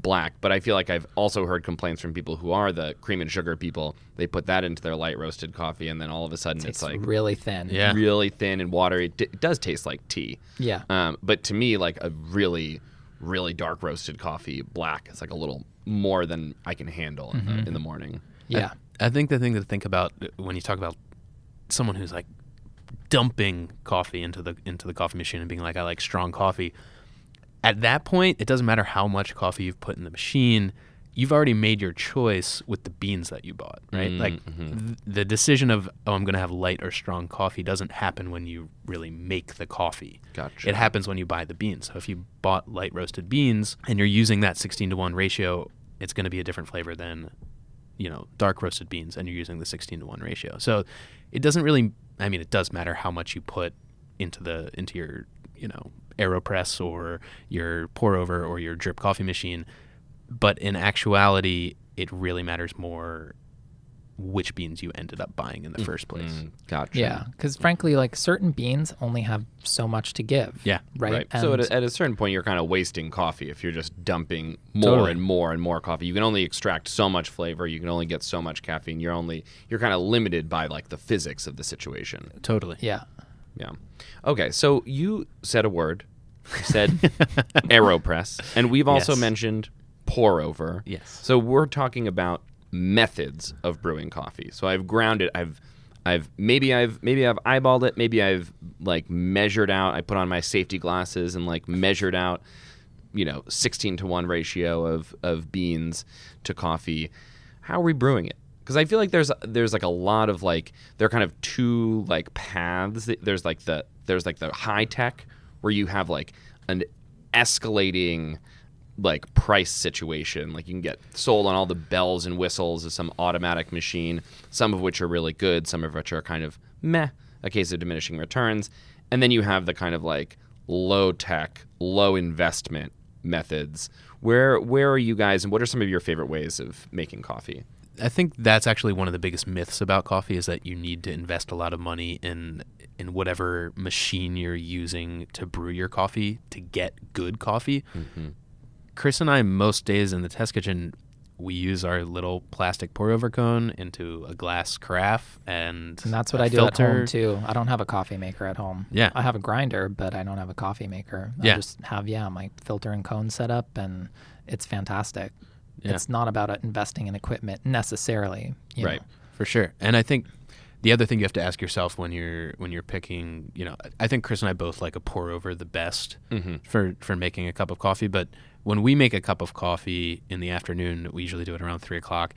black. 0.02 0.34
But 0.40 0.52
I 0.52 0.60
feel 0.60 0.74
like 0.74 0.90
I've 0.90 1.06
also 1.14 1.46
heard 1.46 1.64
complaints 1.64 2.00
from 2.00 2.12
people 2.14 2.36
who 2.36 2.52
are 2.52 2.72
the 2.72 2.94
cream 3.00 3.20
and 3.20 3.30
sugar 3.30 3.56
people. 3.56 3.96
They 4.16 4.26
put 4.26 4.46
that 4.46 4.64
into 4.64 4.82
their 4.82 4.96
light 4.96 5.18
roasted 5.18 5.52
coffee. 5.54 5.88
And 5.88 6.00
then 6.00 6.10
all 6.10 6.24
of 6.24 6.32
a 6.32 6.36
sudden 6.36 6.58
it's, 6.58 6.66
It's 6.66 6.82
like 6.82 7.00
really 7.04 7.34
thin. 7.34 7.68
Yeah. 7.70 7.92
really 7.92 8.30
thin 8.30 8.60
and 8.60 8.70
watery. 8.72 9.06
It, 9.06 9.16
d- 9.16 9.24
it 9.24 9.40
does 9.40 9.58
taste 9.58 9.86
like 9.86 10.06
tea. 10.08 10.38
Yeah. 10.58 10.82
Um, 10.88 11.16
but 11.22 11.42
to 11.44 11.54
me, 11.54 11.76
like 11.76 11.98
a 12.02 12.10
really, 12.10 12.80
really 13.20 13.52
dark 13.54 13.82
roasted 13.82 14.18
coffee, 14.18 14.62
black, 14.62 15.08
is 15.12 15.20
like 15.20 15.30
a 15.30 15.36
little 15.36 15.64
more 15.86 16.26
than 16.26 16.54
I 16.66 16.74
can 16.74 16.86
handle 16.86 17.32
in, 17.32 17.46
the, 17.46 17.52
in 17.68 17.72
the 17.74 17.80
morning. 17.80 18.20
Yeah. 18.48 18.72
I 19.00 19.08
think 19.10 19.30
the 19.30 19.38
thing 19.38 19.54
to 19.54 19.62
think 19.62 19.84
about 19.84 20.12
when 20.36 20.56
you 20.56 20.62
talk 20.62 20.76
about 20.78 20.94
someone 21.70 21.96
who's 21.96 22.12
like 22.12 22.26
dumping 23.08 23.70
coffee 23.84 24.22
into 24.22 24.42
the 24.42 24.56
into 24.64 24.86
the 24.86 24.94
coffee 24.94 25.18
machine 25.18 25.40
and 25.40 25.48
being 25.48 25.60
like, 25.62 25.76
I 25.76 25.82
like 25.82 26.00
strong 26.00 26.32
coffee. 26.32 26.72
At 27.62 27.80
that 27.82 28.04
point, 28.04 28.40
it 28.40 28.46
doesn't 28.46 28.66
matter 28.66 28.84
how 28.84 29.06
much 29.06 29.34
coffee 29.34 29.64
you've 29.64 29.80
put 29.80 29.96
in 29.96 30.04
the 30.04 30.10
machine. 30.10 30.72
You've 31.12 31.32
already 31.32 31.54
made 31.54 31.82
your 31.82 31.92
choice 31.92 32.62
with 32.66 32.84
the 32.84 32.90
beans 32.90 33.28
that 33.30 33.44
you 33.44 33.52
bought, 33.52 33.80
right? 33.92 34.12
Like 34.12 34.34
mm-hmm. 34.44 34.86
th- 34.86 34.98
the 35.06 35.24
decision 35.24 35.70
of 35.70 35.90
oh, 36.06 36.12
I'm 36.12 36.24
going 36.24 36.34
to 36.34 36.38
have 36.38 36.50
light 36.50 36.82
or 36.82 36.90
strong 36.90 37.28
coffee 37.28 37.62
doesn't 37.62 37.92
happen 37.92 38.30
when 38.30 38.46
you 38.46 38.68
really 38.86 39.10
make 39.10 39.56
the 39.56 39.66
coffee. 39.66 40.20
Gotcha. 40.32 40.68
It 40.68 40.74
happens 40.74 41.06
when 41.08 41.18
you 41.18 41.26
buy 41.26 41.44
the 41.44 41.54
beans. 41.54 41.88
So 41.88 41.94
if 41.96 42.08
you 42.08 42.24
bought 42.40 42.72
light 42.72 42.94
roasted 42.94 43.28
beans 43.28 43.76
and 43.88 43.98
you're 43.98 44.06
using 44.06 44.40
that 44.40 44.56
16 44.56 44.90
to 44.90 44.96
1 44.96 45.14
ratio, 45.14 45.68
it's 45.98 46.12
going 46.12 46.24
to 46.24 46.30
be 46.30 46.40
a 46.40 46.44
different 46.44 46.68
flavor 46.68 46.94
than 46.94 47.30
you 48.00 48.08
know 48.08 48.26
dark 48.38 48.62
roasted 48.62 48.88
beans 48.88 49.16
and 49.16 49.28
you're 49.28 49.36
using 49.36 49.58
the 49.58 49.66
16 49.66 50.00
to 50.00 50.06
1 50.06 50.20
ratio 50.20 50.56
so 50.56 50.84
it 51.32 51.42
doesn't 51.42 51.62
really 51.62 51.92
i 52.18 52.30
mean 52.30 52.40
it 52.40 52.48
does 52.48 52.72
matter 52.72 52.94
how 52.94 53.10
much 53.10 53.34
you 53.34 53.42
put 53.42 53.74
into 54.18 54.42
the 54.42 54.70
into 54.72 54.96
your 54.96 55.26
you 55.54 55.68
know 55.68 55.92
aeropress 56.18 56.84
or 56.84 57.20
your 57.48 57.88
pour 57.88 58.16
over 58.16 58.44
or 58.44 58.58
your 58.58 58.74
drip 58.74 58.98
coffee 58.98 59.24
machine 59.24 59.64
but 60.28 60.58
in 60.58 60.76
actuality 60.76 61.74
it 61.96 62.10
really 62.12 62.42
matters 62.42 62.76
more 62.78 63.34
which 64.22 64.54
beans 64.54 64.82
you 64.82 64.92
ended 64.96 65.18
up 65.18 65.34
buying 65.34 65.64
in 65.64 65.72
the 65.72 65.82
first 65.82 66.06
place 66.06 66.30
Mm, 66.30 66.50
gotcha. 66.66 66.98
Yeah. 66.98 67.24
Because 67.30 67.56
frankly, 67.56 67.96
like 67.96 68.14
certain 68.14 68.50
beans 68.50 68.92
only 69.00 69.22
have 69.22 69.46
so 69.64 69.88
much 69.88 70.12
to 70.12 70.22
give. 70.22 70.60
Yeah. 70.62 70.80
Right. 70.98 71.12
Right. 71.12 71.40
so 71.40 71.54
at 71.54 71.60
a, 71.60 71.72
at 71.72 71.82
a 71.82 71.88
certain 71.88 72.16
point, 72.16 72.32
you're 72.34 72.42
kind 72.42 72.58
of 72.58 72.68
wasting 72.68 73.10
coffee 73.10 73.48
if 73.48 73.62
you're 73.62 73.72
just 73.72 74.04
dumping 74.04 74.58
more 74.74 74.90
Totally. 74.90 75.12
and 75.12 75.22
more 75.22 75.52
and 75.52 75.62
more 75.62 75.80
coffee. 75.80 76.04
You 76.04 76.12
can 76.12 76.22
only 76.22 76.42
extract 76.42 76.88
so 76.88 77.08
much 77.08 77.30
flavor. 77.30 77.66
You 77.66 77.80
can 77.80 77.88
only 77.88 78.04
get 78.04 78.22
so 78.22 78.42
much 78.42 78.60
caffeine. 78.60 79.00
You're 79.00 79.14
only 79.14 79.42
you're 79.70 79.80
kind 79.80 79.94
of 79.94 80.02
limited 80.02 80.50
by 80.50 80.66
like 80.66 80.90
the 80.90 80.98
physics 80.98 81.46
of 81.46 81.56
the 81.56 81.64
situation. 81.64 82.30
totally 82.42 82.76
yeah. 82.80 83.04
Yeah. 83.56 83.70
Okay. 84.24 84.50
So 84.50 84.82
you 84.86 85.26
said 85.42 85.64
a 85.64 85.68
word. 85.70 86.04
You 86.58 86.64
said 86.64 86.90
aeropress, 87.70 88.40
and 88.56 88.70
we've 88.70 88.88
also 88.88 89.12
Yes. 89.12 89.20
mentioned 89.20 89.68
pour 90.06 90.40
over. 90.40 90.82
Yes. 90.86 91.20
So 91.22 91.38
we're 91.38 91.66
talking 91.66 92.08
about 92.08 92.42
methods 92.72 93.54
of 93.62 93.80
brewing 93.82 94.10
coffee. 94.10 94.50
So 94.52 94.66
I've 94.66 94.86
grounded. 94.86 95.30
I've 95.34 95.60
I've 96.06 96.28
maybe 96.38 96.72
I've 96.74 97.02
maybe 97.02 97.26
I've 97.26 97.38
eyeballed 97.46 97.84
it. 97.86 97.96
Maybe 97.96 98.22
I've 98.22 98.52
like 98.80 99.08
measured 99.10 99.70
out. 99.70 99.94
I 99.94 100.00
put 100.00 100.16
on 100.16 100.28
my 100.28 100.40
safety 100.40 100.78
glasses 100.78 101.34
and 101.34 101.46
like 101.46 101.68
measured 101.68 102.14
out, 102.14 102.42
you 103.12 103.24
know, 103.24 103.44
sixteen 103.48 103.96
to 103.98 104.06
one 104.06 104.26
ratio 104.26 104.86
of 104.86 105.14
of 105.22 105.52
beans 105.52 106.04
to 106.44 106.54
coffee. 106.54 107.10
How 107.60 107.74
are 107.80 107.84
we 107.84 107.92
brewing 107.92 108.26
it? 108.26 108.36
Because 108.60 108.76
I 108.76 108.84
feel 108.86 108.98
like 108.98 109.10
there's 109.10 109.30
there's 109.42 109.72
like 109.72 109.82
a 109.82 109.88
lot 109.88 110.28
of 110.30 110.42
like 110.42 110.72
there 110.98 111.06
are 111.06 111.10
kind 111.10 111.24
of 111.24 111.38
two 111.42 112.04
like 112.08 112.32
paths. 112.34 113.08
There's 113.20 113.44
like 113.44 113.60
the 113.64 113.84
there's 114.10 114.26
like 114.26 114.38
the 114.38 114.52
high 114.52 114.84
tech 114.84 115.24
where 115.60 115.70
you 115.70 115.86
have 115.86 116.10
like 116.10 116.32
an 116.68 116.82
escalating 117.32 118.38
like 118.98 119.32
price 119.34 119.70
situation. 119.70 120.52
Like 120.52 120.68
you 120.68 120.74
can 120.74 120.80
get 120.80 120.98
sold 121.14 121.46
on 121.46 121.54
all 121.54 121.66
the 121.66 121.74
bells 121.74 122.26
and 122.26 122.36
whistles 122.36 122.84
of 122.84 122.92
some 122.92 123.12
automatic 123.18 123.72
machine, 123.72 124.20
some 124.50 124.74
of 124.74 124.80
which 124.80 125.00
are 125.00 125.08
really 125.08 125.32
good, 125.32 125.66
some 125.66 125.84
of 125.84 125.94
which 125.94 126.12
are 126.12 126.22
kind 126.22 126.44
of 126.44 126.58
meh, 126.82 127.08
a 127.42 127.50
case 127.50 127.72
of 127.72 127.80
diminishing 127.80 128.18
returns. 128.18 128.68
And 129.10 129.22
then 129.22 129.30
you 129.30 129.42
have 129.42 129.66
the 129.66 129.74
kind 129.74 129.94
of 129.94 130.02
like 130.02 130.36
low 130.66 131.12
tech, 131.12 131.64
low 131.78 132.16
investment 132.16 132.92
methods. 133.22 133.88
Where 134.20 134.60
where 134.60 134.90
are 134.90 134.98
you 134.98 135.14
guys 135.14 135.44
and 135.44 135.52
what 135.52 135.62
are 135.62 135.66
some 135.66 135.82
of 135.82 135.88
your 135.88 136.00
favorite 136.00 136.28
ways 136.28 136.60
of 136.60 136.88
making 136.92 137.22
coffee? 137.22 137.64
I 138.00 138.08
think 138.08 138.34
that's 138.38 138.66
actually 138.66 138.92
one 138.92 139.08
of 139.08 139.12
the 139.12 139.18
biggest 139.18 139.46
myths 139.46 139.80
about 139.80 140.04
coffee 140.04 140.36
is 140.36 140.46
that 140.46 140.64
you 140.66 140.74
need 140.76 141.02
to 141.04 141.12
invest 141.12 141.50
a 141.50 141.54
lot 141.54 141.72
of 141.72 141.80
money 141.80 142.18
in 142.22 142.62
in 142.98 143.14
whatever 143.14 143.72
machine 143.76 144.36
you're 144.36 144.54
using 144.54 145.26
to 145.32 145.46
brew 145.46 145.70
your 145.70 145.88
coffee 145.88 146.38
to 146.50 146.60
get 146.60 147.12
good 147.14 147.38
coffee. 147.38 147.82
Mm-hmm. 147.94 148.28
Chris 148.94 149.20
and 149.20 149.30
I 149.30 149.40
most 149.42 149.86
days 149.86 150.12
in 150.12 150.20
the 150.20 150.28
test 150.28 150.52
kitchen 150.52 150.92
we 151.40 151.54
use 151.54 151.84
our 151.84 152.04
little 152.04 152.42
plastic 152.50 152.92
pour 152.92 153.10
over 153.10 153.30
cone 153.30 153.72
into 153.78 154.26
a 154.28 154.34
glass 154.34 154.76
carafe 154.76 155.38
and 155.46 155.98
And 156.04 156.12
that's 156.12 156.32
what 156.32 156.42
a 156.42 156.44
I 156.44 156.48
do 156.48 156.56
filter. 156.56 156.84
at 156.84 156.96
home 156.96 157.06
too. 157.06 157.42
I 157.46 157.52
don't 157.52 157.68
have 157.68 157.80
a 157.80 157.86
coffee 157.86 158.18
maker 158.18 158.44
at 158.46 158.56
home. 158.58 158.86
Yeah. 158.90 159.10
I 159.14 159.22
have 159.22 159.34
a 159.36 159.38
grinder, 159.38 159.88
but 159.88 160.14
I 160.14 160.22
don't 160.22 160.36
have 160.38 160.50
a 160.50 160.54
coffee 160.54 160.86
maker. 160.86 161.32
I 161.40 161.54
just 161.56 161.80
have 161.82 162.08
yeah 162.08 162.28
my 162.28 162.50
filter 162.62 162.92
and 162.92 163.02
cone 163.04 163.30
set 163.30 163.50
up, 163.50 163.76
and 163.76 164.10
it's 164.46 164.66
fantastic. 164.66 165.32
Yeah. 165.82 165.92
It's 165.92 166.08
not 166.08 166.28
about 166.28 166.50
uh, 166.50 166.56
investing 166.62 167.06
in 167.06 167.14
equipment 167.14 167.60
necessarily. 167.64 168.54
you 168.74 168.84
Right. 168.86 169.00
know. 169.00 169.06
For 169.32 169.44
sure. 169.44 169.72
And 169.80 169.96
I 169.96 170.02
think 170.02 170.26
the 170.82 170.92
other 170.92 171.06
thing 171.06 171.18
you 171.18 171.24
have 171.24 171.32
to 171.34 171.42
ask 171.42 171.60
yourself 171.62 171.96
when 171.98 172.12
you're 172.12 172.52
when 172.58 172.72
you're 172.72 172.82
picking, 172.82 173.50
you 173.54 173.64
know, 173.64 173.76
I 173.98 174.06
think 174.06 174.24
Chris 174.24 174.42
and 174.42 174.48
I 174.48 174.52
both 174.52 174.82
like 174.82 174.96
a 174.96 175.00
pour 175.00 175.30
over 175.30 175.54
the 175.54 175.64
best 175.64 176.16
for 176.68 176.94
for 177.00 177.16
making 177.16 177.48
a 177.48 177.52
cup 177.52 177.70
of 177.70 177.78
coffee. 177.78 178.06
But 178.08 178.28
when 178.64 178.82
we 178.82 178.94
make 178.94 179.14
a 179.14 179.20
cup 179.20 179.40
of 179.40 179.54
coffee 179.54 180.22
in 180.28 180.40
the 180.40 180.50
afternoon, 180.50 181.08
we 181.12 181.22
usually 181.22 181.44
do 181.44 181.54
it 181.54 181.62
around 181.62 181.78
three 181.80 181.96
o'clock. 181.96 182.34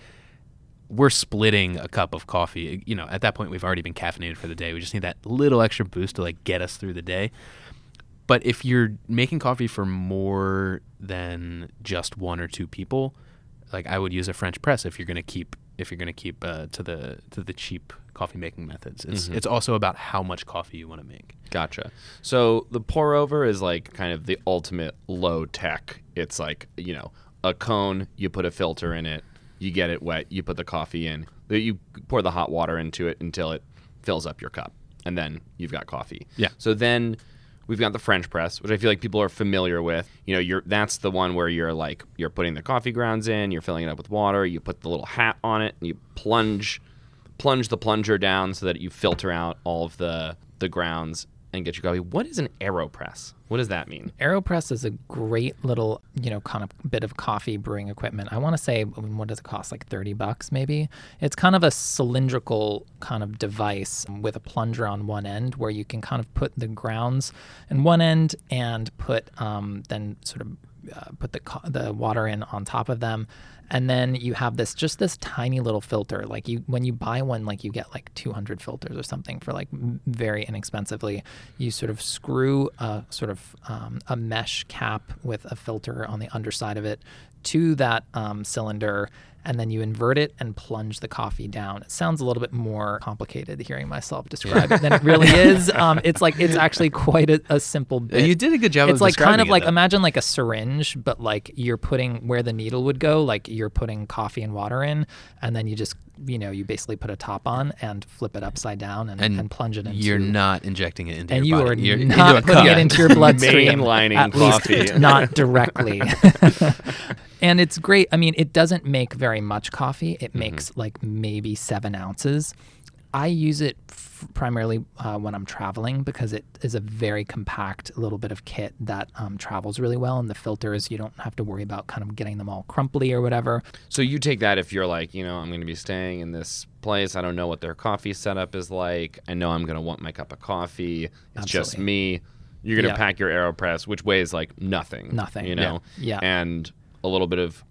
We're 0.90 1.10
splitting 1.10 1.78
a 1.78 1.88
cup 1.88 2.14
of 2.14 2.28
coffee. 2.28 2.84
You 2.86 2.96
know, 2.96 3.08
at 3.10 3.22
that 3.22 3.36
point, 3.36 3.50
we've 3.50 3.64
already 3.64 3.82
been 3.82 3.94
caffeinated 3.94 4.38
for 4.38 4.48
the 4.48 4.56
day. 4.56 4.74
We 4.74 4.80
just 4.80 4.94
need 4.94 5.04
that 5.04 5.18
little 5.26 5.62
extra 5.62 5.84
boost 5.86 6.16
to 6.16 6.22
like 6.22 6.44
get 6.46 6.62
us 6.62 6.78
through 6.78 6.94
the 6.94 7.02
day. 7.02 7.32
But 8.28 8.46
if 8.46 8.64
you're 8.64 8.94
making 9.10 9.40
coffee 9.40 9.68
for 9.68 9.86
more 9.86 10.82
than 11.00 11.70
just 11.82 12.18
one 12.18 12.40
or 12.40 12.48
two 12.48 12.68
people, 12.68 13.14
like 13.74 13.88
I 13.88 14.00
would 14.00 14.14
use 14.14 14.28
a 14.28 14.34
French 14.34 14.62
press 14.62 14.86
if 14.86 14.98
you're 14.98 15.06
going 15.06 15.16
to 15.16 15.24
keep 15.24 15.56
if 15.78 15.92
you're 15.92 15.98
going 15.98 16.08
to 16.08 16.14
keep 16.14 16.44
uh, 16.44 16.68
to 16.72 16.84
the 16.84 17.20
to 17.32 17.44
the 17.44 17.54
cheap 17.54 17.94
coffee 18.14 18.38
making 18.38 18.68
methods. 18.68 19.06
It's 19.06 19.28
it's 19.28 19.48
also 19.48 19.74
about 19.74 19.96
how 19.96 20.24
much 20.24 20.46
coffee 20.46 20.78
you 20.78 20.88
want 20.88 21.02
to 21.02 21.08
make. 21.08 21.36
Gotcha. 21.50 21.92
So 22.22 22.68
the 22.72 22.80
pour 22.80 23.14
over 23.14 23.44
is 23.44 23.62
like 23.62 23.94
kind 23.94 24.14
of 24.14 24.26
the 24.26 24.40
ultimate 24.46 24.96
low 25.08 25.46
tech. 25.46 26.02
It's 26.16 26.40
like, 26.40 26.68
you 26.78 26.94
know, 26.94 27.12
a 27.44 27.54
cone, 27.54 28.08
you 28.16 28.30
put 28.30 28.46
a 28.46 28.52
filter 28.52 28.94
in 28.94 29.06
it, 29.06 29.24
you 29.60 29.72
get 29.72 29.90
it 29.90 30.02
wet, 30.02 30.32
you 30.32 30.44
put 30.44 30.58
the 30.58 30.64
coffee 30.64 31.08
in, 31.08 31.26
you 31.50 31.80
pour 32.08 32.22
the 32.22 32.32
hot 32.32 32.52
water 32.52 32.78
into 32.78 33.08
it 33.08 33.18
until 33.20 33.52
it 33.52 33.64
fills 34.02 34.26
up 34.26 34.42
your 34.42 34.50
cup. 34.50 34.74
And 35.06 35.18
then 35.18 35.42
you've 35.58 35.72
got 35.72 35.88
coffee. 35.88 36.28
Yeah. 36.38 36.50
So 36.58 36.74
then 36.74 37.18
we've 37.68 37.80
got 37.80 37.94
the 37.94 38.00
French 38.00 38.30
press, 38.30 38.62
which 38.62 38.72
I 38.72 38.78
feel 38.78 38.90
like 38.90 39.02
people 39.02 39.22
are 39.22 39.30
familiar 39.30 39.82
with. 39.82 40.10
You 40.26 40.36
know, 40.36 40.40
you're 40.40 40.64
that's 40.66 40.98
the 40.98 41.12
one 41.12 41.36
where 41.36 41.50
you're 41.50 41.74
like 41.74 42.04
you're 42.18 42.30
putting 42.30 42.54
the 42.54 42.62
coffee 42.62 42.92
grounds 42.92 43.28
in, 43.28 43.52
you're 43.52 43.62
filling 43.62 43.86
it 43.86 43.90
up 43.90 43.98
with 43.98 44.10
water, 44.10 44.46
you 44.46 44.60
put 44.60 44.82
the 44.82 44.90
little 44.90 45.06
hat 45.06 45.38
on 45.44 45.62
it, 45.62 45.76
and 45.80 45.88
you 45.88 45.98
plunge 46.16 46.82
plunge 47.38 47.68
the 47.70 47.78
plunger 47.78 48.18
down 48.18 48.54
so 48.54 48.66
that 48.66 48.80
you 48.80 48.90
filter 48.90 49.32
out 49.32 49.58
all 49.64 49.86
of 49.86 49.98
the 49.98 50.38
the 50.60 50.70
grounds 50.70 51.28
and 51.52 51.66
get 51.66 51.76
your 51.76 51.84
coffee. 51.84 52.00
What 52.00 52.26
is 52.26 52.40
an 52.40 52.50
AeroPress? 52.62 53.34
What 53.54 53.60
does 53.60 53.68
that 53.68 53.88
mean? 53.88 54.12
AeroPress 54.20 54.72
is 54.72 54.84
a 54.84 54.90
great 54.90 55.64
little, 55.64 56.02
you 56.20 56.32
know, 56.32 56.42
kind 56.42 56.64
of 56.64 56.72
bit 56.90 57.04
of 57.04 57.18
coffee 57.18 57.56
brewing 57.56 57.88
equipment. 57.88 58.30
I 58.34 58.40
want 58.40 58.58
to 58.58 58.64
say, 58.64 58.82
what 58.84 59.28
does 59.28 59.38
it 59.38 59.44
cost? 59.44 59.72
Like 59.72 59.86
30 59.86 60.14
bucks, 60.14 60.52
maybe? 60.52 60.90
It's 61.22 61.36
kind 61.36 61.56
of 61.56 61.64
a 61.64 61.70
cylindrical 61.70 62.88
kind 63.00 63.22
of 63.22 63.38
device 63.38 64.08
with 64.10 64.36
a 64.36 64.40
plunger 64.40 64.88
on 64.88 65.06
one 65.06 65.28
end 65.28 65.54
where 65.54 65.70
you 65.70 65.86
can 65.86 66.02
kind 66.02 66.20
of 66.20 66.34
put 66.34 66.52
the 66.58 66.66
grounds 66.66 67.32
in 67.70 67.84
one 67.84 68.02
end 68.02 68.36
and 68.50 68.90
put, 68.98 69.30
um, 69.40 69.84
then 69.88 70.16
sort 70.26 70.42
of 70.42 70.48
uh, 70.92 71.12
put 71.20 71.32
the, 71.32 71.42
the 71.66 71.94
water 71.94 72.28
in 72.28 72.44
on 72.44 72.66
top 72.66 72.90
of 72.90 73.00
them. 73.00 73.28
And 73.70 73.90
then 73.90 74.16
you 74.16 74.34
have 74.34 74.58
this 74.58 74.74
just 74.74 75.00
this 75.00 75.18
tiny 75.18 75.60
little 75.60 75.82
filter. 75.82 76.26
Like 76.26 76.48
you 76.48 76.64
when 76.68 76.84
you 76.84 76.94
buy 76.94 77.22
one 77.22 77.46
like 77.46 77.64
you 77.64 77.72
get 77.72 77.92
like 77.94 78.14
200 78.14 78.62
filters 78.62 78.98
or 78.98 79.04
something 79.04 79.40
for 79.40 79.54
like 79.54 79.70
very 79.72 80.44
inexpensively. 80.44 81.24
You 81.58 81.72
sort 81.72 81.90
of 81.90 82.02
screw 82.02 82.70
a 82.80 83.04
sort 83.10 83.32
of 83.32 83.56
um, 83.68 84.00
a 84.08 84.16
mesh 84.16 84.66
cap 84.66 85.14
with 85.24 85.46
a 85.46 85.56
filter 85.56 86.06
on 86.08 86.20
the 86.20 86.30
underside 86.36 86.78
of 86.78 86.86
it 86.86 87.02
to 87.44 87.76
that 87.76 88.04
um, 88.14 88.44
cylinder 88.44 89.10
and 89.46 89.60
then 89.60 89.70
you 89.70 89.82
invert 89.82 90.18
it 90.18 90.34
and 90.40 90.56
plunge 90.56 91.00
the 91.00 91.08
coffee 91.08 91.48
down. 91.48 91.82
It 91.82 91.92
sounds 91.92 92.22
a 92.22 92.26
little 92.26 92.42
bit 92.42 92.54
more 92.54 93.00
complicated 93.00 93.62
hearing 93.62 93.88
myself 93.88 94.30
describe 94.30 94.72
it 94.72 94.82
than 94.82 94.94
it 94.94 95.04
really 95.04 95.28
is. 95.50 95.70
Um, 95.72 96.00
it's 96.04 96.22
like 96.22 96.40
it's 96.40 96.56
actually 96.56 96.90
quite 96.90 97.30
a, 97.30 97.42
a 97.50 97.60
simple 97.60 98.00
bit. 98.00 98.26
You 98.26 98.36
did 98.36 98.54
a 98.54 98.58
good 98.58 98.72
job 98.72 98.90
It's 98.90 98.98
of 98.98 99.02
like 99.02 99.16
kind 99.16 99.42
of 99.42 99.48
like 99.48 99.64
though. 99.64 99.70
imagine 99.70 100.02
like 100.02 100.18
a 100.18 100.22
syringe, 100.22 100.98
but 101.04 101.20
like 101.20 101.52
you're 101.56 101.78
putting 101.78 102.28
where 102.28 102.44
the 102.44 102.54
needle 102.54 102.84
would 102.86 103.00
go, 103.00 103.24
like 103.24 103.48
you're 103.48 103.70
putting 103.70 104.08
coffee 104.08 104.42
and 104.42 104.54
water 104.54 104.84
in, 104.84 105.06
and 105.42 105.56
then 105.56 105.68
you 105.68 105.76
just 105.76 105.96
you 106.28 106.38
know 106.38 106.52
you 106.52 106.64
basically 106.64 106.96
put 106.96 107.10
a 107.10 107.16
top 107.16 107.48
on 107.48 107.74
and 107.82 108.06
flip 108.06 108.36
it 108.36 108.44
upside 108.44 108.78
down 108.78 109.10
and, 109.10 109.20
and, 109.22 109.50
plunge 109.50 109.78
it 109.78 109.86
into. 109.88 109.98
You're 109.98 110.20
not 110.20 110.64
injecting 110.64 111.08
it 111.08 111.18
into 111.18 111.34
and 111.34 111.46
your 111.46 111.60
you 111.60 111.66
body. 111.66 111.92
are 111.92 111.96
You're 111.98 112.08
not 112.08 112.36
a 112.38 112.42
putting 112.42 112.56
cup. 112.56 112.66
it 112.68 112.78
into 112.78 112.98
your 112.98 113.10
bloodstream. 113.16 113.80
Mainlining 113.80 114.16
at 114.16 114.32
coffee. 114.32 114.76
least 114.82 115.00
not 115.00 115.34
directly. 115.34 116.02
and 117.42 117.60
it's 117.60 117.78
great. 117.78 118.08
I 118.12 118.18
mean, 118.18 118.34
it 118.38 118.54
doesn't 118.54 118.86
make 118.86 119.14
very 119.14 119.33
much 119.42 119.72
coffee. 119.72 120.18
It 120.20 120.34
makes 120.36 120.76
like 120.78 121.02
maybe 121.04 121.56
seven 121.56 121.96
ounces. 121.96 122.54
I 123.16 123.28
use 123.28 123.62
it 123.62 123.78
f- 123.90 124.28
primarily 124.34 124.84
uh, 124.98 125.20
when 125.20 125.36
I'm 125.36 125.46
traveling 125.46 126.02
because 126.02 126.34
it 126.34 126.44
is 126.64 126.74
a 126.74 126.80
very 126.80 127.24
compact 127.24 127.96
little 127.96 128.18
bit 128.18 128.32
of 128.32 128.44
kit 128.46 128.74
that 128.80 129.12
um, 129.18 129.38
travels 129.38 129.80
really 129.80 129.98
well. 129.98 130.18
And 130.18 130.28
the 130.28 130.34
filters, 130.34 130.90
you 130.90 130.98
don't 130.98 131.14
have 131.20 131.36
to 131.36 131.44
worry 131.44 131.62
about 131.62 131.86
kind 131.86 132.02
of 132.02 132.16
getting 132.16 132.40
them 132.40 132.50
all 132.50 132.66
crumply 132.68 133.14
or 133.14 133.22
whatever. 133.22 133.62
So 133.90 134.02
you 134.02 134.18
take 134.18 134.40
that 134.40 134.58
if 134.58 134.74
you're 134.74 134.88
like, 134.88 135.14
you 135.14 135.24
know, 135.24 135.38
I'm 135.38 135.50
going 135.50 135.60
to 135.60 135.66
be 135.68 135.76
staying 135.76 136.22
in 136.22 136.32
this 136.32 136.66
place. 136.82 137.16
I 137.16 137.22
don't 137.22 137.36
know 137.36 137.46
what 137.48 137.62
their 137.62 137.76
coffee 137.76 138.14
setup 138.14 138.56
is 138.56 138.72
like. 138.72 139.20
I 139.28 139.36
know 139.36 139.52
I'm 139.52 139.66
going 139.66 139.76
to 139.78 139.82
want 139.82 140.00
my 140.02 140.12
cup 140.12 140.32
of 140.32 140.40
coffee. 140.40 141.10
It's 141.36 141.46
just 141.46 141.78
me. 141.78 142.22
You're 142.64 142.78
going 142.78 142.86
to 142.86 142.94
Yeah. 142.94 142.98
pack 142.98 143.20
your 143.20 143.30
AeroPress, 143.30 143.86
which 143.86 144.04
weighs 144.04 144.34
like 144.34 144.60
nothing. 144.60 145.10
Nothing. 145.16 145.46
You 145.46 145.54
know. 145.56 145.82
Yeah. 146.00 146.20
Yeah. 146.20 146.20
And 146.24 146.72
a 147.04 147.08
little 147.08 147.28
bit 147.28 147.38
of, 147.38 147.64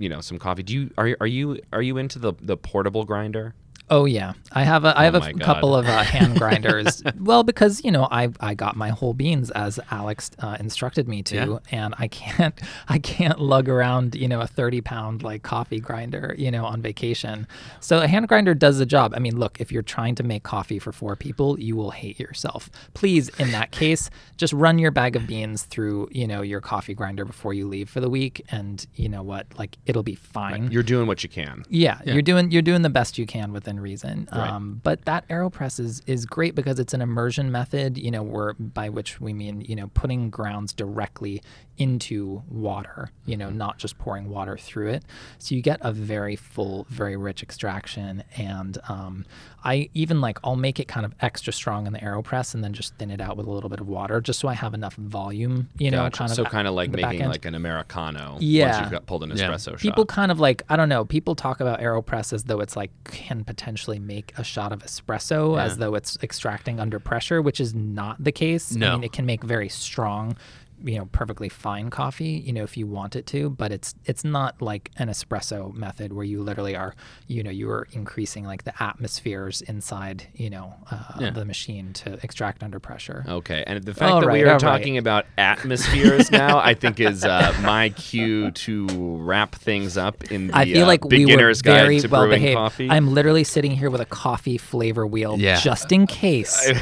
you 0.00 0.08
know, 0.08 0.22
some 0.22 0.38
coffee. 0.38 0.62
Do 0.62 0.72
you 0.72 0.90
are 0.96 1.14
are 1.20 1.26
you 1.26 1.60
are 1.72 1.82
you 1.82 1.98
into 1.98 2.18
the 2.18 2.32
the 2.40 2.56
portable 2.56 3.04
grinder? 3.04 3.54
Oh 3.90 4.04
yeah, 4.04 4.34
I 4.52 4.62
have 4.62 4.84
a 4.84 4.96
I 4.98 5.04
have 5.04 5.16
Oh 5.16 5.22
a 5.22 5.32
couple 5.34 5.74
of 5.74 5.86
uh, 5.86 6.04
hand 6.04 6.38
grinders. 6.38 7.02
well, 7.18 7.42
because 7.42 7.84
you 7.84 7.90
know 7.90 8.06
I 8.10 8.28
I 8.38 8.54
got 8.54 8.76
my 8.76 8.90
whole 8.90 9.14
beans 9.14 9.50
as 9.50 9.80
Alex 9.90 10.30
uh, 10.38 10.56
instructed 10.60 11.08
me 11.08 11.22
to, 11.24 11.34
Yeah. 11.34 11.58
and 11.72 11.94
I 11.98 12.06
can't 12.06 12.54
I 12.88 12.98
can't 13.00 13.40
lug 13.40 13.68
around 13.68 14.14
you 14.14 14.28
know 14.28 14.40
a 14.40 14.46
thirty 14.46 14.80
pound 14.80 15.24
like 15.24 15.42
coffee 15.42 15.80
grinder 15.80 16.34
you 16.38 16.50
know 16.52 16.64
on 16.66 16.80
vacation. 16.80 17.48
So 17.80 18.00
a 18.00 18.06
hand 18.06 18.28
grinder 18.28 18.54
does 18.54 18.78
the 18.78 18.86
job. 18.86 19.12
I 19.16 19.18
mean, 19.18 19.36
look, 19.36 19.60
if 19.60 19.72
you're 19.72 19.82
trying 19.82 20.14
to 20.16 20.22
make 20.22 20.44
coffee 20.44 20.78
for 20.78 20.92
four 20.92 21.16
people, 21.16 21.58
you 21.58 21.74
will 21.74 21.90
hate 21.90 22.20
yourself. 22.20 22.70
Please, 22.94 23.28
in 23.40 23.50
that 23.50 23.70
case, 23.82 24.08
just 24.36 24.52
run 24.52 24.78
your 24.78 24.92
bag 24.92 25.16
of 25.16 25.26
beans 25.26 25.64
through 25.64 26.08
you 26.12 26.28
know 26.28 26.42
your 26.42 26.60
coffee 26.60 26.94
grinder 26.94 27.24
before 27.24 27.54
you 27.54 27.66
leave 27.66 27.90
for 27.90 27.98
the 28.00 28.08
week, 28.10 28.44
and 28.50 28.86
you 28.94 29.08
know 29.08 29.24
what, 29.24 29.46
like 29.58 29.76
it'll 29.84 30.04
be 30.04 30.14
fine. 30.14 30.70
You're 30.70 30.84
doing 30.84 31.08
what 31.08 31.24
you 31.24 31.28
can. 31.28 31.64
Yeah, 31.68 31.98
you're 32.04 32.22
doing 32.22 32.52
you're 32.52 32.62
doing 32.62 32.82
the 32.82 32.88
best 32.90 33.18
you 33.18 33.26
can 33.26 33.52
within 33.52 33.79
reason. 33.80 34.28
Um, 34.32 34.80
but 34.82 35.04
that 35.04 35.26
AeroPress 35.28 35.80
is 35.80 36.02
is 36.06 36.26
great 36.26 36.54
because 36.54 36.78
it's 36.78 36.94
an 36.94 37.00
immersion 37.00 37.50
method. 37.50 37.98
You 37.98 38.10
know, 38.10 38.22
where 38.22 38.54
by 38.54 38.88
which 38.88 39.20
we 39.20 39.32
mean 39.32 39.60
you 39.62 39.76
know 39.76 39.88
putting 39.94 40.30
grounds 40.30 40.72
directly 40.72 41.42
into 41.80 42.42
water. 42.48 43.10
You 43.24 43.36
know, 43.36 43.48
not 43.50 43.78
just 43.78 43.96
pouring 43.98 44.28
water 44.28 44.56
through 44.58 44.90
it. 44.90 45.04
So 45.38 45.54
you 45.54 45.62
get 45.62 45.78
a 45.82 45.92
very 45.92 46.36
full, 46.36 46.84
very 46.90 47.16
rich 47.16 47.42
extraction. 47.42 48.22
And 48.36 48.76
um, 48.88 49.24
I 49.64 49.88
even 49.94 50.20
like 50.20 50.38
I'll 50.44 50.56
make 50.56 50.78
it 50.80 50.88
kind 50.88 51.06
of 51.06 51.14
extra 51.20 51.52
strong 51.52 51.86
in 51.86 51.92
the 51.92 52.00
AeroPress 52.00 52.54
and 52.54 52.62
then 52.62 52.72
just 52.72 52.94
thin 52.96 53.10
it 53.10 53.20
out 53.20 53.36
with 53.36 53.46
a 53.46 53.50
little 53.50 53.70
bit 53.70 53.80
of 53.80 53.88
water, 53.88 54.20
just 54.20 54.40
so 54.40 54.48
I 54.48 54.54
have 54.54 54.74
enough 54.74 54.94
volume. 54.94 55.68
You 55.78 55.90
know, 55.90 55.98
Gotcha. 56.04 56.18
kind 56.18 56.30
of 56.30 56.36
so 56.36 56.44
kind 56.44 56.68
of 56.68 56.74
like 56.74 56.90
making 56.90 57.26
like 57.28 57.44
an 57.44 57.54
americano. 57.54 58.32
Once 58.32 58.42
Yeah. 58.42 58.80
you've 58.82 58.90
got 58.90 59.06
pulled 59.06 59.22
an 59.22 59.30
Yeah. 59.30 59.48
espresso 59.48 59.70
shot. 59.72 59.78
People 59.80 60.04
kind 60.06 60.30
of 60.30 60.40
like 60.40 60.62
I 60.68 60.76
don't 60.76 60.88
know. 60.88 61.04
People 61.04 61.34
talk 61.34 61.60
about 61.60 61.80
Aeropress 61.80 62.32
as 62.32 62.44
though 62.44 62.60
it's 62.60 62.76
like 62.76 62.90
can 63.04 63.44
potentially 63.44 63.98
make 63.98 64.32
a 64.36 64.44
shot 64.44 64.72
of 64.72 64.82
espresso, 64.84 65.60
as 65.60 65.78
though 65.78 65.94
it's 65.94 66.18
extracting 66.22 66.80
under 66.80 66.98
pressure, 66.98 67.40
which 67.40 67.60
is 67.60 67.74
not 67.74 68.22
the 68.22 68.32
case. 68.32 68.74
I 68.74 68.78
No. 68.78 68.92
mean, 68.94 69.04
it 69.04 69.12
can 69.12 69.24
make 69.26 69.42
very 69.44 69.68
strong, 69.68 70.36
you 70.82 70.98
know, 70.98 71.06
perfectly 71.12 71.48
fine 71.48 71.90
coffee, 71.90 72.42
you 72.44 72.52
know, 72.52 72.62
if 72.62 72.76
you 72.76 72.86
want 72.86 73.16
it 73.16 73.26
to, 73.28 73.50
but 73.50 73.70
it's 73.72 73.94
it's 74.04 74.24
not 74.24 74.60
like 74.62 74.90
an 74.96 75.08
espresso 75.08 75.72
method 75.74 76.12
where 76.12 76.24
you 76.24 76.42
literally 76.42 76.74
are, 76.76 76.94
you 77.26 77.42
know, 77.42 77.50
you 77.50 77.70
are 77.70 77.86
increasing 77.92 78.44
like 78.44 78.64
the 78.64 78.82
atmospheres 78.82 79.60
inside, 79.62 80.26
you 80.34 80.50
know, 80.50 80.74
uh, 80.90 81.12
Yeah. 81.20 81.30
the 81.30 81.44
machine 81.44 81.92
to 81.94 82.18
extract 82.22 82.62
under 82.62 82.78
pressure. 82.80 83.24
Okay, 83.28 83.64
and 83.66 83.82
the 83.84 83.94
fact 83.94 84.12
All 84.12 84.20
that 84.20 84.32
we 84.32 84.42
are 84.44 84.58
talking 84.58 84.94
right. 84.94 84.98
about 85.00 85.26
atmospheres 85.38 86.30
now, 86.30 86.58
I 86.58 86.74
think 86.74 87.00
is 87.00 87.24
uh, 87.24 87.54
my 87.62 87.90
cue 87.90 88.50
to 88.52 88.86
wrap 89.18 89.54
things 89.54 89.96
up 89.96 90.30
in 90.32 90.48
the 90.48 90.56
I 90.56 90.64
feel 90.64 90.84
uh, 90.84 90.86
like 90.86 91.04
we 91.04 91.20
were 91.20 91.26
beginner's 91.26 91.60
very 91.62 91.96
guide 91.96 92.02
to 92.02 92.08
well 92.08 92.22
brewing 92.22 92.40
behaved. 92.40 92.56
coffee. 92.56 92.90
I'm 92.90 93.12
literally 93.12 93.44
sitting 93.44 93.72
here 93.72 93.90
with 93.90 94.00
a 94.00 94.06
coffee 94.06 94.58
flavor 94.58 95.06
wheel 95.06 95.36
Yeah. 95.38 95.60
just 95.60 95.92
in 95.92 96.06
case. 96.06 96.72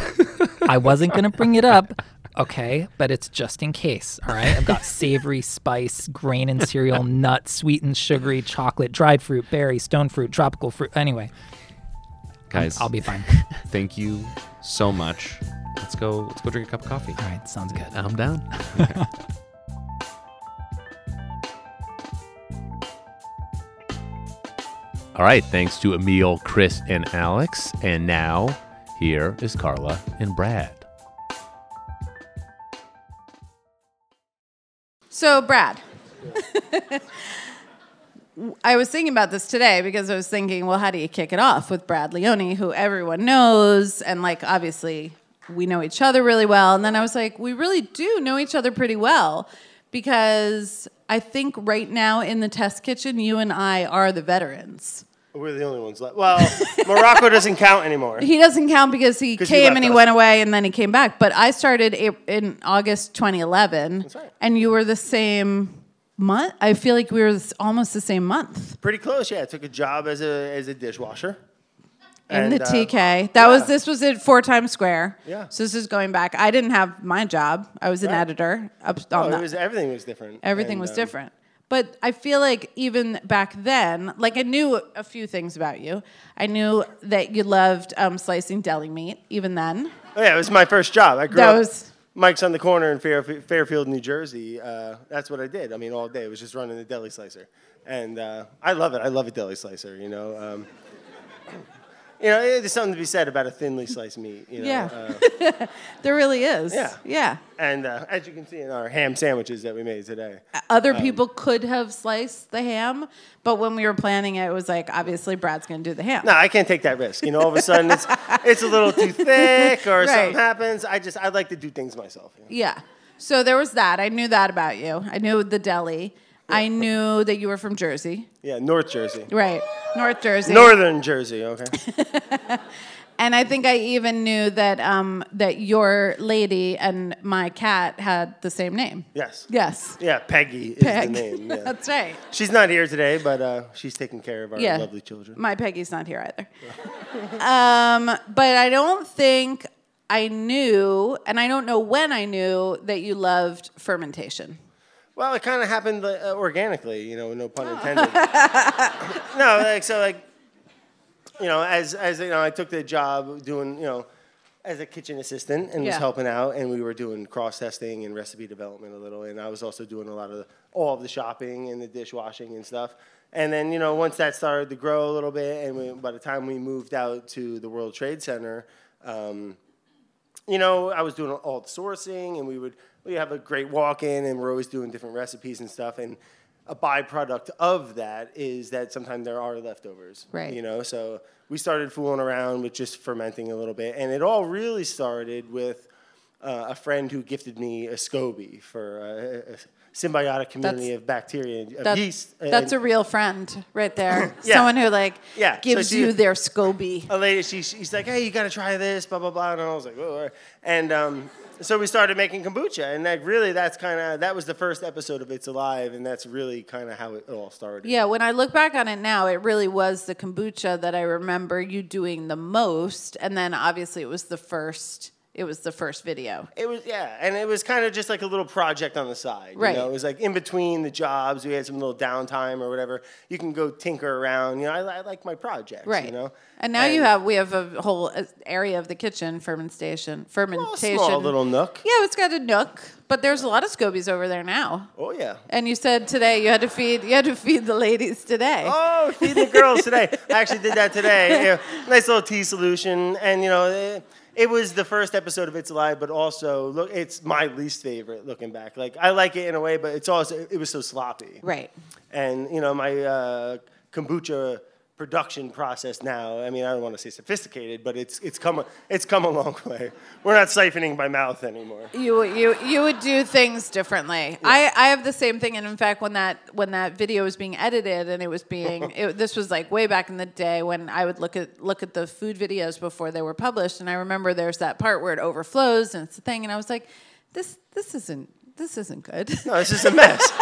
I 0.68 0.78
wasn't 0.78 1.14
gonna 1.14 1.30
bring 1.30 1.54
it 1.54 1.64
up, 1.64 2.02
okay, 2.36 2.88
but 2.98 3.10
it's 3.10 3.28
just 3.28 3.62
in 3.62 3.72
case. 3.72 4.20
All 4.26 4.34
right, 4.34 4.56
I've 4.56 4.64
got 4.64 4.84
savory, 4.84 5.40
spice, 5.42 6.08
grain 6.08 6.48
and 6.48 6.66
cereal, 6.66 7.04
nut, 7.04 7.48
sweetened, 7.48 7.96
sugary, 7.96 8.42
chocolate, 8.42 8.92
dried 8.92 9.22
fruit, 9.22 9.46
berry, 9.50 9.78
stone 9.78 10.08
fruit, 10.08 10.32
tropical 10.32 10.70
fruit. 10.70 10.90
Anyway, 10.94 11.30
Guys, 12.48 12.80
I'll 12.80 12.88
be 12.88 13.00
fine. 13.00 13.22
thank 13.66 13.98
you 13.98 14.24
so 14.62 14.90
much. 14.90 15.38
Let's 15.76 15.94
go. 15.94 16.20
Let's 16.20 16.40
go 16.40 16.50
drink 16.50 16.68
a 16.68 16.70
cup 16.70 16.82
of 16.82 16.88
coffee. 16.88 17.14
All 17.18 17.28
right, 17.28 17.48
sounds 17.48 17.72
good. 17.72 17.86
I'm 17.94 18.16
down. 18.16 18.42
All 25.16 25.24
right, 25.24 25.44
thanks 25.44 25.80
to 25.80 25.94
Amiel, 25.94 26.38
Chris, 26.38 26.80
and 26.88 27.12
Alex. 27.12 27.72
And 27.82 28.06
now, 28.06 28.56
here 29.00 29.36
is 29.42 29.56
Carla 29.56 29.98
and 30.20 30.34
Brad. 30.36 30.77
So, 35.18 35.42
Brad, 35.42 35.80
I 38.62 38.76
was 38.76 38.88
thinking 38.88 39.10
about 39.10 39.32
this 39.32 39.48
today 39.48 39.80
because 39.82 40.10
I 40.10 40.14
was 40.14 40.28
thinking, 40.28 40.64
well, 40.64 40.78
how 40.78 40.92
do 40.92 40.98
you 40.98 41.08
kick 41.08 41.32
it 41.32 41.40
off 41.40 41.72
with 41.72 41.88
Brad 41.88 42.14
Leone, 42.14 42.54
who 42.54 42.72
everyone 42.72 43.24
knows? 43.24 44.00
And, 44.00 44.22
like, 44.22 44.44
obviously, 44.44 45.10
we 45.52 45.66
know 45.66 45.82
each 45.82 46.00
other 46.00 46.22
really 46.22 46.46
well. 46.46 46.76
And 46.76 46.84
then 46.84 46.94
I 46.94 47.00
was 47.00 47.16
like, 47.16 47.36
we 47.36 47.52
really 47.52 47.80
do 47.80 48.20
know 48.20 48.38
each 48.38 48.54
other 48.54 48.70
pretty 48.70 48.94
well 48.94 49.48
because 49.90 50.86
I 51.08 51.18
think 51.18 51.56
right 51.58 51.90
now 51.90 52.20
in 52.20 52.38
the 52.38 52.48
test 52.48 52.84
kitchen, 52.84 53.18
you 53.18 53.38
and 53.38 53.52
I 53.52 53.86
are 53.86 54.12
the 54.12 54.22
veterans. 54.22 55.04
We're 55.34 55.52
the 55.52 55.64
only 55.64 55.80
ones 55.80 56.00
left. 56.00 56.16
Well, 56.16 56.38
Morocco 56.86 57.28
doesn't 57.36 57.56
count 57.56 57.84
anymore. 57.84 58.18
He 58.20 58.38
doesn't 58.38 58.68
count 58.68 58.90
because 58.92 59.18
he 59.20 59.36
'Cause 59.36 59.48
he 59.48 59.54
came 59.56 59.64
left 59.64 59.76
and 59.76 59.84
he 59.84 59.90
us. 59.90 59.94
went 59.94 60.10
away 60.10 60.40
and 60.40 60.52
then 60.52 60.64
he 60.64 60.70
came 60.70 60.90
back. 60.90 61.18
But 61.18 61.32
I 61.34 61.50
started 61.52 61.94
a- 61.94 62.16
in 62.26 62.58
August 62.64 63.14
2011, 63.14 64.06
right. 64.14 64.32
and 64.40 64.58
you 64.58 64.70
were 64.70 64.84
the 64.84 64.96
same 64.96 65.84
month. 66.16 66.54
I 66.60 66.74
feel 66.74 66.94
like 66.94 67.10
we 67.12 67.20
were 67.20 67.38
almost 67.60 67.92
the 67.94 68.00
same 68.00 68.24
month 68.26 68.80
Pretty 68.80 68.98
close, 68.98 69.30
yeah. 69.30 69.42
I 69.42 69.44
took 69.44 69.62
a 69.62 69.68
job 69.68 70.08
as 70.08 70.20
a 70.22 70.50
as 70.56 70.66
a 70.66 70.74
dishwasher. 70.74 71.36
in 72.30 72.36
And, 72.44 72.52
the 72.52 72.62
uh, 72.62 72.66
TK. 72.72 73.32
That 73.34 73.46
was 73.48 73.60
yeah. 73.62 73.66
this 73.66 73.86
was 73.86 74.02
at 74.02 74.20
Four 74.22 74.42
Times 74.42 74.72
Square. 74.72 75.18
Yeah. 75.26 75.46
So 75.50 75.62
this 75.62 75.74
is 75.74 75.86
going 75.86 76.10
back. 76.10 76.34
I 76.36 76.50
didn't 76.50 76.72
have 76.72 77.04
my 77.04 77.24
job. 77.24 77.68
I 77.80 77.90
was 77.90 78.02
an 78.02 78.10
Right. 78.10 78.20
editor. 78.22 78.70
Up 78.82 78.98
Oh, 79.12 79.20
on 79.20 79.28
it 79.32 79.36
the, 79.36 79.42
was 79.42 79.54
everything 79.54 79.92
was 79.92 80.04
different. 80.04 80.40
everything 80.42 80.72
And, 80.72 80.80
was 80.80 80.90
um, 80.90 80.96
different. 80.96 81.32
But 81.68 81.96
I 82.02 82.12
feel 82.12 82.40
like 82.40 82.70
even 82.76 83.20
back 83.24 83.62
then, 83.62 84.14
like 84.16 84.36
I 84.38 84.42
knew 84.42 84.80
a 84.96 85.04
few 85.04 85.26
things 85.26 85.54
about 85.56 85.80
you. 85.80 86.02
I 86.36 86.46
knew 86.46 86.84
that 87.02 87.34
you 87.34 87.42
loved 87.42 87.92
um, 87.98 88.16
slicing 88.16 88.62
deli 88.62 88.88
meat. 88.88 89.18
Even 89.28 89.54
then, 89.54 89.90
Oh, 90.16 90.22
yeah, 90.22 90.34
it 90.34 90.36
was 90.36 90.50
my 90.50 90.64
first 90.64 90.92
job. 90.94 91.18
I 91.18 91.26
grew 91.26 91.36
That 91.36 91.50
up. 91.50 91.58
was- 91.58 91.92
Mike's 92.14 92.42
on 92.42 92.50
the 92.50 92.58
corner 92.58 92.90
in 92.90 92.98
Fair, 92.98 93.22
Fairfield, 93.22 93.86
New 93.86 94.00
Jersey. 94.00 94.60
Uh, 94.60 94.96
that's 95.08 95.30
what 95.30 95.38
I 95.38 95.46
did. 95.46 95.72
I 95.72 95.76
mean, 95.76 95.92
all 95.92 96.08
day. 96.08 96.24
It 96.24 96.28
was 96.28 96.40
just 96.40 96.52
running 96.56 96.76
the 96.76 96.82
deli 96.82 97.10
slicer, 97.10 97.46
and 97.86 98.18
uh, 98.18 98.46
I 98.60 98.72
love 98.72 98.94
it. 98.94 99.02
I 99.02 99.06
love 99.08 99.28
a 99.28 99.30
deli 99.30 99.54
slicer. 99.54 99.94
You 99.96 100.08
know. 100.08 100.36
Um, 100.36 100.66
you 102.20 102.28
know, 102.28 102.40
there's 102.40 102.72
something 102.72 102.92
to 102.94 102.98
be 102.98 103.04
said 103.04 103.28
about 103.28 103.46
a 103.46 103.50
thinly 103.50 103.86
sliced 103.86 104.18
meat. 104.18 104.46
You 104.50 104.62
know? 104.62 104.66
Yeah. 104.68 105.54
Uh, 105.60 105.66
There 106.02 106.14
really 106.14 106.44
is. 106.44 106.74
Yeah. 106.74 106.96
Yeah. 107.04 107.36
and 107.58 107.86
uh, 107.86 108.04
as 108.08 108.26
you 108.26 108.32
can 108.32 108.46
see 108.46 108.60
in 108.60 108.70
our 108.70 108.88
ham 108.88 109.16
sandwiches 109.16 109.62
that 109.62 109.74
we 109.74 109.82
made 109.82 110.04
today. 110.06 110.38
Other 110.70 110.94
Um, 110.94 111.00
people 111.02 111.28
could 111.28 111.64
have 111.64 111.92
sliced 111.92 112.50
the 112.50 112.62
ham, 112.62 113.06
but 113.44 113.56
when 113.56 113.74
we 113.76 113.84
were 113.86 113.94
planning 113.94 114.36
it, 114.36 114.46
it 114.46 114.52
was 114.52 114.68
like 114.68 114.88
obviously 114.92 115.34
Brad's 115.36 115.66
going 115.66 115.82
to 115.82 115.90
do 115.90 115.94
the 115.94 116.02
ham. 116.02 116.22
No, 116.24 116.32
I 116.32 116.48
can't 116.48 116.68
take 116.68 116.82
that 116.82 116.98
risk. 116.98 117.24
You 117.24 117.32
know, 117.32 117.40
all 117.40 117.48
of 117.48 117.56
a 117.56 117.62
sudden 117.62 117.90
it's 117.90 118.06
it's 118.44 118.62
a 118.62 118.68
little 118.68 118.92
too 118.92 119.12
thick 119.12 119.86
or 119.86 120.00
Right. 120.00 120.08
something 120.08 120.34
happens. 120.34 120.84
I 120.84 120.98
just 120.98 121.16
I 121.16 121.28
like 121.28 121.48
to 121.50 121.56
do 121.56 121.70
things 121.70 121.96
myself. 121.96 122.32
you 122.36 122.42
know? 122.44 122.48
Yeah. 122.50 122.80
So 123.18 123.42
there 123.42 123.56
was 123.56 123.72
that. 123.72 123.98
I 123.98 124.08
knew 124.08 124.28
that 124.28 124.48
about 124.50 124.78
you. 124.78 125.04
I 125.10 125.18
knew 125.18 125.42
the 125.42 125.58
deli. 125.58 126.14
I 126.48 126.68
knew 126.68 127.24
that 127.24 127.36
you 127.38 127.48
were 127.48 127.58
from 127.58 127.76
Jersey. 127.76 128.28
Yeah, 128.42 128.58
North 128.58 128.90
Jersey, 128.90 129.24
Right. 129.30 129.60
North 129.96 130.20
Jersey. 130.22 130.52
Northern 130.54 131.02
Jersey. 131.02 131.44
Okay. 131.44 131.64
And 133.20 133.34
I 133.34 133.42
think 133.42 133.66
I 133.66 133.78
even 133.78 134.22
knew 134.22 134.48
that 134.50 134.78
um, 134.78 135.24
that 135.32 135.58
your 135.58 136.14
lady 136.20 136.78
and 136.78 137.16
my 137.22 137.48
cat 137.50 137.98
had 137.98 138.40
the 138.42 138.48
same 138.50 138.76
name. 138.76 139.04
Yes. 139.12 139.44
Yes. 139.50 139.98
Yeah, 140.00 140.20
Peggy 140.20 140.68
is 140.74 140.78
Peg. 140.84 141.12
the 141.12 141.20
name. 141.20 141.50
Yeah. 141.50 141.56
That's 141.64 141.88
right. 141.88 142.14
She's 142.30 142.52
not 142.52 142.70
here 142.70 142.86
today, 142.86 143.18
but 143.18 143.40
uh, 143.42 143.62
she's 143.74 143.94
taking 143.94 144.20
care 144.20 144.44
of 144.44 144.52
our 144.52 144.60
Yeah. 144.60 144.76
lovely 144.76 145.00
children. 145.00 145.34
My 145.36 145.56
Peggy's 145.56 145.90
not 145.90 146.06
here 146.06 146.24
either. 146.28 146.48
um, 147.42 148.16
but 148.32 148.56
I 148.56 148.68
don't 148.70 149.04
think 149.04 149.66
I 150.08 150.28
knew, 150.28 151.18
and 151.26 151.40
I 151.40 151.48
don't 151.48 151.66
know 151.66 151.80
when 151.80 152.12
I 152.12 152.24
knew 152.24 152.78
that 152.84 153.00
you 153.00 153.16
loved 153.16 153.70
fermentation. 153.76 154.58
Well, 155.18 155.34
it 155.34 155.42
kind 155.42 155.60
of 155.60 155.68
happened 155.68 156.04
uh, 156.04 156.34
organically, 156.36 157.02
you 157.02 157.16
know, 157.16 157.34
no 157.34 157.48
pun 157.48 157.66
intended. 157.66 158.14
no, 158.14 159.60
like 159.64 159.82
so, 159.82 159.98
like 159.98 160.24
you 161.40 161.46
know, 161.46 161.60
as 161.60 161.92
as 161.92 162.20
you 162.20 162.28
know, 162.28 162.40
I 162.40 162.50
took 162.50 162.70
the 162.70 162.84
job 162.84 163.42
doing, 163.42 163.78
you 163.78 163.82
know, 163.82 164.06
as 164.64 164.78
a 164.78 164.86
kitchen 164.86 165.18
assistant 165.18 165.72
and 165.74 165.84
was 165.84 165.96
helping 165.96 166.28
out, 166.28 166.54
and 166.54 166.70
we 166.70 166.80
were 166.80 166.94
doing 166.94 167.26
cross 167.26 167.58
testing 167.58 168.04
and 168.04 168.14
recipe 168.14 168.46
development 168.46 168.94
a 168.94 168.96
little, 168.96 169.24
and 169.24 169.40
I 169.40 169.48
was 169.48 169.64
also 169.64 169.84
doing 169.84 170.08
a 170.08 170.14
lot 170.14 170.30
of 170.30 170.36
the, 170.36 170.46
all 170.72 170.94
of 170.94 171.02
the 171.02 171.08
shopping 171.08 171.70
and 171.70 171.82
the 171.82 171.88
dishwashing 171.88 172.54
and 172.54 172.64
stuff. 172.64 172.94
And 173.32 173.52
then 173.52 173.72
you 173.72 173.80
know, 173.80 173.96
once 173.96 174.16
that 174.18 174.36
started 174.36 174.70
to 174.70 174.76
grow 174.76 175.10
a 175.10 175.12
little 175.12 175.32
bit, 175.32 175.66
and 175.66 175.76
we, 175.76 175.92
by 175.94 176.12
the 176.12 176.20
time 176.20 176.46
we 176.46 176.58
moved 176.58 176.94
out 176.94 177.26
to 177.30 177.58
the 177.58 177.68
World 177.68 177.92
Trade 177.92 178.22
Center. 178.22 178.68
Um, 179.04 179.56
you 180.46 180.56
know, 180.58 180.90
I 180.90 181.02
was 181.02 181.14
doing 181.14 181.30
all 181.30 181.60
the 181.60 181.68
sourcing, 181.68 182.38
and 182.38 182.48
we 182.48 182.58
would 182.58 182.74
we 183.08 183.14
have 183.14 183.32
a 183.32 183.38
great 183.38 183.70
walk-in, 183.70 184.26
and 184.26 184.38
we're 184.38 184.50
always 184.50 184.66
doing 184.66 184.90
different 184.90 185.14
recipes 185.14 185.60
and 185.60 185.70
stuff. 185.70 185.98
And 185.98 186.16
a 186.66 186.76
byproduct 186.76 187.48
of 187.58 187.94
that 187.94 188.30
is 188.36 188.68
that 188.70 188.92
sometimes 188.92 189.24
there 189.24 189.40
are 189.40 189.58
leftovers. 189.58 190.26
Right. 190.30 190.52
You 190.52 190.60
know, 190.60 190.82
so 190.82 191.22
we 191.48 191.56
started 191.56 191.90
fooling 191.90 192.20
around 192.20 192.62
with 192.62 192.74
just 192.74 192.98
fermenting 192.98 193.50
a 193.50 193.56
little 193.56 193.72
bit, 193.74 193.94
and 193.96 194.12
it 194.12 194.20
all 194.22 194.44
really 194.44 194.84
started 194.84 195.50
with 195.50 195.88
uh, 196.42 196.66
a 196.68 196.74
friend 196.74 197.10
who 197.10 197.22
gifted 197.22 197.58
me 197.58 197.86
a 197.86 197.94
SCOBY 197.94 198.62
for 198.62 198.98
a, 199.00 199.54
a 199.54 199.56
symbiotic 199.94 200.50
community 200.50 200.88
That's- 200.88 200.98
of 200.98 201.06
bacteria 201.06 201.62
and 201.62 201.74
of 201.86 201.98
yeast. 201.98 202.38
That's 202.38 202.72
a 202.72 202.78
real 202.78 203.02
friend 203.04 203.64
right 203.72 203.96
there. 203.96 204.34
Yeah. 204.44 204.56
Someone 204.56 204.76
who 204.76 204.88
like 204.90 205.14
Yeah, 205.34 205.54
so 205.56 205.60
gives 205.62 205.88
she- 205.88 206.00
you 206.00 206.12
their 206.12 206.34
SCOBY. 206.34 207.06
a 207.08 207.16
lady, 207.16 207.42
she, 207.42 207.62
she's 207.62 207.90
like, 207.92 208.04
hey, 208.04 208.22
you 208.24 208.30
got 208.30 208.42
to 208.42 208.50
try 208.50 208.76
this, 208.76 209.06
blah, 209.06 209.18
blah, 209.18 209.30
blah. 209.30 209.52
And 209.52 209.62
I 209.62 209.74
was 209.74 209.86
like, 209.86 209.96
oh. 209.98 210.28
And 210.62 210.92
um, 210.92 211.30
so 211.60 211.78
we 211.78 211.86
started 211.86 212.16
making 212.16 212.44
kombucha. 212.44 212.94
And 212.94 213.04
like 213.04 213.24
really, 213.24 213.52
that's 213.52 213.76
kind 213.76 214.00
of, 214.00 214.20
that 214.20 214.34
was 214.34 214.44
the 214.44 214.54
first 214.54 214.82
episode 214.82 215.22
of 215.22 215.30
It's 215.30 215.46
Alive. 215.46 215.92
And 215.94 216.04
that's 216.04 216.26
really 216.26 216.62
kind 216.62 216.90
of 216.90 216.98
how 216.98 217.14
it 217.14 217.28
all 217.28 217.50
started. 217.50 217.88
Yeah, 217.88 218.04
when 218.04 218.22
I 218.22 218.30
look 218.30 218.52
back 218.52 218.74
on 218.74 218.88
it 218.88 218.96
now, 218.96 219.26
it 219.26 219.42
really 219.42 219.68
was 219.68 220.06
the 220.06 220.14
kombucha 220.14 220.80
that 220.80 220.94
I 220.94 221.02
remember 221.02 221.60
you 221.60 221.82
doing 221.82 222.28
the 222.28 222.36
most, 222.36 223.16
and 223.20 223.36
then 223.36 223.54
obviously 223.54 224.02
it 224.02 224.08
was 224.08 224.24
the 224.24 224.36
first. 224.36 225.12
It 225.38 225.44
was 225.44 225.60
the 225.60 225.70
first 225.70 226.02
video. 226.04 226.48
It 226.56 226.68
was, 226.68 226.80
yeah. 226.84 227.16
And 227.20 227.36
it 227.36 227.46
was 227.46 227.62
kind 227.62 227.84
of 227.84 227.92
just 227.92 228.08
like 228.08 228.22
a 228.22 228.26
little 228.26 228.44
project 228.44 228.96
on 228.96 229.06
the 229.06 229.14
side. 229.14 229.52
Right. 229.54 229.70
You 229.76 229.82
know, 229.82 229.88
it 229.88 229.92
was 229.92 230.02
like 230.02 230.18
in 230.18 230.32
between 230.32 230.82
the 230.82 230.90
jobs, 230.90 231.46
we 231.46 231.52
had 231.52 231.64
some 231.64 231.78
little 231.78 231.94
downtime 231.94 232.60
or 232.60 232.68
whatever. 232.68 233.02
You 233.28 233.38
can 233.38 233.52
go 233.52 233.70
tinker 233.70 234.18
around. 234.18 234.58
You 234.58 234.64
know, 234.66 234.72
I, 234.72 234.96
I 234.96 235.00
like 235.02 235.24
my 235.24 235.36
projects, 235.36 235.86
Right. 235.86 236.06
you 236.06 236.10
know. 236.10 236.32
And 236.58 236.72
now 236.72 236.86
you 236.86 237.02
have 237.02 237.22
we 237.22 237.36
have 237.36 237.52
a 237.54 237.80
whole 237.80 238.08
uh, 238.08 238.24
area 238.46 238.80
of 238.80 238.88
the 238.88 238.96
kitchen 238.96 239.38
fermentation. 239.38 240.20
Well, 240.22 240.26
Fermentation. 240.28 240.98
small 240.98 241.20
little 241.20 241.44
nook. 241.44 241.80
Yeah, 241.84 242.04
it's 242.04 242.16
got 242.16 242.32
a 242.32 242.40
nook, 242.40 242.80
but 243.06 243.22
there's 243.22 243.42
a 243.42 243.46
lot 243.48 243.62
of 243.62 243.70
scobies 243.70 244.08
over 244.08 244.26
there 244.26 244.42
now. 244.42 244.88
Oh, 244.98 245.12
yeah. 245.12 245.36
And 245.50 245.68
you 245.68 245.76
said 245.76 246.08
today 246.08 246.42
you 246.42 246.48
had 246.48 246.62
to 246.62 246.68
feed 246.68 247.04
you 247.04 247.14
had 247.14 247.26
to 247.26 247.36
feed 247.36 247.64
the 247.64 247.74
ladies 247.76 248.24
today. 248.24 248.64
Oh, 248.66 249.12
feed 249.12 249.34
the 249.36 249.46
girls 249.46 249.82
today. 249.84 250.08
I 250.30 250.40
actually 250.40 250.58
did 250.58 250.74
that 250.74 250.92
today. 250.92 251.44
Yeah, 251.44 251.58
nice 251.88 252.08
little 252.08 252.22
tea 252.22 252.42
solution, 252.42 253.16
and 253.22 253.44
you 253.44 253.50
know, 253.50 253.70
it, 253.70 254.02
it 254.38 254.48
was 254.48 254.72
the 254.72 254.84
first 254.84 255.16
episode 255.16 255.48
of 255.48 255.56
It's 255.56 255.70
Alive, 255.70 255.98
but 255.98 256.10
also 256.10 256.68
look, 256.68 256.90
it's 256.94 257.24
my 257.24 257.46
least 257.46 257.82
favorite. 257.82 258.24
Looking 258.24 258.52
back, 258.52 258.76
like 258.76 258.96
I 258.96 259.10
like 259.10 259.34
it 259.34 259.48
in 259.48 259.56
a 259.56 259.60
way, 259.60 259.78
but 259.78 259.96
it's 259.96 260.08
also 260.08 260.46
it 260.48 260.56
was 260.56 260.70
so 260.70 260.80
sloppy. 260.80 261.40
Right. 261.42 261.72
And 262.12 262.48
you 262.54 262.60
know, 262.60 262.72
my 262.72 262.96
uh, 263.00 263.58
kombucha 263.92 264.60
production 264.98 265.48
process 265.50 266.02
now. 266.02 266.40
I 266.40 266.50
mean, 266.50 266.64
I 266.64 266.72
don't 266.72 266.82
want 266.82 266.94
to 266.94 266.98
say 266.98 267.08
sophisticated, 267.10 267.84
but 267.84 267.96
it's 267.96 268.18
it's 268.18 268.38
come 268.38 268.58
a, 268.58 268.66
it's 268.90 269.04
come 269.04 269.24
a 269.24 269.30
long 269.30 269.56
way. 269.64 269.92
We're 270.24 270.34
not 270.34 270.48
siphoning 270.48 270.96
by 270.96 271.06
mouth 271.06 271.44
anymore. 271.44 271.88
You 271.94 272.24
you 272.24 272.56
you 272.64 272.82
would 272.82 272.98
do 272.98 273.24
things 273.24 273.70
differently. 273.70 274.36
I, 274.42 274.72
I 274.76 274.88
have 274.88 275.04
the 275.04 275.12
same 275.12 275.38
thing, 275.38 275.56
and 275.56 275.66
in 275.66 275.76
fact, 275.76 276.02
when 276.02 276.14
that 276.14 276.36
when 276.52 276.72
that 276.72 276.98
video 276.98 277.22
was 277.22 277.36
being 277.36 277.56
edited 277.56 278.08
and 278.08 278.22
it 278.22 278.28
was 278.28 278.42
being 278.42 278.90
it, 278.96 279.16
this 279.16 279.36
was 279.36 279.50
like 279.50 279.70
way 279.70 279.86
back 279.86 280.10
in 280.10 280.16
the 280.16 280.26
day 280.26 280.62
when 280.62 280.88
I 280.88 281.04
would 281.04 281.20
look 281.20 281.36
at 281.36 281.62
look 281.62 281.82
at 281.82 281.94
the 281.94 282.06
food 282.06 282.36
videos 282.36 282.78
before 282.80 283.12
they 283.12 283.22
were 283.22 283.34
published, 283.34 283.80
and 283.80 283.88
I 283.88 283.94
remember 283.94 284.34
there's 284.34 284.58
that 284.58 284.78
part 284.78 285.00
where 285.00 285.12
it 285.12 285.20
overflows 285.20 285.94
and 285.94 286.04
it's 286.08 286.16
the 286.16 286.22
thing, 286.22 286.44
and 286.44 286.52
I 286.52 286.56
was 286.56 286.68
like, 286.68 286.88
this 287.32 287.56
this 287.72 287.94
isn't 287.94 288.28
this 288.56 288.76
isn't 288.76 289.04
good. 289.04 289.30
No, 289.46 289.54
it's 289.54 289.70
just 289.70 289.84
a 289.84 289.90
mess. 290.02 290.32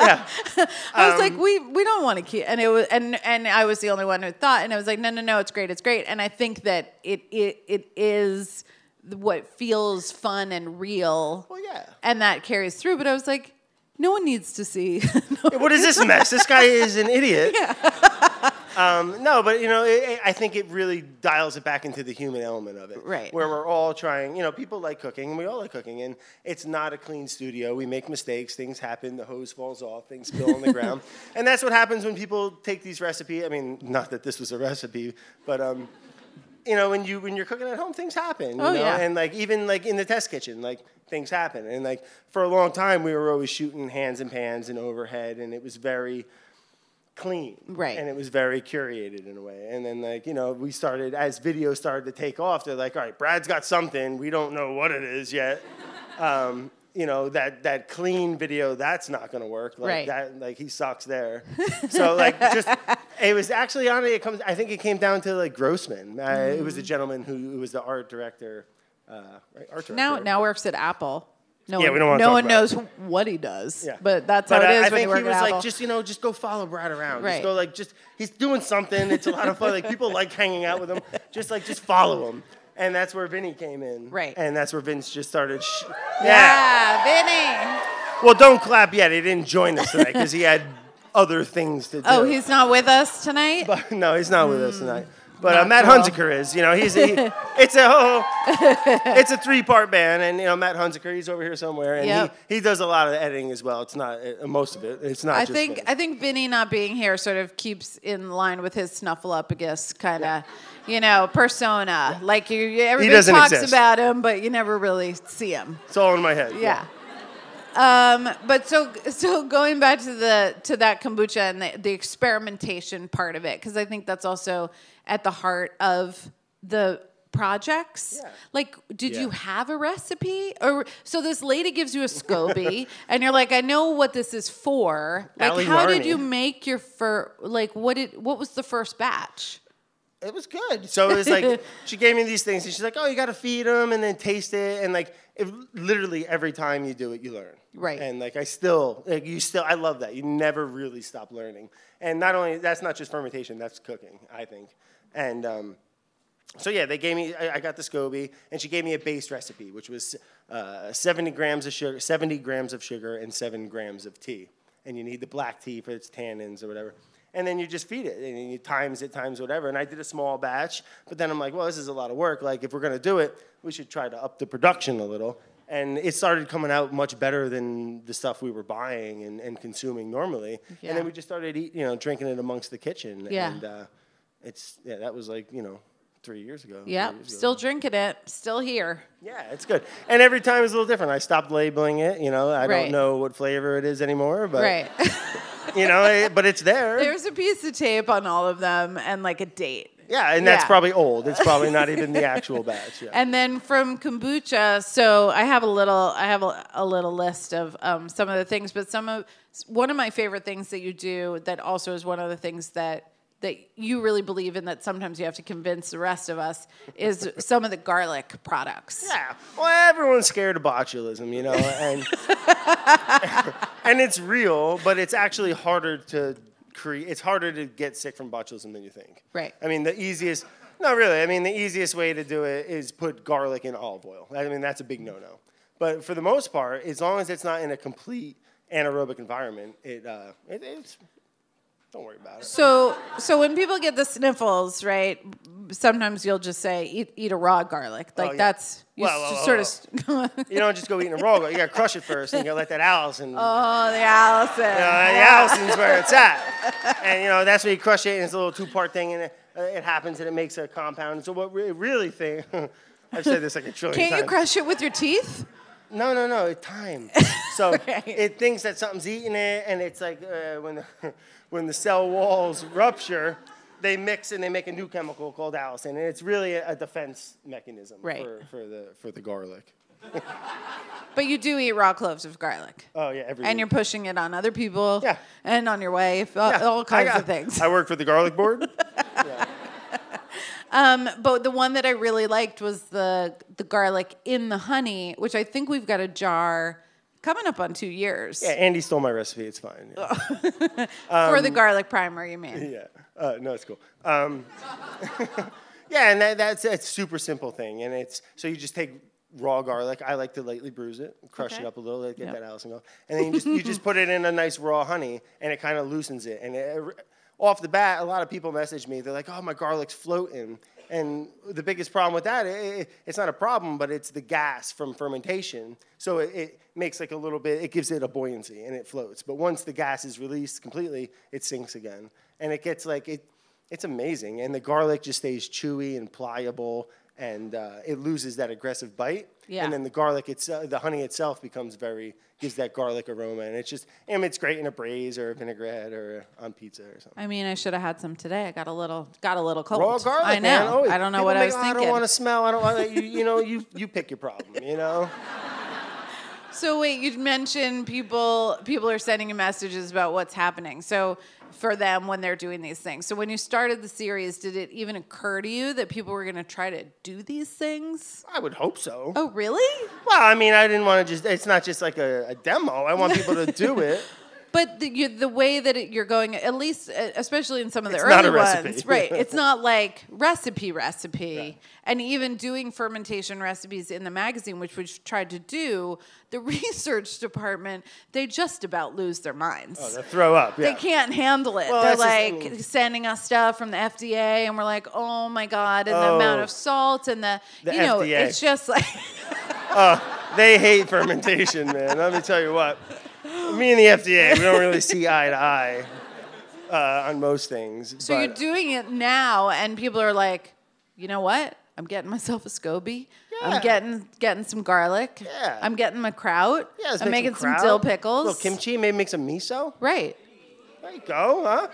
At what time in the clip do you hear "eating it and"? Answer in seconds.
269.06-269.82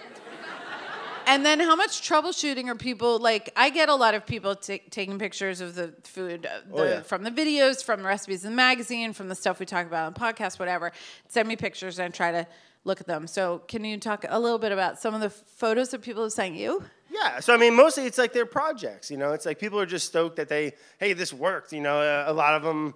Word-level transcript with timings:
And 1.26 1.44
then 1.44 1.58
how 1.60 1.74
much 1.74 2.08
troubleshooting 2.08 2.68
are 2.68 2.74
people 2.76 3.18
like? 3.18 3.52
I 3.56 3.70
get 3.70 3.88
a 3.88 3.94
lot 3.94 4.14
of 4.14 4.24
people 4.26 4.54
ta 4.54 4.76
taking 4.90 5.18
pictures 5.18 5.60
of 5.60 5.74
the 5.74 5.92
food 6.04 6.46
uh, 6.46 6.60
the, 6.68 6.82
Oh, 6.82 6.84
yeah. 6.84 7.02
from 7.02 7.24
the 7.24 7.30
videos, 7.30 7.82
from 7.84 8.02
the 8.02 8.06
recipes 8.08 8.44
in 8.44 8.50
the 8.52 8.56
magazine, 8.56 9.12
from 9.12 9.28
the 9.28 9.34
stuff 9.34 9.58
we 9.58 9.66
talk 9.66 9.86
about 9.86 10.06
on 10.06 10.14
podcast, 10.14 10.58
whatever. 10.58 10.92
Send 11.28 11.48
me 11.48 11.56
pictures 11.56 11.98
and 11.98 12.14
I 12.14 12.16
try 12.16 12.30
to 12.32 12.46
look 12.84 13.00
at 13.00 13.08
them. 13.08 13.26
So 13.26 13.62
can 13.66 13.84
you 13.84 13.98
talk 13.98 14.24
a 14.28 14.38
little 14.38 14.58
bit 14.58 14.70
about 14.70 15.00
some 15.00 15.14
of 15.14 15.20
the 15.20 15.30
photos 15.30 15.88
that 15.90 16.02
people 16.02 16.22
have 16.22 16.32
sent 16.32 16.54
you? 16.54 16.82
Yeah, 17.10 17.40
so 17.40 17.54
I 17.54 17.56
mean, 17.56 17.74
mostly 17.74 18.04
it's 18.04 18.18
like 18.18 18.32
their 18.32 18.46
projects. 18.46 19.10
You 19.10 19.16
know, 19.16 19.32
it's 19.32 19.46
like 19.46 19.58
people 19.58 19.80
are 19.80 19.86
just 19.86 20.06
stoked 20.06 20.36
that 20.36 20.48
they, 20.48 20.74
hey, 20.98 21.12
this 21.12 21.32
worked. 21.32 21.72
You 21.72 21.80
know, 21.80 22.00
uh, 22.00 22.24
a 22.28 22.32
lot 22.32 22.54
of 22.54 22.62
them, 22.62 22.94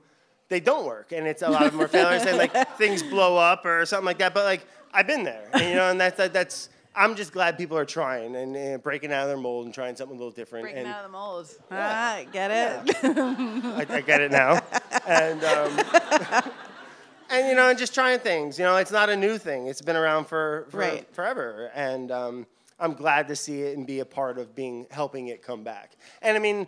they 0.48 0.60
don't 0.60 0.84
work, 0.84 1.12
and 1.12 1.26
it's 1.26 1.42
a 1.42 1.48
lot 1.48 1.64
of 1.64 1.72
them 1.72 1.80
are 1.80 1.88
failures, 1.88 2.22
and 2.26 2.36
like 2.36 2.52
things 2.78 3.02
blow 3.02 3.36
up 3.36 3.64
or 3.64 3.86
something 3.86 4.04
like 4.04 4.18
that. 4.18 4.34
But 4.34 4.44
like, 4.44 4.66
I've 4.92 5.06
been 5.06 5.24
there, 5.24 5.48
and, 5.52 5.62
you 5.62 5.74
know, 5.74 5.90
and 5.90 6.00
that's 6.00 6.16
that, 6.18 6.32
that's. 6.32 6.68
I'm 6.94 7.14
just 7.14 7.32
glad 7.32 7.56
people 7.56 7.78
are 7.78 7.84
trying 7.84 8.34
and, 8.36 8.56
and 8.56 8.82
breaking 8.82 9.12
out 9.12 9.22
of 9.22 9.28
their 9.28 9.36
mold 9.36 9.66
and 9.66 9.74
trying 9.74 9.94
something 9.96 10.16
a 10.16 10.18
little 10.18 10.32
different. 10.32 10.64
Breaking 10.64 10.80
and 10.80 10.88
out 10.88 11.04
of 11.04 11.10
the 11.10 11.16
mold. 11.16 11.48
Ah, 11.70 12.20
get 12.32 12.50
it? 12.50 12.96
I, 13.04 13.86
I 13.96 14.00
get 14.00 14.20
it 14.20 14.32
now. 14.32 14.60
and 15.06 15.42
um, 15.44 15.80
and 17.30 17.48
you 17.48 17.54
know, 17.54 17.68
and 17.70 17.78
just 17.78 17.94
trying 17.94 18.18
things. 18.18 18.58
You 18.58 18.64
know, 18.64 18.76
it's 18.76 18.90
not 18.90 19.08
a 19.08 19.16
new 19.16 19.38
thing. 19.38 19.68
It's 19.68 19.82
been 19.82 19.96
around 19.96 20.26
for, 20.26 20.66
for 20.70 20.78
Right. 20.78 21.14
forever, 21.14 21.70
and 21.74 22.10
um, 22.10 22.46
I'm 22.80 22.94
glad 22.94 23.28
to 23.28 23.36
see 23.36 23.62
it 23.62 23.76
and 23.78 23.86
be 23.86 24.00
a 24.00 24.04
part 24.04 24.38
of 24.38 24.54
being 24.54 24.86
helping 24.90 25.28
it 25.28 25.42
come 25.42 25.62
back. 25.64 25.92
And 26.22 26.36
I 26.36 26.40
mean. 26.40 26.66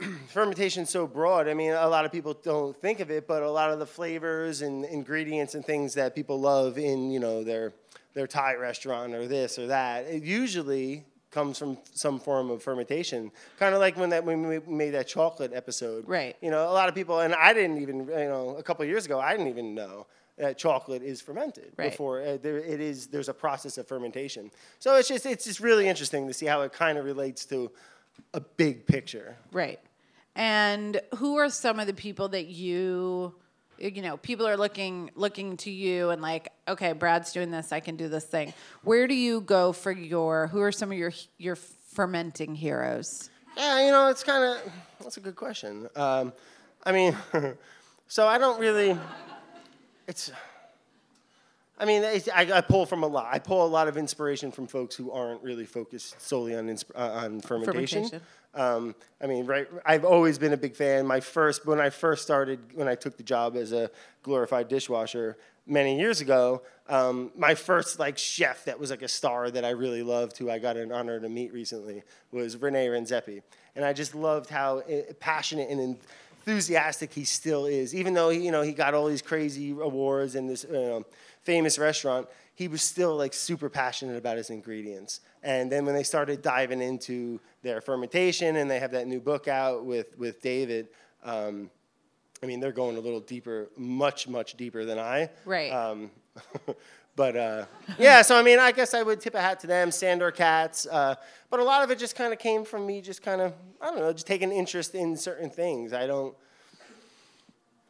Fermentation's 0.28 0.90
so 0.90 1.06
broad. 1.06 1.46
I 1.46 1.54
mean, 1.54 1.70
a 1.72 1.86
lot 1.86 2.04
of 2.04 2.10
people 2.10 2.34
don't 2.34 2.76
think 2.76 2.98
of 2.98 3.10
it, 3.12 3.28
but 3.28 3.44
a 3.44 3.50
lot 3.50 3.70
of 3.70 3.78
the 3.78 3.86
flavors 3.86 4.60
and 4.62 4.84
ingredients 4.84 5.54
and 5.54 5.64
things 5.64 5.94
that 5.94 6.16
people 6.16 6.40
love 6.40 6.76
in, 6.76 7.12
you 7.12 7.20
know, 7.20 7.44
their 7.44 7.72
their 8.14 8.26
Thai 8.26 8.54
restaurant 8.54 9.14
or 9.14 9.26
this 9.26 9.58
or 9.58 9.68
that, 9.68 10.04
it 10.06 10.22
usually 10.22 11.04
comes 11.30 11.58
from 11.58 11.78
some 11.94 12.20
form 12.20 12.50
of 12.50 12.62
fermentation. 12.62 13.30
Kind 13.58 13.74
of 13.74 13.80
like 13.80 13.96
when 13.96 14.10
that 14.10 14.24
when 14.24 14.46
we 14.46 14.58
made 14.60 14.90
that 14.90 15.08
chocolate 15.08 15.52
episode. 15.54 16.06
Right. 16.06 16.36
You 16.42 16.50
know, 16.50 16.70
a 16.70 16.74
lot 16.74 16.88
of 16.88 16.94
people, 16.94 17.20
and 17.20 17.34
I 17.34 17.54
didn't 17.54 17.78
even, 17.80 18.06
you 18.06 18.28
know, 18.28 18.56
a 18.58 18.62
couple 18.62 18.82
of 18.82 18.88
years 18.88 19.06
ago, 19.06 19.18
I 19.18 19.32
didn't 19.32 19.48
even 19.48 19.74
know 19.74 20.06
that 20.38 20.58
chocolate 20.58 21.02
is 21.02 21.20
fermented 21.20 21.72
Right. 21.76 21.90
before 21.90 22.22
uh, 22.22 22.38
there, 22.40 22.58
it 22.58 22.80
is. 22.80 23.06
There's 23.06 23.28
a 23.28 23.34
process 23.34 23.78
of 23.78 23.86
fermentation. 23.88 24.50
So 24.78 24.96
it's 24.96 25.08
just 25.08 25.24
it's 25.26 25.44
just 25.44 25.60
really 25.60 25.88
interesting 25.88 26.26
to 26.26 26.34
see 26.34 26.46
how 26.46 26.62
it 26.62 26.72
kind 26.72 26.98
of 26.98 27.04
relates 27.04 27.44
to 27.46 27.70
a 28.34 28.40
big 28.40 28.86
picture. 28.86 29.36
Right. 29.52 29.80
And 30.34 31.00
who 31.16 31.36
are 31.36 31.50
some 31.50 31.78
of 31.80 31.86
the 31.86 31.94
people 31.94 32.28
that 32.30 32.46
you 32.46 33.34
you 33.88 34.02
know, 34.02 34.16
people 34.16 34.46
are 34.46 34.56
looking 34.56 35.10
looking 35.14 35.56
to 35.58 35.70
you 35.70 36.10
and 36.10 36.22
like, 36.22 36.52
okay, 36.68 36.92
Brad's 36.92 37.32
doing 37.32 37.50
this, 37.50 37.72
I 37.72 37.80
can 37.80 37.96
do 37.96 38.08
this 38.08 38.24
thing. 38.24 38.54
Where 38.82 39.06
do 39.06 39.14
you 39.14 39.40
go 39.40 39.72
for 39.72 39.90
your 39.90 40.46
who 40.48 40.60
are 40.60 40.72
some 40.72 40.92
of 40.92 40.98
your 40.98 41.12
your 41.38 41.56
fermenting 41.56 42.54
heroes? 42.54 43.28
Yeah, 43.56 43.84
you 43.84 43.90
know, 43.90 44.08
it's 44.08 44.22
kind 44.22 44.44
of 44.44 44.72
that's 45.00 45.16
a 45.16 45.20
good 45.20 45.36
question. 45.36 45.88
Um, 45.96 46.32
I 46.84 46.92
mean, 46.92 47.16
so 48.08 48.26
I 48.26 48.38
don't 48.38 48.60
really. 48.60 48.96
It's. 50.06 50.30
I 51.78 51.84
mean, 51.84 52.04
it's, 52.04 52.28
I, 52.28 52.42
I 52.58 52.60
pull 52.60 52.86
from 52.86 53.02
a 53.02 53.06
lot. 53.06 53.28
I 53.32 53.40
pull 53.40 53.64
a 53.64 53.66
lot 53.66 53.88
of 53.88 53.96
inspiration 53.96 54.52
from 54.52 54.68
folks 54.68 54.94
who 54.94 55.10
aren't 55.10 55.42
really 55.42 55.64
focused 55.64 56.20
solely 56.20 56.54
on 56.54 56.68
insp- 56.68 56.94
uh, 56.94 56.98
on 56.98 57.40
fermentation. 57.40 58.04
Fermentation. 58.04 58.20
Um, 58.54 58.94
I 59.20 59.26
mean, 59.26 59.46
right? 59.46 59.66
I've 59.86 60.04
always 60.04 60.38
been 60.38 60.52
a 60.52 60.56
big 60.56 60.76
fan. 60.76 61.06
My 61.06 61.20
first, 61.20 61.66
when 61.66 61.80
I 61.80 61.90
first 61.90 62.22
started, 62.22 62.60
when 62.74 62.86
I 62.88 62.94
took 62.94 63.16
the 63.16 63.22
job 63.22 63.56
as 63.56 63.72
a 63.72 63.90
glorified 64.22 64.68
dishwasher 64.68 65.38
many 65.66 65.98
years 65.98 66.20
ago, 66.20 66.62
um, 66.88 67.30
my 67.36 67.54
first 67.54 67.98
like 67.98 68.18
chef 68.18 68.64
that 68.66 68.78
was 68.78 68.90
like 68.90 69.02
a 69.02 69.08
star 69.08 69.50
that 69.50 69.64
I 69.64 69.70
really 69.70 70.02
loved, 70.02 70.36
who 70.36 70.50
I 70.50 70.58
got 70.58 70.76
an 70.76 70.92
honor 70.92 71.18
to 71.20 71.28
meet 71.28 71.52
recently, 71.52 72.02
was 72.30 72.60
Rene 72.60 72.86
Redzepi, 72.88 73.42
and 73.74 73.84
I 73.84 73.92
just 73.92 74.14
loved 74.14 74.50
how 74.50 74.80
uh, 74.80 75.12
passionate 75.18 75.70
and 75.70 75.96
enthusiastic 76.46 77.12
he 77.12 77.24
still 77.24 77.66
is, 77.66 77.94
even 77.94 78.12
though 78.12 78.30
you 78.30 78.50
know 78.50 78.62
he 78.62 78.72
got 78.72 78.92
all 78.92 79.06
these 79.06 79.22
crazy 79.22 79.70
awards 79.70 80.34
and 80.34 80.50
this 80.50 80.64
you 80.64 80.72
know, 80.72 81.06
famous 81.42 81.78
restaurant. 81.78 82.28
He 82.54 82.68
was 82.68 82.82
still 82.82 83.16
like 83.16 83.32
super 83.32 83.68
passionate 83.68 84.16
about 84.16 84.36
his 84.36 84.50
ingredients. 84.50 85.20
And 85.42 85.72
then 85.72 85.84
when 85.84 85.94
they 85.94 86.02
started 86.02 86.42
diving 86.42 86.80
into 86.82 87.40
their 87.62 87.80
fermentation, 87.80 88.56
and 88.56 88.70
they 88.70 88.78
have 88.78 88.92
that 88.92 89.06
new 89.06 89.20
book 89.20 89.48
out 89.48 89.84
with 89.84 90.16
with 90.18 90.40
David. 90.42 90.88
Um, 91.24 91.70
I 92.42 92.46
mean, 92.46 92.58
they're 92.58 92.72
going 92.72 92.96
a 92.96 93.00
little 93.00 93.20
deeper, 93.20 93.70
much 93.76 94.28
much 94.28 94.56
deeper 94.56 94.84
than 94.84 94.98
I. 94.98 95.30
Right. 95.44 95.70
Um, 95.70 96.10
but 97.16 97.36
uh, 97.36 97.64
yeah, 97.98 98.22
so 98.22 98.36
I 98.36 98.42
mean, 98.42 98.58
I 98.58 98.72
guess 98.72 98.94
I 98.94 99.02
would 99.02 99.20
tip 99.20 99.34
a 99.34 99.40
hat 99.40 99.60
to 99.60 99.66
them, 99.66 99.90
Sandor 99.90 100.32
Katz. 100.32 100.86
Uh, 100.86 101.14
but 101.50 101.60
a 101.60 101.64
lot 101.64 101.84
of 101.84 101.90
it 101.90 101.98
just 101.98 102.16
kind 102.16 102.32
of 102.32 102.38
came 102.38 102.64
from 102.64 102.86
me, 102.86 103.00
just 103.00 103.22
kind 103.22 103.40
of 103.40 103.52
I 103.80 103.90
don't 103.90 104.00
know, 104.00 104.12
just 104.12 104.26
taking 104.26 104.50
interest 104.50 104.94
in 104.94 105.16
certain 105.16 105.50
things. 105.50 105.92
I 105.92 106.06
don't. 106.06 106.34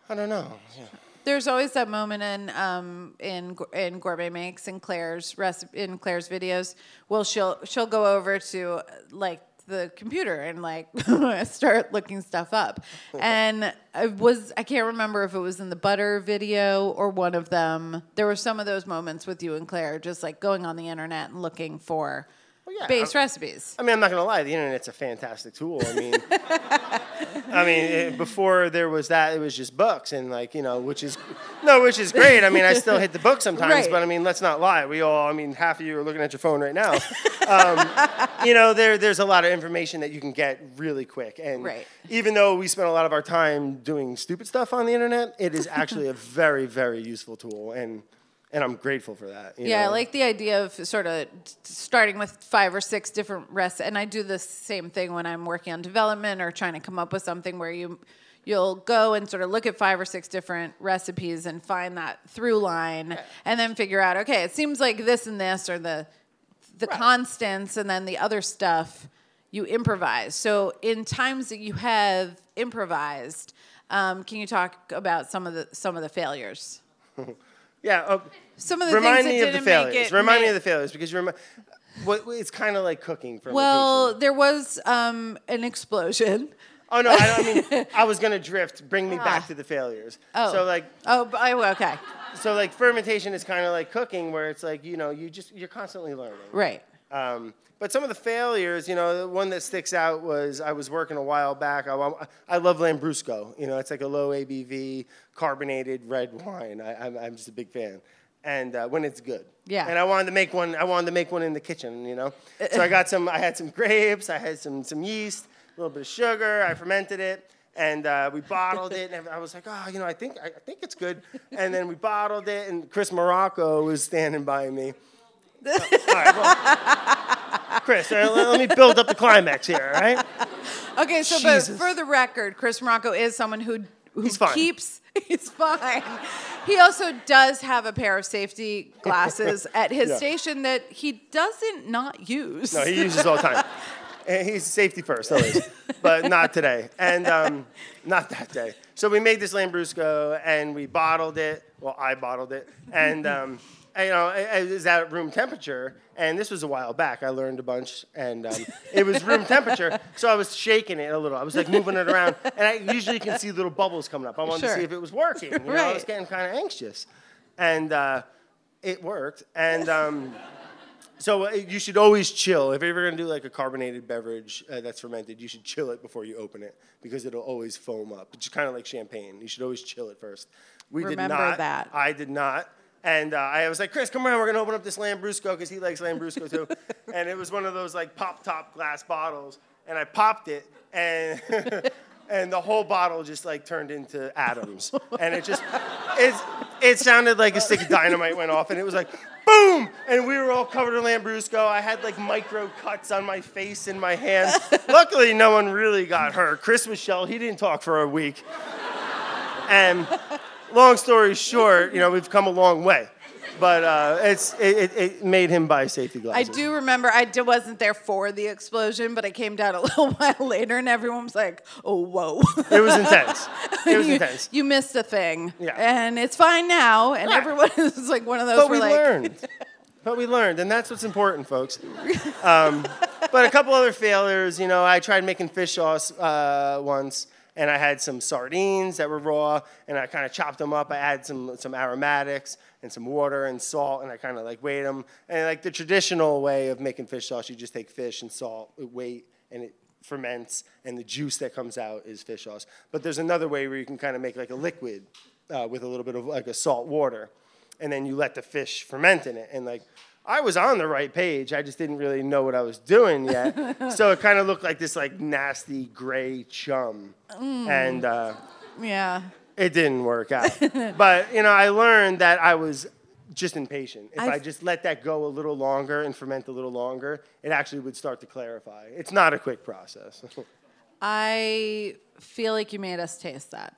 I 0.09 0.15
don't 0.15 0.29
know. 0.29 0.53
Yeah. 0.77 0.85
There's 1.25 1.47
always 1.47 1.73
that 1.73 1.89
moment 1.89 2.23
in 2.23 2.51
um, 2.51 3.15
in 3.19 3.57
in 3.73 3.99
Gourmet 3.99 4.31
Makes 4.31 4.69
and 4.69 4.81
Claire's 4.81 5.37
recipe 5.39 5.79
in 5.79 5.99
Claire's 5.99 6.29
videos. 6.29 6.75
Well, 7.09 7.25
she'll 7.25 7.59
she'll 7.65 7.87
go 7.87 8.17
over 8.17 8.39
to 8.39 8.81
like 9.11 9.41
the 9.67 9.93
computer 9.97 10.43
and 10.43 10.63
like 10.63 10.89
start 11.45 11.93
looking 11.93 12.21
stuff 12.21 12.53
up. 12.53 12.85
And 13.19 13.73
I 13.95 14.07
was 14.07 14.53
I 14.57 14.63
can't 14.63 14.87
remember 14.87 15.25
if 15.25 15.35
it 15.35 15.39
was 15.39 15.61
in 15.61 15.71
the 15.71 15.77
butter 15.77 16.21
video 16.21 16.91
or 16.91 17.11
one 17.11 17.35
of 17.35 17.49
them. 17.49 18.03
There 18.15 18.27
were 18.27 18.37
some 18.37 18.61
of 18.61 18.67
those 18.67 18.87
moments 18.87 19.27
with 19.27 19.43
you 19.43 19.55
and 19.55 19.67
Claire, 19.67 19.99
just 19.99 20.23
like 20.23 20.41
going 20.41 20.67
on 20.67 20.77
the 20.77 20.89
internet 20.89 21.31
and 21.31 21.43
looking 21.43 21.79
for 21.79 22.29
yeah, 22.71 22.87
base 22.87 23.15
I- 23.15 23.19
recipes. 23.21 23.75
I 23.79 23.83
mean, 23.83 23.93
I'm 23.95 24.01
not 24.01 24.11
gonna 24.11 24.25
lie. 24.25 24.43
The 24.43 24.53
internet's 24.55 24.89
a 24.89 24.93
fantastic 24.93 25.55
tool. 25.55 25.81
I 25.85 25.93
mean, 25.95 26.15
I 26.31 27.65
mean, 27.65 27.85
it, 27.85 28.19
before 28.19 28.71
there 28.71 28.89
was 28.89 29.09
that, 29.09 29.35
it 29.35 29.39
was 29.41 29.57
just 29.57 29.77
books 29.77 30.13
and 30.13 30.31
like 30.31 30.55
you 30.55 30.63
know, 30.63 30.81
which 30.81 31.03
is 31.03 31.19
no, 31.65 31.83
which 31.83 31.99
is 31.99 32.13
great. 32.13 32.45
I 32.45 32.49
mean, 32.51 32.65
I 32.65 32.73
still 32.75 32.99
hit 32.99 33.13
the 33.13 33.19
book 33.19 33.43
sometimes, 33.43 33.73
Right. 33.73 33.91
but 33.91 34.03
I 34.03 34.07
mean, 34.07 34.23
let's 34.25 34.41
not 34.41 34.61
lie. 34.61 34.87
We 34.87 35.01
all, 35.01 35.29
I 35.29 35.33
mean, 35.33 35.53
half 35.55 35.81
of 35.81 35.87
you 35.87 35.99
are 35.99 36.03
looking 36.03 36.23
at 36.23 36.33
your 36.33 36.39
phone 36.41 36.61
right 36.61 36.75
now. 36.75 36.95
Um, 37.49 37.89
you 38.47 38.55
know, 38.55 38.73
there 38.75 38.97
there's 38.99 39.19
a 39.19 39.25
lot 39.25 39.45
of 39.45 39.53
information 39.53 40.01
that 40.01 40.13
you 40.13 40.21
can 40.21 40.33
get 40.33 40.61
really 40.77 41.05
quick, 41.05 41.41
and 41.43 41.65
Right. 41.65 41.87
even 42.09 42.35
though 42.35 42.57
we 42.57 42.69
spend 42.69 42.89
a 42.89 42.93
lot 42.93 43.07
of 43.07 43.13
our 43.13 43.23
time 43.23 43.77
doing 43.83 44.17
stupid 44.17 44.47
stuff 44.47 44.73
on 44.73 44.87
the 44.87 44.93
internet, 44.95 45.35
it 45.39 45.55
is 45.55 45.69
actually 45.71 46.09
a 46.09 46.13
very 46.15 46.67
very 46.67 47.03
useful 47.03 47.37
tool, 47.37 47.73
and 47.73 48.03
and 48.53 48.63
I'm 48.63 48.75
grateful 48.75 49.15
for 49.15 49.29
that. 49.29 49.59
you 49.59 49.69
Yeah, 49.69 49.85
I 49.85 49.89
like 49.89 50.13
the 50.13 50.23
idea 50.23 50.63
of 50.63 50.73
sort 50.73 51.07
of 51.07 51.27
starting 51.63 52.19
with 52.19 52.31
five 52.31 52.75
or 52.75 52.81
six 52.81 53.11
different 53.11 53.47
recipes, 53.51 53.87
and 53.87 53.97
I 53.97 54.05
do 54.05 54.23
the 54.23 54.39
same 54.39 54.91
thing 54.91 55.13
when 55.13 55.25
I'm 55.25 55.47
working 55.47 55.73
on 55.73 55.81
development 55.81 56.43
or 56.43 56.51
trying 56.51 56.75
to 56.75 56.81
come 56.81 56.99
up 56.99 57.13
with 57.13 57.23
something 57.23 57.59
where 57.59 57.73
you 57.73 57.99
you'll 58.45 58.75
go 58.75 59.15
and 59.15 59.31
sort 59.31 59.43
of 59.43 59.51
look 59.51 59.67
at 59.67 59.79
five 59.79 60.01
or 60.01 60.05
six 60.05 60.27
different 60.27 60.75
recipes 60.81 61.47
and 61.47 61.65
find 61.65 61.97
that 61.97 62.19
through 62.29 62.59
line, 62.59 63.19
and 63.45 63.59
then 63.59 63.75
figure 63.75 64.01
out 64.01 64.17
okay, 64.19 64.43
it 64.45 64.55
seems 64.55 64.81
like 64.81 64.99
this 64.99 65.27
and 65.27 65.41
this 65.41 65.69
are 65.69 65.79
the 65.79 66.07
the 66.77 66.87
constants, 66.87 67.77
and 67.77 67.89
then 67.89 68.05
the 68.05 68.19
other 68.19 68.43
stuff 68.43 69.09
you 69.51 69.65
improvise. 69.65 70.35
So 70.35 70.73
in 70.83 71.05
times 71.05 71.49
that 71.51 71.59
you 71.59 71.75
have 71.75 72.41
improvised, 72.57 73.55
um, 73.91 74.25
can 74.25 74.39
you 74.39 74.47
talk 74.47 74.93
about 74.93 75.31
some 75.31 75.47
of 75.47 75.55
the 75.55 75.69
some 75.73 75.97
of 75.97 76.03
the 76.03 76.09
failures? 76.11 76.83
yeah. 77.83 78.01
Uh, 78.03 78.21
Some 78.57 78.81
of 78.83 78.89
the 78.91 78.95
remind 78.95 79.25
things 79.27 79.27
that 79.27 79.33
me 79.33 79.41
of 79.41 79.47
the 79.47 79.53
didn't 79.59 79.65
make 79.65 79.93
failures. 79.93 80.13
it 80.13 80.15
Remind 80.15 80.43
me 80.43 80.49
of 80.49 80.55
the 80.55 80.61
failures 80.61 80.93
because 80.93 81.13
you 81.13 81.19
remind. 81.19 81.37
What, 82.05 82.23
it's 82.29 82.51
kind 82.51 82.77
of 82.77 82.85
like 82.85 83.01
cooking 83.03 83.39
for 83.39 83.53
Well, 83.53 84.15
there 84.15 84.33
was 84.33 84.81
um, 84.87 85.39
an 85.49 85.63
explosion. 85.63 86.49
Oh 86.91 87.01
no, 87.01 87.11
I, 87.11 87.17
don't, 87.19 87.73
I 87.73 87.77
mean 87.77 87.87
I 87.95 88.05
was 88.05 88.19
gonna 88.19 88.39
drift. 88.39 88.89
Bring 88.89 89.09
me 89.11 89.17
back 89.17 89.47
to 89.49 89.55
the 89.55 89.65
failures. 89.65 90.19
Oh. 90.35 90.53
So 90.53 90.65
like, 90.65 90.85
Oh, 91.07 91.25
b- 91.27 91.37
oh, 91.39 91.71
okay. 91.73 91.95
so 92.35 92.55
like 92.55 92.73
fermentation 92.73 93.33
is 93.35 93.45
kind 93.45 93.65
of 93.65 93.73
like 93.73 93.91
cooking, 93.91 94.31
where 94.33 94.49
it's 94.51 94.63
like 94.63 94.85
you 94.85 94.97
know 94.97 95.11
you 95.11 95.29
just 95.31 95.53
you're 95.55 95.69
constantly 95.69 96.15
learning. 96.15 96.39
Right. 96.53 96.83
Um, 97.13 97.55
but 97.79 97.91
some 97.91 98.05
of 98.05 98.09
the 98.09 98.15
failures, 98.15 98.89
you 98.89 98.95
know, 98.95 99.19
the 99.19 99.29
one 99.29 99.51
that 99.51 99.63
sticks 99.63 99.93
out 99.93 100.23
was 100.23 100.61
I 100.61 100.71
was 100.71 100.89
working 100.89 101.17
a 101.17 101.23
while 101.23 101.55
back. 101.55 101.89
I, 101.89 102.13
I 102.49 102.59
love 102.59 102.79
Lambrusco. 102.79 103.59
You 103.59 103.67
know, 103.67 103.79
it's 103.79 103.91
like 103.91 104.03
a 104.03 104.07
low 104.07 104.31
ABV 104.31 105.07
carbonated 105.35 106.03
red 106.07 106.33
wine. 106.33 106.81
I, 106.81 106.95
I'm, 107.07 107.19
I'm 107.19 107.37
just 107.37 107.49
a 107.49 107.53
big 107.53 107.71
fan. 107.71 108.01
And 108.45 108.77
uh, 108.77 108.87
when 108.87 109.05
it's 109.05 109.21
good. 109.21 109.45
Yeah. 109.67 109.89
And 109.89 109.99
I 109.99 110.05
wanted 110.05 110.27
to 110.27 110.31
make 110.31 110.55
one. 110.55 110.77
I 110.77 110.85
wanted 110.85 111.07
to 111.07 111.13
make 111.13 111.33
one 111.33 111.43
in 111.43 111.53
the 111.53 111.61
kitchen. 111.61 112.05
You 112.07 112.15
know. 112.15 112.33
so 112.71 112.81
I 112.81 112.87
got 112.87 113.09
some. 113.09 113.29
I 113.29 113.39
had 113.39 113.57
some 113.57 113.71
grapes. 113.71 114.31
I 114.31 114.39
had 114.39 114.61
some 114.61 114.85
some 114.85 115.03
yeast, 115.03 115.47
a 115.77 115.81
little 115.81 115.91
bit 115.91 116.03
of 116.03 116.07
sugar. 116.07 116.63
I 116.63 116.75
fermented 116.75 117.19
it. 117.19 117.51
And 117.75 118.07
uh, 118.07 118.31
we 118.33 118.43
bottled 118.43 118.93
it, 118.93 119.13
and 119.13 119.27
I 119.29 119.39
was 119.39 119.55
like, 119.55 119.65
"Oh, 119.67 119.89
you 119.91 119.99
know, 119.99 120.05
I 120.05 120.13
think 120.13 120.37
I, 120.43 120.49
I 120.49 120.61
think 120.67 120.81
it's 120.83 120.95
good." 120.95 121.23
And 121.51 121.73
then 121.73 121.89
we 121.89 121.95
bottled 121.95 122.47
it, 122.47 122.69
and 122.69 122.91
Chris 122.91 123.11
Morocco 123.11 123.83
was 123.85 124.05
standing 124.05 124.45
by 124.45 124.69
me, 124.69 124.93
all 125.67 126.15
right, 126.15 126.35
well, 126.35 127.81
Chris, 127.81 128.11
let, 128.11 128.59
me 128.59 128.67
build 128.75 128.99
up 128.99 129.07
the 129.07 129.15
climax 129.15 129.67
here, 129.67 129.93
all 129.95 130.01
right? 130.01 130.27
Okay, 130.99 131.23
so 131.23 131.43
but 131.43 131.63
for 131.79 131.95
the 131.95 132.05
record, 132.05 132.57
Chris 132.57 132.83
Morocco 132.83 133.13
is 133.13 133.37
someone 133.37 133.61
who 133.61 133.85
who 134.15 134.23
He's 134.23 134.39
keeps 134.55 135.01
he's 135.27 135.51
fine. 135.51 136.03
He 136.67 136.79
also 136.79 137.13
does 137.27 137.61
have 137.61 137.87
a 137.87 137.93
pair 137.93 138.17
of 138.19 138.25
safety 138.25 138.93
glasses 139.03 139.67
at 139.75 139.91
his 139.91 140.11
Yeah. 140.11 140.17
station 140.17 140.63
that 140.63 140.91
he 140.91 141.23
doesn't 141.31 141.89
not 141.89 142.29
use. 142.29 142.73
No, 142.75 142.85
he 142.85 143.03
uses 143.03 143.27
all 143.27 143.37
the 143.37 143.43
time. 143.43 143.65
And 144.27 144.49
he's 144.49 144.65
safety 144.65 145.03
first, 145.03 145.33
always, 145.33 145.69
but 146.01 146.29
not 146.29 146.53
today, 146.53 146.91
and 146.97 147.27
um, 147.27 147.67
not 148.05 148.31
that 148.31 148.53
day. 148.53 148.75
So 148.95 149.09
we 149.09 149.19
made 149.19 149.41
this 149.41 149.53
Lambrusco, 149.53 150.41
and 150.45 150.77
we 150.77 150.87
bottled 150.87 151.39
it. 151.39 151.65
Well, 151.81 151.97
I 151.99 152.15
bottled 152.15 152.53
it, 152.53 152.69
and 152.93 153.27
um, 153.27 153.51
and, 153.51 153.59
you 153.99 154.09
know, 154.09 154.29
it 154.29 154.69
was 154.71 154.87
at 154.87 155.13
room 155.13 155.31
temperature. 155.31 155.97
And 156.17 156.39
this 156.39 156.51
was 156.51 156.63
a 156.63 156.67
while 156.67 156.93
back. 156.93 157.23
I 157.23 157.31
learned 157.31 157.59
a 157.59 157.63
bunch, 157.63 158.05
and 158.15 158.45
um, 158.47 158.67
it 158.93 159.07
was 159.07 159.25
room 159.25 159.45
temperature. 159.47 159.99
So 160.17 160.29
I 160.29 160.35
was 160.35 160.55
shaking 160.55 161.01
it 161.01 161.13
a 161.13 161.19
little. 161.19 161.39
I 161.39 161.43
was 161.43 161.57
like 161.57 161.69
moving 161.71 161.97
it 161.97 162.09
around, 162.09 162.37
and 162.57 162.69
I 162.69 162.75
usually 162.93 163.19
can 163.19 163.39
see 163.39 163.51
little 163.51 163.71
bubbles 163.71 164.09
coming 164.09 164.29
up. 164.29 164.39
I 164.39 164.45
wanted 164.45 164.67
to 164.67 164.75
see 164.75 164.83
if 164.83 164.93
it 164.93 165.01
was 165.01 165.11
working. 165.11 165.53
You 165.53 165.59
know, 165.59 165.73
I 165.73 165.95
was 165.95 166.05
getting 166.05 166.27
kind 166.27 166.51
of 166.51 166.57
anxious, 166.57 167.07
and 167.57 167.93
uh, 167.93 168.23
it 168.83 169.03
worked. 169.03 169.45
And 169.55 169.89
um, 169.89 170.35
so 171.19 171.47
uh, 171.47 171.51
you 171.51 171.79
should 171.79 171.97
always 171.97 172.31
chill. 172.31 172.73
If 172.73 172.83
you're 172.83 172.91
ever 172.91 173.05
gonna 173.05 173.17
do 173.17 173.27
like 173.27 173.45
a 173.45 173.51
carbonated 173.51 174.07
beverage 174.07 174.65
uh, 174.71 174.81
that's 174.81 175.01
fermented, 175.01 175.41
you 175.41 175.49
should 175.49 175.65
chill 175.65 175.91
it 175.91 176.03
before 176.03 176.25
you 176.25 176.37
open 176.37 176.63
it 176.63 176.77
because 177.01 177.25
it'll 177.25 177.41
always 177.43 177.77
foam 177.77 178.13
up. 178.13 178.29
It's 178.35 178.49
kind 178.49 178.69
of 178.69 178.75
like 178.75 178.87
champagne. 178.87 179.41
You 179.41 179.49
should 179.49 179.63
always 179.63 179.83
chill 179.83 180.11
it 180.11 180.19
first. 180.21 180.49
We 180.91 181.05
Remember 181.05 181.23
did 181.23 181.29
not. 181.29 181.59
that. 181.59 181.91
I 181.95 182.13
did 182.13 182.29
not. 182.29 182.69
And 183.05 183.35
uh, 183.35 183.39
I 183.39 183.69
was 183.69 183.81
like, 183.81 183.93
Chris, 183.93 184.11
come 184.11 184.27
around. 184.27 184.39
We're 184.39 184.47
gonna 184.47 184.61
open 184.61 184.75
up 184.75 184.85
this 184.85 184.97
Lambrusco 184.97 185.53
because 185.53 185.69
he 185.69 185.81
likes 185.81 186.01
Lambrusco 186.01 186.49
too. 186.49 186.69
and 187.15 187.29
it 187.29 187.37
was 187.37 187.51
one 187.51 187.67
of 187.67 187.75
those 187.75 187.95
like 187.95 188.15
pop 188.15 188.45
top 188.45 188.75
glass 188.75 189.03
bottles, 189.03 189.59
and 189.87 189.99
I 189.99 190.05
popped 190.05 190.49
it, 190.49 190.67
and 190.93 191.41
and 192.31 192.53
the 192.53 192.61
whole 192.61 192.85
bottle 192.85 193.25
just 193.25 193.45
like 193.45 193.67
turned 193.67 193.91
into 193.91 194.37
atoms, 194.39 194.93
and 195.19 195.35
it 195.35 195.45
just 195.45 195.63
it 196.17 196.35
it 196.81 196.99
sounded 197.01 197.39
like 197.39 197.57
a 197.57 197.61
stick 197.61 197.83
of 197.83 197.89
dynamite 197.89 198.37
went 198.37 198.53
off, 198.53 198.71
and 198.71 198.79
it 198.79 198.85
was 198.85 198.95
like 198.95 199.09
boom, 199.45 199.89
and 200.09 200.27
we 200.27 200.37
were 200.37 200.53
all 200.53 200.65
covered 200.65 200.97
in 200.97 201.03
Lambrusco. 201.03 201.59
I 201.67 201.81
had 201.81 202.03
like 202.05 202.19
micro 202.19 202.69
cuts 202.81 203.11
on 203.11 203.25
my 203.25 203.41
face 203.41 203.89
and 203.89 204.01
my 204.01 204.15
hands. 204.15 204.55
Luckily, 204.89 205.35
no 205.35 205.51
one 205.51 205.69
really 205.69 206.07
got 206.07 206.35
hurt. 206.35 206.63
Chris 206.63 206.87
was 206.87 207.01
shelled. 207.01 207.29
He 207.29 207.39
didn't 207.39 207.59
talk 207.59 207.83
for 207.83 208.03
a 208.03 208.09
week. 208.09 208.45
And 209.69 210.07
long 210.75 210.97
story 210.97 211.35
short, 211.35 211.93
you 211.93 212.01
know, 212.01 212.11
we've 212.11 212.31
come 212.31 212.47
a 212.47 212.51
long 212.51 212.85
way. 212.85 213.09
But 213.61 213.85
uh, 213.85 214.19
it's, 214.23 214.55
it, 214.59 214.93
it, 214.97 215.25
made 215.25 215.51
him 215.51 215.69
buy 215.69 215.87
safety 215.87 216.19
glasses. 216.19 216.41
I 216.41 216.45
glasses. 216.45 216.63
do 216.65 216.73
remember 216.75 217.11
I 217.13 217.31
wasn't 217.37 217.79
there 217.79 217.95
for 217.95 218.33
the 218.33 218.47
explosion, 218.47 219.15
but 219.15 219.25
I 219.25 219.31
came 219.31 219.57
down 219.57 219.75
a 219.75 219.81
little 219.83 220.11
while 220.13 220.35
later 220.41 220.79
and 220.79 220.89
everyone 220.89 221.25
was 221.25 221.35
like, 221.35 221.65
oh, 221.85 222.01
whoa. 222.01 222.41
It 222.71 222.81
was 222.81 222.97
intense. 222.97 223.49
It 223.85 223.99
was 223.99 224.07
you, 224.07 224.13
intense. 224.15 224.49
you 224.53 224.63
missed 224.63 224.95
a 224.95 225.03
thing. 225.03 225.53
Yeah. 225.59 225.75
And 225.77 226.17
it's 226.17 226.37
fine 226.37 226.69
now. 226.69 227.15
And 227.15 227.33
everyone 227.33 227.71
is 227.77 228.09
like 228.09 228.25
one 228.25 228.39
of 228.39 228.47
those 228.47 228.57
But 228.57 228.71
where 228.71 228.81
we 228.81 228.81
like, 228.81 228.93
learned. 228.93 229.37
But 230.05 230.17
we 230.17 230.27
learned, 230.27 230.59
and 230.59 230.71
that's 230.71 230.91
what's 230.91 231.05
important, 231.05 231.47
folks. 231.49 231.79
Um, 232.43 232.85
but 233.31 233.45
a 233.45 233.51
couple 233.51 233.73
other 233.73 233.93
failures, 233.93 234.59
you 234.59 234.67
know, 234.67 234.85
I 234.85 234.99
tried 234.99 235.25
making 235.25 235.49
fish 235.49 235.75
sauce 235.75 236.11
uh, 236.13 236.81
once, 236.83 237.29
and 237.57 237.71
I 237.71 237.77
had 237.77 238.01
some 238.01 238.21
sardines 238.21 238.97
that 238.97 239.09
were 239.09 239.19
raw, 239.19 239.61
and 239.89 239.99
I 239.99 240.07
kind 240.07 240.25
of 240.25 240.33
chopped 240.33 240.59
them 240.59 240.73
up. 240.73 240.91
I 240.91 240.97
added 240.97 241.27
some 241.27 241.57
some 241.57 241.75
aromatics 241.75 242.57
and 242.83 242.93
some 242.93 243.07
water 243.07 243.47
and 243.47 243.61
salt, 243.61 244.03
and 244.03 244.11
I 244.11 244.17
kind 244.17 244.39
of 244.39 244.45
like 244.45 244.63
weighed 244.63 244.85
them. 244.85 245.05
And 245.29 245.47
like 245.47 245.63
the 245.63 245.71
traditional 245.71 246.43
way 246.43 246.69
of 246.69 246.81
making 246.81 247.07
fish 247.07 247.29
sauce, 247.29 247.49
you 247.49 247.57
just 247.57 247.75
take 247.75 247.91
fish 247.91 248.23
and 248.23 248.31
salt, 248.31 248.73
weight, 248.79 249.27
and 249.51 249.65
it 249.65 249.75
ferments, 250.03 250.65
and 250.85 250.99
the 250.99 251.05
juice 251.05 251.37
that 251.39 251.55
comes 251.55 251.79
out 251.79 252.03
is 252.07 252.23
fish 252.23 252.45
sauce. 252.45 252.67
But 252.91 253.03
there's 253.03 253.19
another 253.19 253.49
way 253.49 253.69
where 253.69 253.79
you 253.79 253.87
can 253.87 253.99
kind 253.99 254.17
of 254.17 254.23
make 254.23 254.37
like 254.37 254.51
a 254.51 254.55
liquid 254.55 255.07
uh, 255.51 255.69
with 255.69 255.83
a 255.83 255.89
little 255.89 256.05
bit 256.05 256.17
of 256.17 256.27
like 256.27 256.47
a 256.47 256.55
salt 256.55 256.87
water 256.87 257.31
and 257.83 257.93
then 257.93 258.07
you 258.07 258.15
let 258.15 258.35
the 258.35 258.43
fish 258.43 258.85
ferment 258.85 259.27
in 259.27 259.37
it. 259.37 259.51
And 259.53 259.67
like, 259.67 259.83
I 260.25 260.41
was 260.41 260.57
on 260.57 260.79
the 260.79 260.87
right 260.87 261.13
page. 261.13 261.53
I 261.53 261.63
just 261.63 261.79
didn't 261.79 261.97
really 261.97 262.23
know 262.23 262.43
what 262.45 262.55
I 262.55 262.63
was 262.63 262.79
doing 262.79 263.25
yet. 263.25 263.93
so 263.93 264.13
it 264.13 264.21
kind 264.21 264.39
of 264.39 264.47
looked 264.47 264.63
like 264.63 264.79
this 264.79 264.95
like 264.95 265.19
nasty 265.19 265.87
gray 265.87 266.45
chum, 266.45 267.15
and 267.41 268.05
uh, 268.05 268.35
yeah. 268.81 269.23
it 269.57 269.73
didn't 269.73 270.05
work 270.05 270.31
out. 270.41 270.57
but 270.97 271.35
you 271.35 271.43
know, 271.43 271.51
I 271.51 271.71
learned 271.71 272.21
that 272.21 272.41
I 272.41 272.55
was 272.55 272.87
just 273.35 273.57
impatient. 273.57 274.11
If 274.13 274.21
i 274.21 274.35
I've- 274.35 274.45
just 274.45 274.63
let 274.63 274.83
that 274.85 275.03
go 275.03 275.25
a 275.25 275.29
little 275.29 275.57
longer 275.57 276.03
and 276.03 276.15
ferment 276.15 276.49
a 276.49 276.53
little 276.53 276.73
longer, 276.73 277.25
it 277.43 277.51
actually 277.51 277.81
would 277.81 277.97
start 277.97 278.21
to 278.21 278.27
clarify. 278.27 278.87
It's 278.95 279.13
not 279.13 279.35
a 279.35 279.39
quick 279.39 279.65
process. 279.65 280.23
I 281.03 281.97
feel 282.21 282.53
like 282.53 282.73
you 282.73 282.79
made 282.79 283.01
us 283.01 283.19
taste 283.19 283.51
that. 283.51 283.75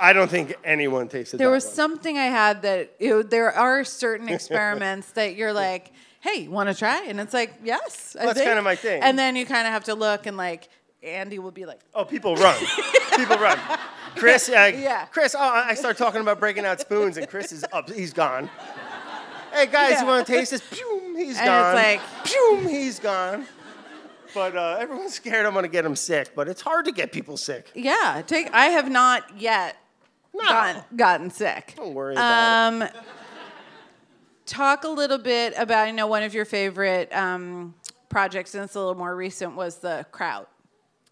I 0.00 0.12
don't 0.12 0.28
think 0.30 0.54
anyone 0.64 1.08
tasted 1.08 1.38
There 1.38 1.48
that 1.48 1.52
was 1.54 1.64
one. 1.66 1.74
something 1.74 2.18
I 2.18 2.26
had 2.26 2.62
that 2.62 2.94
you 2.98 3.10
know, 3.10 3.22
there 3.22 3.52
are 3.52 3.84
certain 3.84 4.28
experiments 4.28 5.12
that 5.12 5.36
you're 5.36 5.52
like, 5.66 5.92
hey, 6.20 6.48
want 6.48 6.68
to 6.68 6.74
try? 6.74 7.04
And 7.04 7.20
it's 7.20 7.32
like, 7.34 7.54
yes. 7.64 8.16
I 8.18 8.26
That's 8.26 8.38
think. 8.38 8.48
kinda 8.50 8.62
my 8.62 8.74
thing. 8.76 9.02
And 9.02 9.18
then 9.18 9.36
you 9.36 9.46
kind 9.46 9.66
of 9.66 9.72
have 9.72 9.84
to 9.84 9.94
look 9.94 10.26
and 10.26 10.36
like, 10.36 10.68
Andy 11.02 11.38
will 11.38 11.50
be 11.50 11.66
like, 11.66 11.80
Oh, 11.94 12.04
people 12.04 12.36
run. 12.36 12.56
people 13.16 13.36
run. 13.36 13.58
Chris, 14.16 14.48
uh, 14.48 14.72
Yeah. 14.74 15.06
Chris, 15.06 15.34
oh, 15.36 15.40
I 15.42 15.74
start 15.74 15.96
talking 15.96 16.20
about 16.20 16.38
breaking 16.38 16.64
out 16.64 16.78
spoons, 16.80 17.16
and 17.16 17.28
Chris 17.28 17.50
is 17.50 17.64
up. 17.72 17.90
He's 17.90 18.12
gone. 18.12 18.48
Hey 19.52 19.66
guys, 19.66 19.92
Yeah. 19.92 20.00
you 20.02 20.06
want 20.06 20.26
to 20.26 20.32
taste 20.32 20.50
this? 20.52 20.62
Pew, 20.70 21.14
he's 21.16 21.36
And 21.38 21.46
gone. 21.46 21.76
And 21.76 21.86
it's 21.96 22.02
like- 22.02 22.24
Pew, 22.24 22.68
he's 22.68 22.98
gone. 23.00 23.46
But 24.34 24.56
uh, 24.56 24.76
everyone's 24.80 25.12
scared 25.14 25.44
I'm 25.44 25.52
gonna 25.54 25.68
get 25.68 25.84
him 25.84 25.94
sick. 25.96 26.30
But 26.34 26.48
it's 26.48 26.62
hard 26.62 26.86
to 26.86 26.92
get 26.92 27.12
people 27.12 27.36
sick. 27.36 27.70
yeah, 27.74 28.22
take. 28.26 28.50
I 28.54 28.66
have 28.66 28.90
not 28.90 29.38
yet 29.38 29.76
No. 30.34 30.44
gotten, 30.44 30.82
gotten 30.96 31.30
sick. 31.30 31.74
Don't 31.76 31.94
worry 31.94 32.14
about 32.14 32.82
it. 32.82 32.84
Um, 32.84 33.02
talk 34.46 34.84
a 34.84 34.88
little 34.88 35.18
bit 35.18 35.54
about. 35.56 35.86
I 35.86 35.90
know 35.90 36.06
one 36.06 36.22
of 36.22 36.34
your 36.34 36.44
favorite 36.44 37.14
um, 37.14 37.74
projects, 38.08 38.54
and 38.54 38.64
it's 38.64 38.74
a 38.74 38.78
little 38.78 38.94
more 38.94 39.14
recent, 39.14 39.56
was 39.56 39.76
the 39.78 40.06
kraut. 40.10 40.48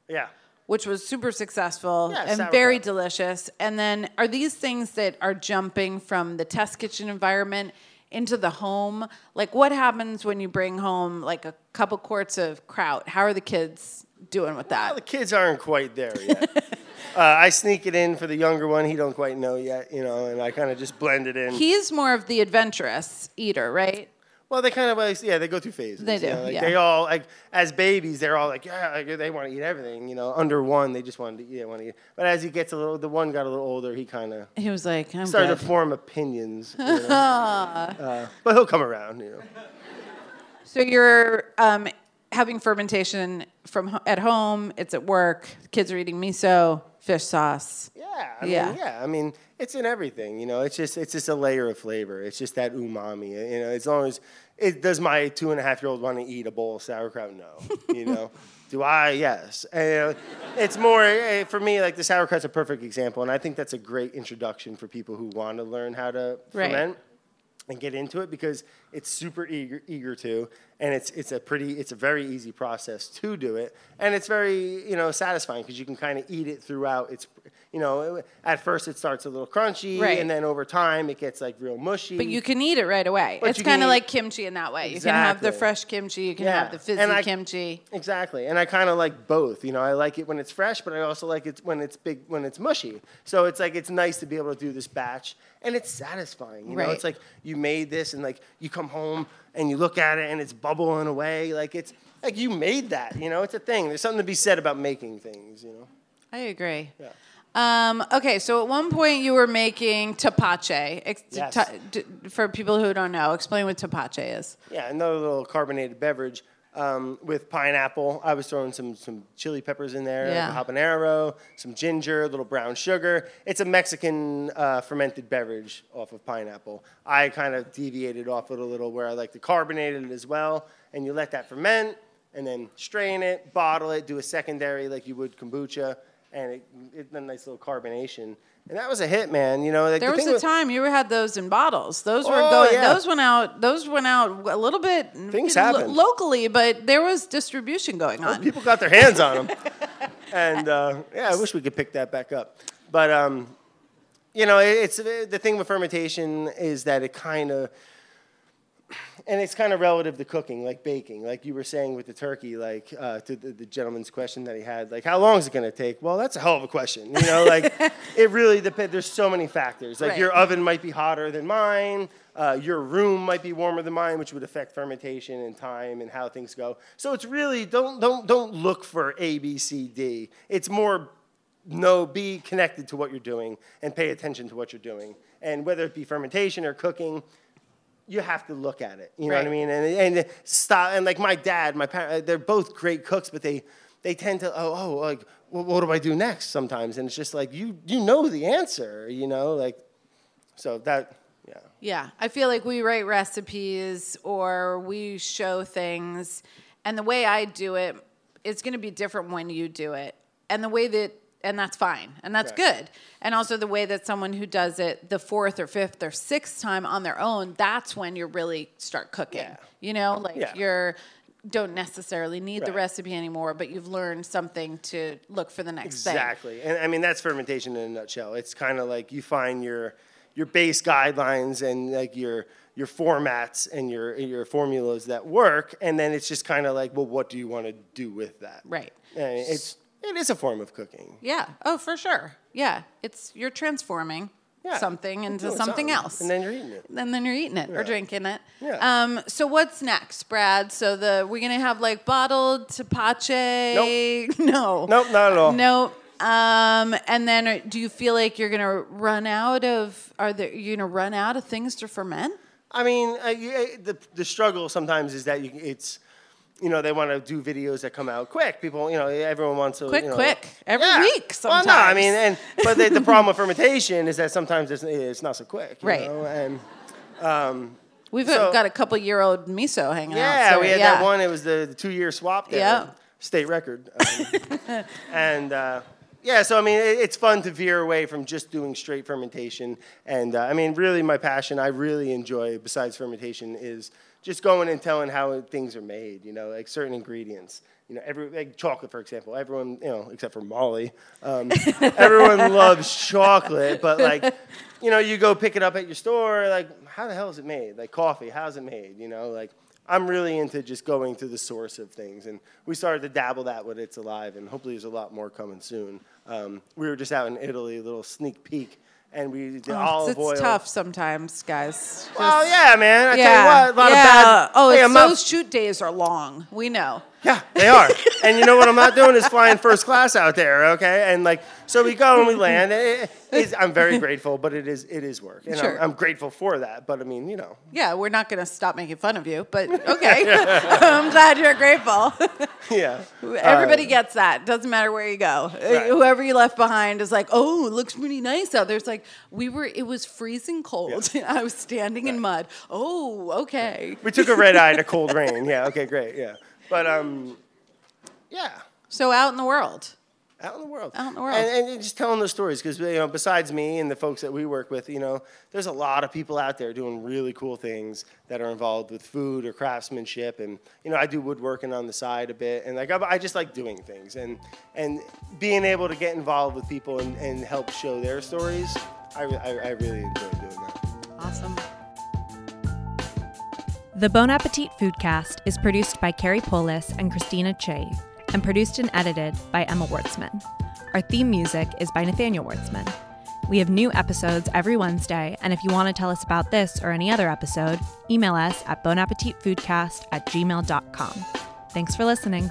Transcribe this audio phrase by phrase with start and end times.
[0.09, 0.27] Yeah.
[0.67, 3.49] which was super successful Yeah, and very delicious.
[3.61, 7.73] And then are these things that are jumping from the test kitchen environment
[8.11, 9.07] into the home?
[9.35, 13.09] Like what happens when you bring home like a couple quarts of kraut?
[13.09, 14.89] How are the kids doing with that?
[14.89, 16.51] Well, the kids aren't quite there yet.
[17.17, 18.85] uh, I sneak it in for the younger one.
[18.85, 21.53] He don't quite know yet, you know, and I kind of just blend it in.
[21.55, 24.09] He's more of the adventurous eater, right?
[24.49, 26.05] Well, they kind of like, yeah, they go through phases.
[26.05, 26.61] They you do, know, like yeah.
[26.63, 30.09] They all like as babies, they're all like, yeah, like, they want to eat everything.
[30.09, 31.95] You know, under one, they just wanted to, yeah, want to eat.
[32.17, 34.49] But as he gets a little, the one got a little older, he kind of
[34.57, 35.59] He was like, I'm started good.
[35.61, 36.75] to form opinions.
[36.81, 37.15] You know?
[37.15, 39.41] uh, but he'll come around, you know.
[40.65, 41.87] So you're um,
[42.33, 44.73] having fermentation from at home.
[44.77, 45.49] It's at work.
[45.71, 46.83] Kids are eating miso.
[47.01, 47.91] fish sauce.
[47.97, 48.05] Yeah,
[48.43, 48.67] I Yeah.
[48.67, 49.01] mean, yeah.
[49.03, 50.39] I mean, it's in everything.
[50.39, 52.23] You know, it's just it's just a layer of flavor.
[52.23, 53.31] It's just that umami.
[53.31, 54.21] You know, as long as
[54.59, 56.83] it does my two and a half year old want to eat a bowl of
[56.83, 57.33] sauerkraut?
[57.33, 57.49] No.
[57.95, 58.31] You know,
[58.71, 59.13] do I?
[59.13, 59.65] Yes.
[59.73, 60.19] And, uh,
[60.59, 61.81] it's more uh, for me.
[61.81, 65.17] Like the sauerkraut's a perfect example, and I think that's a great introduction for people
[65.17, 66.71] who want to learn how to Right.
[66.71, 66.99] ferment
[67.71, 68.63] and get into it because
[68.93, 70.49] it's super eager, eager to,
[70.81, 74.27] and it's it's a pretty it's a very easy process to do it, and it's
[74.27, 77.11] very you know satisfying because you can kind of eat it throughout.
[77.13, 77.27] It's
[77.73, 80.19] you know at first it starts a little crunchy, Right.
[80.19, 82.17] and then over time it gets like real mushy.
[82.17, 83.39] But you can eat it right away.
[83.41, 84.89] But it's kind of like kimchi in that way.
[84.89, 86.63] You can have the fresh kimchi, you can Yeah.
[86.65, 87.83] have the fizzy I- kimchi.
[87.93, 89.65] Exactly, and I kind of like both.
[89.65, 91.97] You know, I like it when it's fresh, but I also like it when it's
[91.97, 93.01] big, when it's mushy.
[93.25, 96.71] So it's like it's nice to be able to do this batch, and it's satisfying.
[96.71, 99.99] You know, it's like you made this, and like you come home and you look
[99.99, 101.53] at it, and it's bubbling away.
[101.55, 103.17] Like it's like you made that.
[103.17, 103.89] You know, it's a thing.
[103.89, 105.63] There's something to be said about making things.
[105.65, 105.89] You know.
[106.33, 106.91] I agree.
[107.01, 107.09] Yeah.
[107.53, 111.03] Um, okay, so at one point you were making tapache.
[111.05, 111.53] Ex- Yes.
[111.53, 114.57] ta- d- for people who don't know, explain what tapache is.
[114.71, 116.45] Yeah, another little carbonated beverage
[116.75, 118.21] um, with pineapple.
[118.25, 120.55] I was throwing some some chili peppers in there, Yeah.
[120.55, 123.29] like habanero, some ginger, a little brown sugar.
[123.47, 126.85] It's a Mexican uh, fermented beverage off of pineapple.
[127.05, 130.27] I kind of deviated off it a little, where I like to carbonate it as
[130.27, 131.97] well, and you let that ferment,
[132.35, 135.97] and then strain it, bottle it, do a secondary like you would kombucha,
[136.33, 136.63] and it,
[136.95, 138.37] it's a nice little carbonation.
[138.71, 139.65] And that was a hit, man.
[139.65, 142.03] You know, like There the was a with- time you had those in bottles.
[142.03, 142.73] Those were Oh, going.
[142.75, 142.95] yeah.
[142.95, 143.61] Those went out.
[143.61, 145.93] Those went out a little bit Things lo- happened.
[145.95, 148.41] locally, but there was distribution going on.
[148.41, 149.57] people got their hands on them.
[150.33, 152.59] and uh, yeah, I wish we could pick that back up.
[152.93, 153.49] But um,
[154.35, 157.71] you know, it- it's the thing with fermentation is that it kind of,
[159.27, 162.13] and it's kind of relative to cooking, like baking, like you were saying with the
[162.13, 165.47] turkey, like uh, to the, the gentleman's question that he had, like how long is
[165.47, 166.01] it going to take?
[166.03, 167.15] Well, that's a hell of a question.
[167.15, 167.73] You know, like
[168.17, 168.93] it really depends.
[168.93, 170.01] There's so many factors.
[170.01, 170.19] Like Right.
[170.19, 172.09] your oven might be hotter than mine.
[172.35, 176.11] Uh, your room might be warmer than mine, which would affect fermentation and time and
[176.11, 176.79] how things go.
[176.97, 180.31] So it's really don't don't don't look for A, B, C, D.
[180.49, 181.11] It's more
[181.67, 185.15] no be connected to what you're doing and pay attention to what you're doing.
[185.43, 187.23] And whether it be fermentation or cooking,
[188.11, 189.13] you have to look at it.
[189.17, 189.71] You know what I mean?
[189.71, 190.95] And, and stop.
[190.95, 193.63] And like my dad, my parents, uh, they're both great cooks, but they
[194.03, 196.99] they tend to oh oh like well, what do I do next sometimes?
[196.99, 199.09] And it's just like you you know the answer.
[199.09, 199.79] You know like
[200.57, 201.13] so that
[201.47, 201.61] yeah.
[201.79, 206.43] Yeah, I feel like we write recipes or we show things,
[206.85, 207.97] and the way I do it,
[208.43, 210.17] it's going to be different when you do it,
[210.49, 212.77] and the way that, and that's fine, and that's Right.
[212.79, 212.91] good,
[213.23, 216.61] and also the way that someone who does it the fourth or fifth or sixth
[216.61, 219.41] time on their own, that's when you really start cooking.
[219.41, 219.57] Yeah.
[219.81, 220.55] You know, like Yeah.
[220.55, 220.97] you're
[221.49, 226.05] don't necessarily need the recipe anymore, but you've learned something to look for the next
[226.05, 226.13] thing.
[226.15, 226.61] Exactly.
[226.61, 228.35] And I mean that's fermentation in a nutshell.
[228.35, 229.95] It's kind of like you find your
[230.35, 235.99] your base guidelines and like your your formats and your your formulas that work and
[235.99, 238.61] then it's just kind of like well what do you want to do with that?
[238.67, 238.93] Right.
[239.17, 241.17] And it's it is a form of cooking.
[241.21, 241.47] Yeah.
[241.65, 242.37] Oh, for sure.
[242.53, 242.83] Yeah.
[243.03, 244.31] It's you're transforming
[244.65, 244.79] Yeah.
[244.79, 246.21] something into Doing something, else.
[246.21, 246.85] And then you're eating it.
[246.95, 248.41] and then you're eating it or drinking it.
[248.61, 248.77] Yeah.
[249.05, 250.73] Um, so what's next, Brad?
[250.73, 254.29] So the we're gonna have like bottled tapache.
[254.39, 254.87] No.
[254.87, 255.53] Nope, not at all.
[255.53, 255.95] Nope.
[256.21, 260.13] Um, and then uh, do you feel like you're gonna run out of?
[260.19, 262.35] Are there you gonna run out of things to ferment?
[262.73, 263.33] I mean, uh, uh,
[263.83, 265.99] the the struggle sometimes is that you, it's,
[266.63, 268.61] you know, they want to do videos that come out quick.
[268.61, 270.47] People, you know, everyone wants to Quick, you know- quick.
[270.67, 271.01] Every Yeah.
[271.01, 271.35] week.
[271.43, 274.83] Well, no, I mean, and but the, the problem with fermentation is that sometimes it's,
[274.83, 276.07] it's not so quick, you Right.
[276.07, 276.25] know?
[276.27, 276.61] And
[278.13, 280.21] We've so- got a couple year old miso hanging out.
[280.21, 280.95] yeah, so, we had yeah.
[280.97, 281.21] that one.
[281.21, 282.87] It was the, the two year swap there, Yeah.
[283.21, 283.89] state record.
[284.69, 285.81] Um, and uh,
[286.23, 289.77] yeah, so I mean, it, it's fun to veer away from just doing straight fermentation.
[290.07, 293.91] And uh, I mean, really, my passion, I really enjoy besides fermentation is
[294.23, 296.25] just going and telling how things are made.
[296.25, 297.63] You know, like certain ingredients.
[297.89, 299.35] You know, every like chocolate, for example.
[299.35, 300.93] Everyone, you know, except for Molly,
[301.23, 301.51] um,
[301.81, 303.83] everyone loves chocolate.
[303.83, 304.35] But like,
[304.81, 306.49] you know, you go pick it up at your store.
[306.49, 307.77] Like, how the hell is it made?
[307.77, 308.99] Like coffee, how's it made?
[308.99, 309.51] You know, like
[309.91, 313.45] I'm really into just going to the source of things, and we started to dabble
[313.45, 315.99] that with It's Alive, and hopefully there's a lot more coming soon.
[316.29, 318.81] Um, we were just out in Italy, a little sneak peek,
[319.13, 320.37] and we did Oh, olive it's oil.
[320.37, 322.09] tough sometimes, guys.
[322.19, 323.09] Well, yeah, man.
[323.09, 323.25] I yeah.
[323.25, 324.03] tell you what, a lot yeah.
[324.03, 324.51] of bad.
[324.55, 326.47] Oh, Hey, it's those shoot days are long.
[326.51, 327.03] We know.
[327.23, 327.89] Yeah, they are.
[328.25, 331.13] and you know what I'm not doing is flying first class out there, okay?
[331.13, 332.73] And like, so we go and we land.
[332.73, 335.77] It- it's- I'm very grateful, but it is it is work, and Sure.
[335.79, 336.85] I'm, I'm grateful for that.
[336.87, 339.47] But I mean, you know, Yeah, we're not going to stop making fun of you,
[339.53, 340.25] but okay.
[340.83, 342.13] I'm glad you're grateful.
[342.71, 343.03] yeah.
[343.23, 344.47] Everybody Uh, gets that.
[344.47, 345.51] Doesn't matter where you go.
[345.55, 345.87] Uh, Right.
[345.87, 348.77] Whoever you left behind is like, oh, it looks pretty nice out there.
[348.77, 349.65] It's like we were.
[349.67, 351.09] It was freezing cold.
[351.27, 352.49] I was standing in mud.
[352.69, 353.97] Oh, okay.
[354.03, 355.45] we took a red eye to cold rain.
[355.45, 355.67] Yeah.
[355.69, 355.87] Okay.
[355.87, 356.17] Great.
[356.17, 356.35] Yeah.
[356.69, 357.37] But um,
[358.31, 358.53] yeah.
[358.89, 359.95] So out in the world.
[360.43, 360.93] Out in the world.
[360.95, 361.37] Out in the world.
[361.37, 364.33] And, and just telling those stories because, you know, besides me and the folks that
[364.33, 367.57] we work with, you know, there's a lot of people out there doing really cool
[367.57, 370.41] things that are involved with food or craftsmanship.
[370.41, 372.65] And, you know, I do woodworking on the side a bit.
[372.65, 374.17] And, like, I, I just like doing things.
[374.17, 374.39] And,
[374.75, 375.01] and
[375.39, 378.75] being able to get involved with people and, and help show their stories,
[379.15, 380.87] I, I, I really enjoy doing that.
[381.19, 381.55] Awesome.
[383.95, 387.91] The Bon Appetit Foodcast is produced by Carey Polis and Christina Chaey
[388.33, 390.43] and produced and edited by Emma Wartzman.
[390.95, 392.93] Our theme music is by Nathaniel Wartzman.
[393.49, 396.81] We have new episodes every Wednesday, and if you want to tell us about this
[396.83, 401.25] or any other episode, email us at bonappetitfoodcast at gmail.com.
[401.71, 402.51] Thanks for listening.